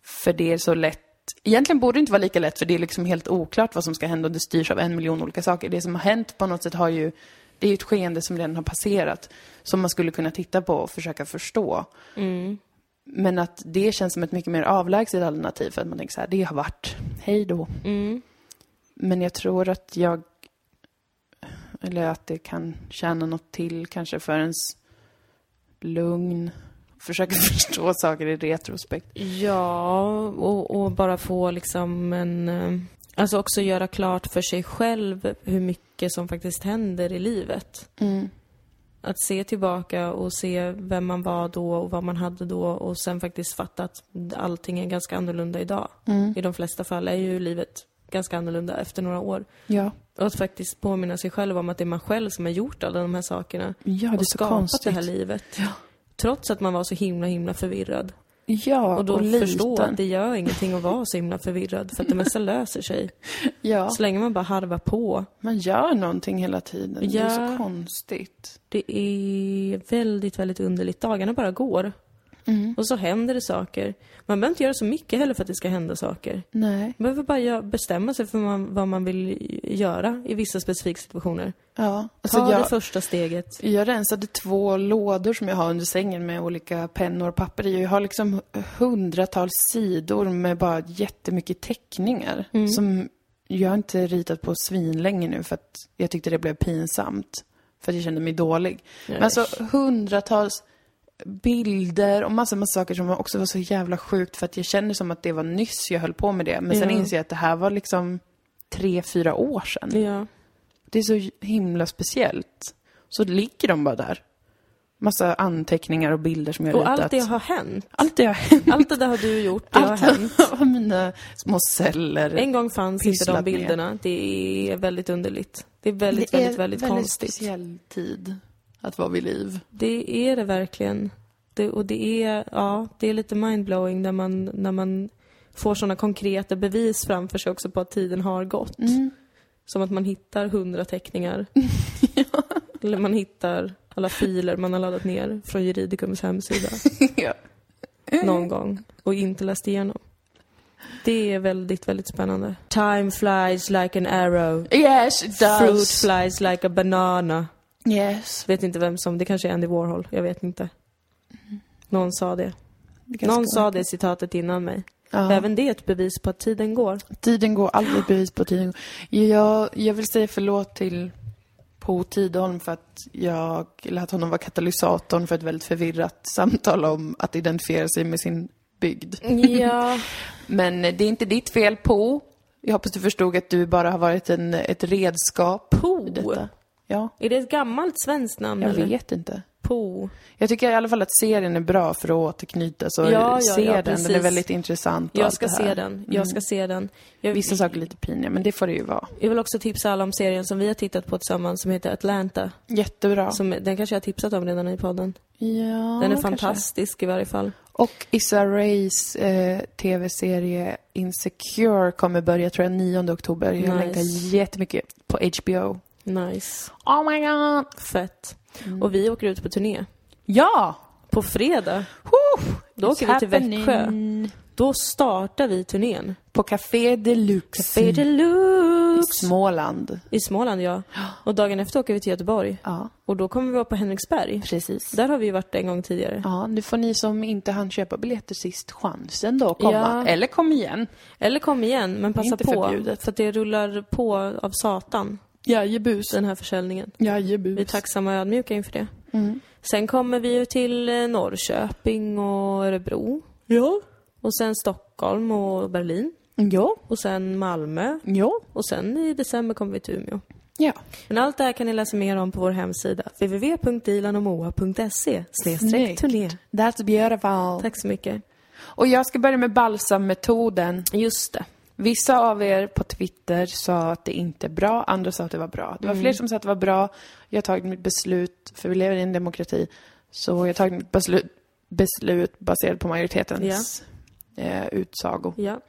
För 0.02 0.32
det 0.32 0.52
är 0.52 0.58
så 0.58 0.74
lätt. 0.74 1.00
Egentligen 1.44 1.80
borde 1.80 1.96
det 1.96 2.00
inte 2.00 2.12
vara 2.12 2.22
lika 2.22 2.40
lätt, 2.40 2.58
för 2.58 2.66
det 2.66 2.74
är 2.74 2.78
liksom 2.78 3.04
helt 3.04 3.28
oklart 3.28 3.74
vad 3.74 3.84
som 3.84 3.94
ska 3.94 4.06
hända 4.06 4.26
och 4.26 4.32
det 4.32 4.40
styrs 4.40 4.70
av 4.70 4.78
en 4.78 4.96
miljon 4.96 5.22
olika 5.22 5.42
saker. 5.42 5.68
Det 5.68 5.80
som 5.80 5.94
har 5.94 6.02
hänt 6.02 6.38
på 6.38 6.46
något 6.46 6.62
sätt 6.62 6.74
har 6.74 6.88
ju, 6.88 7.12
det 7.58 7.66
är 7.66 7.68
ju 7.68 7.74
ett 7.74 7.82
skeende 7.82 8.22
som 8.22 8.36
redan 8.36 8.56
har 8.56 8.62
passerat, 8.62 9.30
som 9.62 9.80
man 9.80 9.90
skulle 9.90 10.10
kunna 10.10 10.30
titta 10.30 10.62
på 10.62 10.74
och 10.74 10.90
försöka 10.90 11.26
förstå. 11.26 11.84
Men 13.04 13.38
att 13.38 13.62
det 13.64 13.92
känns 13.92 14.12
som 14.12 14.22
ett 14.22 14.32
mycket 14.32 14.52
mer 14.52 14.62
avlägset 14.62 15.22
alternativ, 15.22 15.70
för 15.70 15.80
att 15.82 15.88
man 15.88 15.98
tänker 15.98 16.12
så 16.14 16.20
här, 16.20 16.28
det 16.28 16.42
har 16.42 16.56
varit, 16.56 16.96
hej 17.22 17.44
då. 17.44 17.68
Men 18.94 19.22
jag 19.22 19.32
tror 19.32 19.68
att 19.68 19.96
jag 19.96 20.22
eller 21.86 22.02
att 22.08 22.26
det 22.26 22.38
kan 22.38 22.74
tjäna 22.90 23.26
något 23.26 23.52
till 23.52 23.86
kanske 23.86 24.20
för 24.20 24.38
ens 24.38 24.56
lugn. 25.80 26.50
Försöka 27.00 27.34
förstå 27.34 27.92
saker 27.94 28.26
i 28.26 28.36
retrospekt. 28.36 29.06
Ja, 29.18 30.10
och, 30.28 30.80
och 30.80 30.92
bara 30.92 31.16
få 31.16 31.50
liksom 31.50 32.12
en... 32.12 32.48
eh, 32.48 32.78
Alltså 33.18 33.38
också 33.38 33.60
göra 33.60 33.86
klart 33.86 34.26
för 34.26 34.40
sig 34.42 34.62
själv 34.62 35.34
hur 35.42 35.60
mycket 35.60 36.12
som 36.12 36.28
faktiskt 36.28 36.62
händer 36.64 37.12
i 37.12 37.18
livet. 37.18 37.88
Att 39.00 39.20
se 39.20 39.44
tillbaka 39.44 40.12
och 40.12 40.32
se 40.32 40.70
vem 40.70 41.06
man 41.06 41.22
var 41.22 41.48
då 41.48 41.72
och 41.74 41.90
vad 41.90 42.04
man 42.04 42.16
hade 42.16 42.44
då 42.44 42.62
och 42.62 42.98
sen 42.98 43.20
faktiskt 43.20 43.54
fatta 43.54 43.84
att 43.84 44.02
allting 44.36 44.78
är 44.78 44.86
ganska 44.86 45.16
annorlunda 45.16 45.60
idag. 45.60 45.88
I 46.36 46.40
de 46.40 46.54
flesta 46.54 46.84
fall 46.84 47.08
är 47.08 47.14
ju 47.14 47.38
livet 47.40 47.86
ganska 48.10 48.38
annorlunda 48.38 48.76
efter 48.76 49.02
några 49.02 49.20
år. 49.20 49.44
Ja. 49.66 49.90
Och 50.18 50.26
att 50.26 50.34
faktiskt 50.36 50.80
påminna 50.80 51.16
sig 51.16 51.30
själv 51.30 51.58
om 51.58 51.68
att 51.68 51.78
det 51.78 51.84
är 51.84 51.86
man 51.86 52.00
själv 52.00 52.30
som 52.30 52.44
har 52.44 52.52
gjort 52.52 52.84
alla 52.84 53.00
de 53.02 53.14
här 53.14 53.22
sakerna. 53.22 53.74
Ja, 53.84 54.10
det 54.10 54.16
är 54.16 54.18
och 54.18 54.26
så 54.26 54.38
skapat 54.38 54.48
konstigt. 54.58 54.84
det 54.84 54.90
här 54.90 55.02
livet. 55.02 55.42
Trots 56.16 56.50
att 56.50 56.60
man 56.60 56.72
var 56.72 56.84
så 56.84 56.94
himla, 56.94 57.26
himla 57.26 57.54
förvirrad. 57.54 58.12
Ja, 58.48 58.96
Och 58.96 59.04
då 59.04 59.18
liten. 59.18 59.40
förstå 59.40 59.76
att 59.82 59.96
det 59.96 60.04
gör 60.04 60.34
ingenting 60.34 60.72
att 60.72 60.82
vara 60.82 61.04
så 61.06 61.16
himla 61.16 61.38
förvirrad, 61.38 61.90
för 61.96 62.02
att 62.02 62.08
det 62.08 62.14
mesta 62.14 62.38
löser 62.38 62.82
sig. 62.82 63.10
Ja, 63.60 63.90
Så 63.90 64.02
länge 64.02 64.18
man 64.18 64.32
bara 64.32 64.44
harvar 64.44 64.78
på. 64.78 65.24
man 65.40 65.58
gör 65.58 65.94
någonting 65.94 66.38
hela 66.38 66.60
tiden. 66.60 67.08
Det 67.10 67.18
är 67.18 67.24
Ja. 67.24 67.30
så 67.50 67.56
konstigt. 67.64 68.60
Det 68.68 68.92
är 68.98 69.80
väldigt, 69.90 70.38
väldigt 70.38 70.60
underligt. 70.60 71.00
Dagarna 71.00 71.32
bara 71.32 71.50
går. 71.50 71.92
Och 72.76 72.86
så 72.86 72.96
händer 72.96 73.34
det 73.34 73.40
saker. 73.40 73.94
Man 74.26 74.40
behöver 74.40 74.52
inte 74.52 74.62
göra 74.62 74.74
så 74.74 74.84
mycket 74.84 75.18
heller 75.18 75.34
för 75.34 75.42
att 75.42 75.46
det 75.48 75.54
ska 75.54 75.68
hända 75.68 75.96
saker. 75.96 76.42
Nej. 76.50 76.94
Man 76.96 77.14
behöver 77.14 77.22
bara 77.22 77.62
bestämma 77.62 78.14
sig 78.14 78.26
för 78.26 78.38
man, 78.38 78.74
vad 78.74 78.88
man 78.88 79.04
vill 79.04 79.60
göra 79.64 80.22
i 80.26 80.34
vissa 80.34 80.60
specifika 80.60 81.00
situationer. 81.00 81.52
Ja, 81.76 82.08
alltså 82.22 82.38
Ta 82.38 82.46
det 82.46 82.52
jag, 82.52 82.68
första 82.68 83.00
steget. 83.00 83.46
jag 83.60 83.88
rensade 83.88 84.26
två 84.26 84.76
lådor 84.76 85.32
som 85.32 85.48
jag 85.48 85.56
har 85.56 85.70
under 85.70 85.84
sängen 85.84 86.26
med 86.26 86.40
olika 86.40 86.88
pennor 86.88 87.28
och 87.28 87.34
papper 87.34 87.66
i. 87.66 87.82
Jag 87.82 87.88
har 87.88 88.00
liksom 88.00 88.40
hundratals 88.78 89.52
sidor 89.72 90.24
med 90.24 90.58
bara 90.58 90.82
jättemycket 90.86 91.60
teckningar. 91.60 92.44
Som 92.74 93.08
jag 93.48 93.68
har 93.68 93.76
inte 93.76 94.06
ritat 94.06 94.42
på 94.42 94.54
svinlänge 94.54 95.28
nu 95.28 95.42
för 95.42 95.54
att 95.54 95.76
jag 95.96 96.10
tyckte 96.10 96.30
det 96.30 96.38
blev 96.38 96.54
pinsamt. 96.54 97.44
För 97.80 97.92
att 97.92 97.96
jag 97.96 98.04
kände 98.04 98.20
mig 98.20 98.32
dålig. 98.32 98.84
Men 99.08 99.22
alltså 99.22 99.46
hundratals 99.72 100.62
bilder 101.24 102.24
och 102.24 102.32
massa, 102.32 102.56
massa 102.56 102.80
saker 102.80 102.94
som 102.94 103.10
också 103.10 103.38
var 103.38 103.46
så 103.46 103.58
jävla 103.58 103.96
sjukt 103.96 104.36
för 104.36 104.44
att 104.44 104.56
jag 104.56 104.66
känner 104.66 104.94
som 104.94 105.10
att 105.10 105.22
det 105.22 105.32
var 105.32 105.42
nyss 105.42 105.90
jag 105.90 106.00
höll 106.00 106.14
på 106.14 106.32
med 106.32 106.46
det. 106.46 106.60
Men 106.60 106.78
sen 106.78 106.90
Ja. 106.90 106.96
inser 106.96 107.16
jag 107.16 107.20
att 107.20 107.28
det 107.28 107.36
här 107.36 107.56
var 107.56 107.70
liksom 107.70 108.18
tre, 108.68 109.02
fyra 109.02 109.34
år 109.34 109.60
sedan. 109.60 110.02
Ja. 110.02 110.26
Det 110.90 110.98
är 110.98 111.02
så 111.02 111.30
himla 111.46 111.86
speciellt. 111.86 112.74
Så 113.08 113.24
ligger 113.24 113.68
de 113.68 113.84
bara 113.84 113.96
där. 113.96 114.22
Massa 114.98 115.34
anteckningar 115.34 116.10
och 116.12 116.18
bilder 116.18 116.52
som 116.52 116.66
jag 116.66 116.72
har 116.72 116.80
Och 116.80 116.86
ritat. 116.88 117.00
allt 117.02 117.10
det 117.10 117.18
har 117.18 117.38
hänt. 117.40 117.86
Allt 117.90 118.16
det 118.16 118.24
har 118.26 118.34
hänt. 118.34 118.64
Allt 118.70 118.88
det 118.88 118.96
där 118.96 119.06
har 119.06 119.16
du 119.16 119.40
gjort, 119.40 119.72
det 119.72 119.78
har 119.78 119.86
Allt 119.86 120.00
hänt. 120.00 120.32
av 120.52 120.66
mina 120.66 121.12
små 121.36 121.58
celler. 121.68 122.30
En 122.30 122.52
gång 122.52 122.70
fanns 122.70 123.06
inte 123.06 123.32
de 123.32 123.44
bilderna. 123.44 123.98
Det 124.02 124.70
är 124.72 124.76
väldigt 124.76 125.08
underligt. 125.08 125.66
Det 125.82 125.88
är 125.88 125.92
väldigt, 125.92 126.30
det 126.30 126.36
är 126.36 126.40
väldigt, 126.40 126.58
väldigt, 126.58 126.82
väldigt 126.82 126.90
konstigt. 126.90 127.34
speciell 127.34 127.78
tid 127.88 128.34
att 128.86 128.98
vara 128.98 129.08
vid 129.08 129.24
liv. 129.24 129.60
Det 129.70 130.28
är 130.28 130.36
det 130.36 130.44
verkligen. 130.44 131.10
Det, 131.54 131.70
och 131.70 131.86
det 131.86 132.22
är, 132.22 132.44
ja, 132.52 132.88
det 132.98 133.08
är 133.08 133.14
lite 133.14 133.34
mindblowing 133.34 134.02
när 134.02 134.12
man, 134.12 134.44
när 134.44 134.72
man 134.72 135.08
får 135.54 135.74
sådana 135.74 135.96
konkreta 135.96 136.56
bevis 136.56 137.06
framför 137.06 137.38
sig 137.38 137.52
också 137.52 137.70
på 137.70 137.80
att 137.80 137.90
tiden 137.90 138.20
har 138.20 138.44
gått. 138.44 138.78
Mm. 138.78 139.10
Som 139.66 139.82
att 139.82 139.90
man 139.90 140.04
hittar 140.04 140.46
hundra 140.46 140.84
teckningar. 140.84 141.46
Eller 142.82 142.98
man 142.98 143.12
hittar 143.12 143.74
alla 143.94 144.08
filer 144.08 144.56
man 144.56 144.72
har 144.72 144.80
laddat 144.80 145.04
ner 145.04 145.40
från 145.44 145.64
Juridicums 145.64 146.22
hemsida 146.22 146.68
ja. 147.16 147.32
någon 148.22 148.48
gång 148.48 148.82
och 149.02 149.14
inte 149.14 149.44
läst 149.44 149.68
igenom. 149.68 149.98
Det 151.04 151.32
är 151.32 151.38
väldigt, 151.38 151.88
väldigt 151.88 152.08
spännande. 152.08 152.54
Time 152.68 153.10
flies 153.10 153.70
like 153.70 153.98
an 153.98 154.06
arrow. 154.06 154.66
Yes, 154.74 155.24
it 155.24 155.38
Fruit 155.38 155.70
does. 155.70 156.00
flies 156.00 156.40
like 156.40 156.66
a 156.66 156.70
banana. 156.70 157.46
Yes. 157.88 158.48
Vet 158.48 158.62
inte 158.62 158.78
vem 158.78 158.98
som, 158.98 159.18
det 159.18 159.24
kanske 159.24 159.48
är 159.48 159.52
Andy 159.52 159.66
Warhol, 159.66 160.08
jag 160.10 160.22
vet 160.22 160.42
inte. 160.42 160.68
Någon 161.88 162.12
sa 162.12 162.36
det. 162.36 162.52
Det 163.04 163.26
Någon 163.26 163.48
sa 163.48 163.70
det 163.70 163.84
citatet 163.84 164.34
innan 164.34 164.64
mig. 164.64 164.82
Ja. 165.10 165.32
Även 165.32 165.54
det 165.54 165.62
är 165.62 165.70
ett 165.70 165.86
bevis 165.86 166.18
på 166.22 166.30
att 166.30 166.38
tiden 166.38 166.74
går. 166.74 166.98
Tiden 167.20 167.54
går, 167.54 167.70
alltid 167.72 167.96
ett 167.96 168.06
bevis 168.06 168.30
på 168.30 168.42
att 168.42 168.48
tiden 168.48 168.66
går. 168.66 168.74
Jag, 169.20 169.68
jag 169.74 169.94
vill 169.94 170.06
säga 170.06 170.28
förlåt 170.28 170.74
till 170.74 171.10
Po 171.80 172.02
Tidholm 172.02 172.60
för 172.60 172.72
att 172.72 173.06
jag 173.12 173.66
lät 173.82 174.10
honom 174.10 174.30
vara 174.30 174.38
katalysatorn 174.38 175.26
för 175.26 175.34
ett 175.34 175.42
väldigt 175.42 175.64
förvirrat 175.64 176.20
samtal 176.22 176.84
om 176.84 177.16
att 177.18 177.36
identifiera 177.36 177.88
sig 177.88 178.04
med 178.04 178.20
sin 178.20 178.48
bygd. 178.80 179.14
Ja. 179.60 179.98
Men 180.46 180.82
det 180.82 181.00
är 181.00 181.08
inte 181.08 181.24
ditt 181.24 181.50
fel, 181.50 181.76
Po. 181.76 182.20
Jag 182.60 182.72
hoppas 182.72 182.92
du 182.92 183.00
förstod 183.00 183.36
att 183.36 183.50
du 183.50 183.66
bara 183.66 183.90
har 183.90 183.98
varit 183.98 184.30
en, 184.30 184.54
ett 184.54 184.84
redskap. 184.84 185.70
Po? 185.70 186.08
Ja, 186.86 187.08
Är 187.18 187.28
det 187.30 187.36
ett 187.36 187.50
gammalt 187.50 187.94
svenskt 188.04 188.40
namn 188.40 188.62
jag 188.62 188.70
eller? 188.70 188.86
vet 188.86 189.12
inte. 189.12 189.42
Po. 189.62 190.08
Jag 190.36 190.48
tycker 190.48 190.70
i 190.70 190.74
alla 190.74 190.88
fall 190.88 191.02
att 191.02 191.16
serien 191.20 191.56
är 191.56 191.60
bra 191.60 191.94
för 191.94 192.08
att 192.08 192.14
återknyta, 192.34 192.86
så 192.88 193.02
Ja, 193.02 193.08
ja, 193.10 193.40
se 193.40 193.64
ja, 193.64 193.72
den. 193.72 193.84
Den 193.84 193.92
är 193.94 193.96
precis. 194.08 194.24
väldigt 194.24 194.50
intressant. 194.50 195.10
Jag 195.14 195.32
ska. 195.32 195.46
Mm. 195.46 195.56
se 195.56 195.74
den. 195.74 196.04
Jag 196.08 196.28
ska 196.28 196.40
se 196.40 196.66
den. 196.66 196.88
Jag, 197.20 197.34
Vissa 197.34 197.56
saker 197.56 197.76
är 197.76 197.80
lite 197.80 197.96
pinliga, 197.96 198.30
men 198.30 198.42
det 198.42 198.52
får 198.52 198.66
det 198.66 198.72
ju 198.72 198.82
vara. 198.84 199.08
jag 199.20 199.28
vill 199.28 199.38
också 199.38 199.58
tipsa 199.58 199.90
alla 199.92 200.04
om 200.04 200.12
serien 200.12 200.44
som 200.44 200.58
vi 200.58 200.66
har 200.66 200.74
tittat 200.74 201.06
på 201.06 201.18
tillsammans 201.18 201.62
som 201.62 201.70
heter 201.70 201.90
Atlanta. 201.92 202.50
Jättebra. 202.66 203.30
Som, 203.30 203.50
den 203.50 203.76
kanske 203.76 203.94
jag 203.94 204.00
har 204.00 204.04
tipsat 204.04 204.32
om 204.32 204.44
redan 204.44 204.68
i 204.68 204.76
podden. 204.76 205.14
Ja, 205.38 205.46
Den 205.46 206.02
är 206.02 206.08
kanske. 206.08 206.22
fantastisk 206.22 207.02
i 207.02 207.06
varje 207.06 207.24
fall. 207.26 207.52
Och 207.72 208.06
Issa 208.10 208.46
Rays 208.46 209.16
eh, 209.16 209.60
tv-serie 209.76 210.76
Insecure 210.92 211.92
kommer 211.92 212.20
börja, 212.20 212.50
tror 212.50 212.64
jag, 212.64 212.72
9 212.72 213.12
oktober. 213.12 213.52
Jag 213.52 213.60
Nice. 213.62 213.74
länkar 213.84 214.00
jättemycket 214.36 214.84
på 215.06 215.18
HBO. 215.42 215.80
Nice. 216.06 216.70
Oh 216.84 217.10
my 217.10 217.20
god! 217.20 217.80
Fett. 217.82 218.36
Mm. 218.64 218.82
Och 218.82 218.94
vi 218.94 219.10
åker 219.10 219.26
ut 219.26 219.42
på 219.42 219.48
turné. 219.48 219.84
Ja! 220.24 220.74
På 221.10 221.22
fredag. 221.22 221.84
Woo! 222.02 222.44
Då 222.74 222.88
åker 222.88 223.06
It's 223.06 223.12
vi 223.14 223.18
till 223.18 223.28
Växjö. 223.28 223.90
Då 224.54 224.72
startar 224.74 225.48
vi 225.48 225.64
turnén. 225.64 226.14
På 226.32 226.42
Café 226.42 226.96
Deluxe. 226.96 227.62
Café 227.62 227.92
Deluxe. 227.92 229.00
I 229.00 229.26
Småland. 229.26 230.00
I 230.10 230.20
Småland, 230.20 230.62
ja. 230.62 230.82
Och 231.24 231.34
dagen 231.34 231.60
efter 231.60 231.80
åker 231.80 231.94
vi 231.94 232.00
till 232.00 232.10
Göteborg. 232.10 232.58
Ja, 232.64 232.88
Och 233.06 233.16
då 233.16 233.28
kommer 233.28 233.46
vi 233.46 233.52
vara 233.54 233.64
på 233.64 233.74
Henriksberg. 233.76 234.42
precis. 234.44 234.90
Där 234.90 235.08
har 235.08 235.18
vi 235.18 235.30
varit 235.30 235.54
en 235.54 235.66
gång 235.66 235.82
tidigare. 235.82 236.20
Ja, 236.24 236.46
nu 236.46 236.62
får 236.62 236.76
ni 236.76 236.94
som 236.94 237.24
inte 237.24 237.52
hann 237.52 237.70
köpa 237.70 237.96
biljetter 237.96 238.34
sist 238.34 238.72
chansen 238.72 239.38
då 239.38 239.48
att 239.50 239.58
komma. 239.58 239.72
Ja. 239.72 240.06
Eller 240.06 240.26
kom 240.26 240.52
igen. 240.52 240.86
Eller 241.18 241.40
kom 241.40 241.64
igen, 241.64 241.92
men 241.92 242.12
passa 242.12 242.28
inte 242.28 242.44
på. 242.44 242.52
förbjudet. 242.52 243.02
För 243.02 243.10
att 243.10 243.16
det 243.16 243.32
rullar 243.32 243.82
på 243.90 244.16
av 244.42 244.50
satan, 244.52 245.18
Jajebus. 245.46 246.04
den 246.12 246.24
här 246.24 246.34
försäljningen. 246.34 246.90
Jajebus. 246.98 247.58
Vi 247.58 247.62
är 247.62 247.66
tacksamma 247.66 248.10
och 248.10 248.16
ödmjuka 248.16 248.54
inför 248.54 248.72
det. 248.72 248.86
Mm. 249.12 249.40
Sen 249.70 249.86
kommer 249.86 250.20
vi 250.20 250.34
ju 250.34 250.44
till 250.44 250.88
eh, 250.88 251.08
Norrköping 251.08 252.18
och 252.18 252.64
Örebro. 252.64 253.22
Ja. 253.46 253.80
Och 254.20 254.36
sen 254.36 254.54
Stockholm 254.54 255.30
och 255.30 255.70
Berlin. 255.70 256.12
Ja. 256.34 256.76
Och 256.88 256.98
sen 256.98 257.38
Malmö. 257.38 257.98
Ja. 258.04 258.40
Och 258.52 258.66
sen 258.66 258.96
i 258.96 259.14
december 259.14 259.54
kommer 259.54 259.72
vi 259.72 259.80
till 259.80 259.94
Umeå. 259.94 260.20
Ja. 260.58 260.72
Men 261.08 261.18
allt 261.18 261.36
det 261.36 261.44
här 261.44 261.52
kan 261.52 261.66
ni 261.66 261.72
läsa 261.72 261.96
mer 261.96 262.16
om 262.16 262.32
på 262.32 262.40
vår 262.40 262.50
hemsida. 262.50 263.02
www.dilanomoa.se 263.20 265.24
turné. 265.96 266.28
That's 266.50 266.84
beautiful. 266.84 267.62
Tack 267.62 267.80
så 267.80 267.88
mycket. 267.88 268.22
Och 268.58 268.86
jag 268.86 269.06
ska 269.06 269.18
börja 269.18 269.36
med 269.36 269.52
balsammetoden. 269.52 270.84
Just 270.92 271.32
det. 271.32 271.44
Vissa 271.76 272.18
av 272.18 272.42
er 272.42 272.66
på 272.66 272.84
Twitter 272.84 273.46
sa 273.46 273.92
att 273.92 274.04
det 274.04 274.12
inte 274.12 274.46
är 274.46 274.50
bra, 274.50 274.82
andra 274.84 275.12
sa 275.12 275.24
att 275.24 275.30
det 275.30 275.38
var 275.38 275.48
bra. 275.48 275.76
Det 275.80 275.86
var 275.86 275.94
fler 275.94 276.12
som 276.12 276.28
sa 276.28 276.36
att 276.36 276.42
det 276.42 276.48
var 276.48 276.54
bra. 276.54 276.88
Jag 277.28 277.36
har 277.36 277.42
tagit 277.42 277.64
mitt 277.64 277.80
beslut, 277.80 278.52
för 278.54 278.68
vi 278.68 278.74
lever 278.74 278.96
i 278.96 279.02
en 279.02 279.12
demokrati, 279.12 279.66
så 280.10 280.30
jag 280.30 280.46
har 280.46 280.52
tagit 280.52 280.72
mitt 280.72 280.92
beslut, 280.92 281.26
beslut 281.68 282.38
baserat 282.38 282.78
på 282.78 282.88
majoritetens 282.88 283.82
eh, 284.36 284.66
utsago. 284.66 285.32
Ja. 285.36 285.60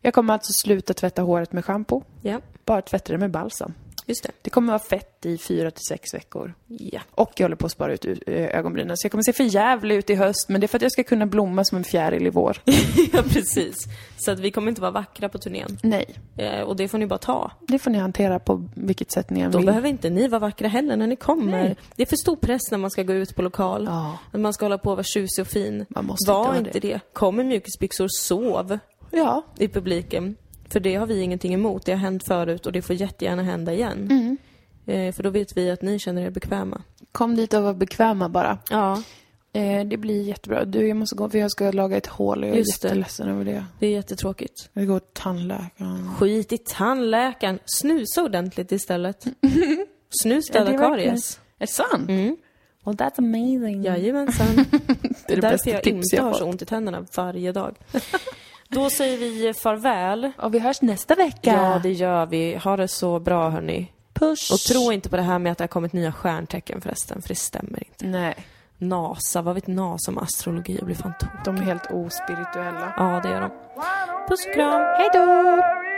Jag 0.00 0.14
kommer 0.14 0.32
alltså 0.34 0.52
sluta 0.52 0.94
tvätta 0.94 1.22
håret 1.22 1.52
med 1.52 1.64
shampoo, 1.64 2.04
Ja. 2.22 2.40
bara 2.64 2.82
tvätta 2.82 3.12
det 3.12 3.18
med 3.18 3.30
balsam. 3.30 3.74
Just 4.10 4.22
det. 4.22 4.30
Det 4.42 4.50
kommer 4.50 4.68
vara 4.72 4.78
fett 4.82 5.26
i 5.26 5.38
fyra 5.38 5.70
till 5.70 5.84
sex 5.88 6.14
veckor. 6.14 6.54
Ja. 6.66 7.00
Och 7.10 7.32
jag 7.36 7.44
håller 7.44 7.56
på 7.56 7.66
att 7.66 7.72
spara 7.72 7.92
ut 7.92 8.04
ö- 8.04 8.14
ögonbrynen. 8.26 8.96
Så 8.96 9.04
jag 9.04 9.10
kommer 9.10 9.22
se 9.22 9.32
för 9.32 9.44
jävlig 9.44 9.96
ut 9.96 10.10
i 10.10 10.14
höst, 10.14 10.46
men 10.48 10.60
det 10.60 10.64
är 10.64 10.68
för 10.68 10.78
att 10.78 10.82
jag 10.82 10.92
ska 10.92 11.02
kunna 11.02 11.26
blomma 11.26 11.64
som 11.64 11.78
en 11.78 11.84
fjäril 11.84 12.26
i 12.26 12.30
vår. 12.30 12.56
ja, 13.12 13.22
precis. 13.28 13.76
Så 14.18 14.30
att 14.30 14.38
vi 14.40 14.50
kommer 14.50 14.68
inte 14.68 14.80
vara 14.80 14.90
vackra 14.90 15.28
på 15.28 15.38
turnén. 15.38 15.78
Nej, 15.82 16.04
Eh, 16.36 16.60
och 16.60 16.76
det 16.76 16.88
får 16.88 16.98
ni 16.98 17.06
bara 17.06 17.18
ta. 17.18 17.50
det 17.68 17.78
får 17.78 17.90
ni 17.90 17.98
hantera 17.98 18.38
på 18.38 18.68
vilket 18.74 19.12
sätt 19.12 19.30
ni 19.30 19.40
än 19.40 19.50
Då 19.50 19.58
vill. 19.58 19.66
behöver 19.66 19.88
inte 19.88 20.10
ni 20.10 20.28
vara 20.28 20.38
vackra 20.38 20.68
heller 20.68 20.96
när 20.96 21.06
ni 21.06 21.16
kommer. 21.16 21.62
Nej. 21.62 21.76
Det 21.96 22.02
är 22.02 22.06
för 22.06 22.16
stor 22.16 22.36
press 22.36 22.70
när 22.70 22.78
man 22.78 22.90
ska 22.90 23.02
gå 23.02 23.12
ut 23.12 23.34
på 23.36 23.42
lokal. 23.42 23.84
Ja. 23.84 24.38
Man 24.38 24.52
ska 24.52 24.64
hålla 24.64 24.78
på 24.78 24.90
och 24.90 24.96
vara 24.96 25.04
tjusig 25.04 25.42
och 25.42 25.48
fin. 25.48 25.86
Man 25.88 26.04
måste 26.04 26.30
Var 26.30 26.40
inte 26.40 26.48
vara 26.50 26.58
inte 26.58 26.80
det. 26.80 27.00
Kom 27.12 27.40
i 27.40 27.44
mjukisbyxor, 27.44 28.08
sov 28.10 28.78
Ja. 29.10 29.42
i 29.58 29.68
publiken. 29.68 30.36
För 30.72 30.80
det 30.80 30.94
har 30.94 31.06
vi 31.06 31.20
ingenting 31.20 31.54
emot. 31.54 31.86
Det 31.86 31.92
har 31.92 31.98
hänt 31.98 32.24
förut 32.26 32.66
och 32.66 32.72
det 32.72 32.82
får 32.82 32.96
jättegärna 32.96 33.42
hända 33.42 33.72
igen. 33.72 34.08
Mm. 34.10 34.36
Eh, 34.86 35.12
för 35.14 35.22
då 35.22 35.30
vet 35.30 35.56
vi 35.56 35.70
att 35.70 35.82
ni 35.82 35.98
känner 35.98 36.22
er 36.22 36.30
bekväma. 36.30 36.82
Kom 37.12 37.36
dit 37.36 37.54
och 37.54 37.62
var 37.62 37.74
bekväma 37.74 38.28
bara. 38.28 38.58
Ja, 38.70 39.02
Eh, 39.52 39.86
det 39.86 39.96
blir 39.96 40.22
jättebra. 40.22 40.64
Du, 40.64 40.88
jag 40.88 40.96
måste 40.96 41.16
gå 41.16 41.30
för 41.30 41.38
jag 41.38 41.50
ska 41.50 41.70
laga 41.70 41.96
ett 41.96 42.06
hål 42.06 42.38
och 42.42 42.48
jag 42.48 42.54
är 42.54 42.58
Just 42.58 42.82
det. 42.82 42.88
jätteledsen 42.88 43.28
över 43.28 43.44
det. 43.44 43.64
det 43.78 43.86
är 43.86 43.90
jättetråkigt. 43.90 44.68
Jag 44.72 44.86
går 44.86 44.98
till 44.98 45.08
tandläkaren. 45.12 46.08
Skit 46.18 46.52
i 46.52 46.58
tandläkaren. 46.58 47.58
Snusa 47.64 48.22
ordentligt 48.22 48.72
istället. 48.72 49.24
Snus 50.22 50.44
Ja, 50.52 50.60
det 50.64 50.66
dödar 50.72 50.72
är 50.74 50.78
verkligen- 50.90 51.10
karies. 51.10 51.40
Är 51.58 51.66
det 51.66 51.72
sant? 51.72 52.08
Mm. 52.08 52.36
Well, 52.84 52.96
that's 52.96 53.18
amazing. 53.18 53.82
Jajamensan. 53.82 54.46
det 55.26 55.32
är 55.32 55.36
det 55.36 55.40
Därför 55.40 55.40
bästa 55.50 55.70
jag 55.70 55.82
tips 55.82 55.94
inte 55.94 56.16
jag 56.16 56.22
har 56.22 56.30
fått. 56.30 56.38
så 56.38 56.44
ont 56.46 56.62
i 56.62 56.66
tänderna 56.66 57.06
varje 57.16 57.52
dag. 57.52 57.76
Då 58.70 58.90
säger 58.90 59.18
vi 59.18 59.54
farväl. 59.54 60.32
Och 60.38 60.54
vi 60.54 60.58
hörs 60.58 60.82
nästa 60.82 61.14
vecka. 61.14 61.52
Ja, 61.52 61.80
det 61.82 61.92
gör 61.92 62.26
vi. 62.26 62.56
Ha 62.56 62.76
det 62.76 62.88
så 62.88 63.18
bra 63.18 63.48
hörni. 63.48 63.92
Puss. 64.12 64.50
Och 64.50 64.58
tro 64.58 64.92
inte 64.92 65.08
på 65.08 65.16
det 65.16 65.22
här 65.22 65.38
med 65.38 65.52
att 65.52 65.58
det 65.58 65.64
har 65.64 65.68
kommit 65.68 65.92
nya 65.92 66.12
stjärntecken 66.12 66.80
förresten, 66.80 67.22
för 67.22 67.28
det 67.28 67.34
stämmer 67.34 67.84
inte. 67.86 68.06
Nej, 68.06 68.34
NASA, 68.78 69.42
vad 69.42 69.54
vet 69.54 69.66
NASA 69.66 70.10
om 70.10 70.18
astrologi? 70.18 70.76
Jag 70.76 70.84
blir 70.86 70.96
fan 70.96 71.14
tokig. 71.20 71.40
de 71.44 71.56
är 71.56 71.62
helt 71.62 71.90
ospirituella. 71.90 72.94
Ja, 72.96 73.20
det 73.22 73.28
är 73.28 73.40
de. 73.40 73.50
Puss 74.28 74.46
och 74.46 74.54
kram. 74.54 74.82
Hej 74.98 75.08
då! 75.12 75.89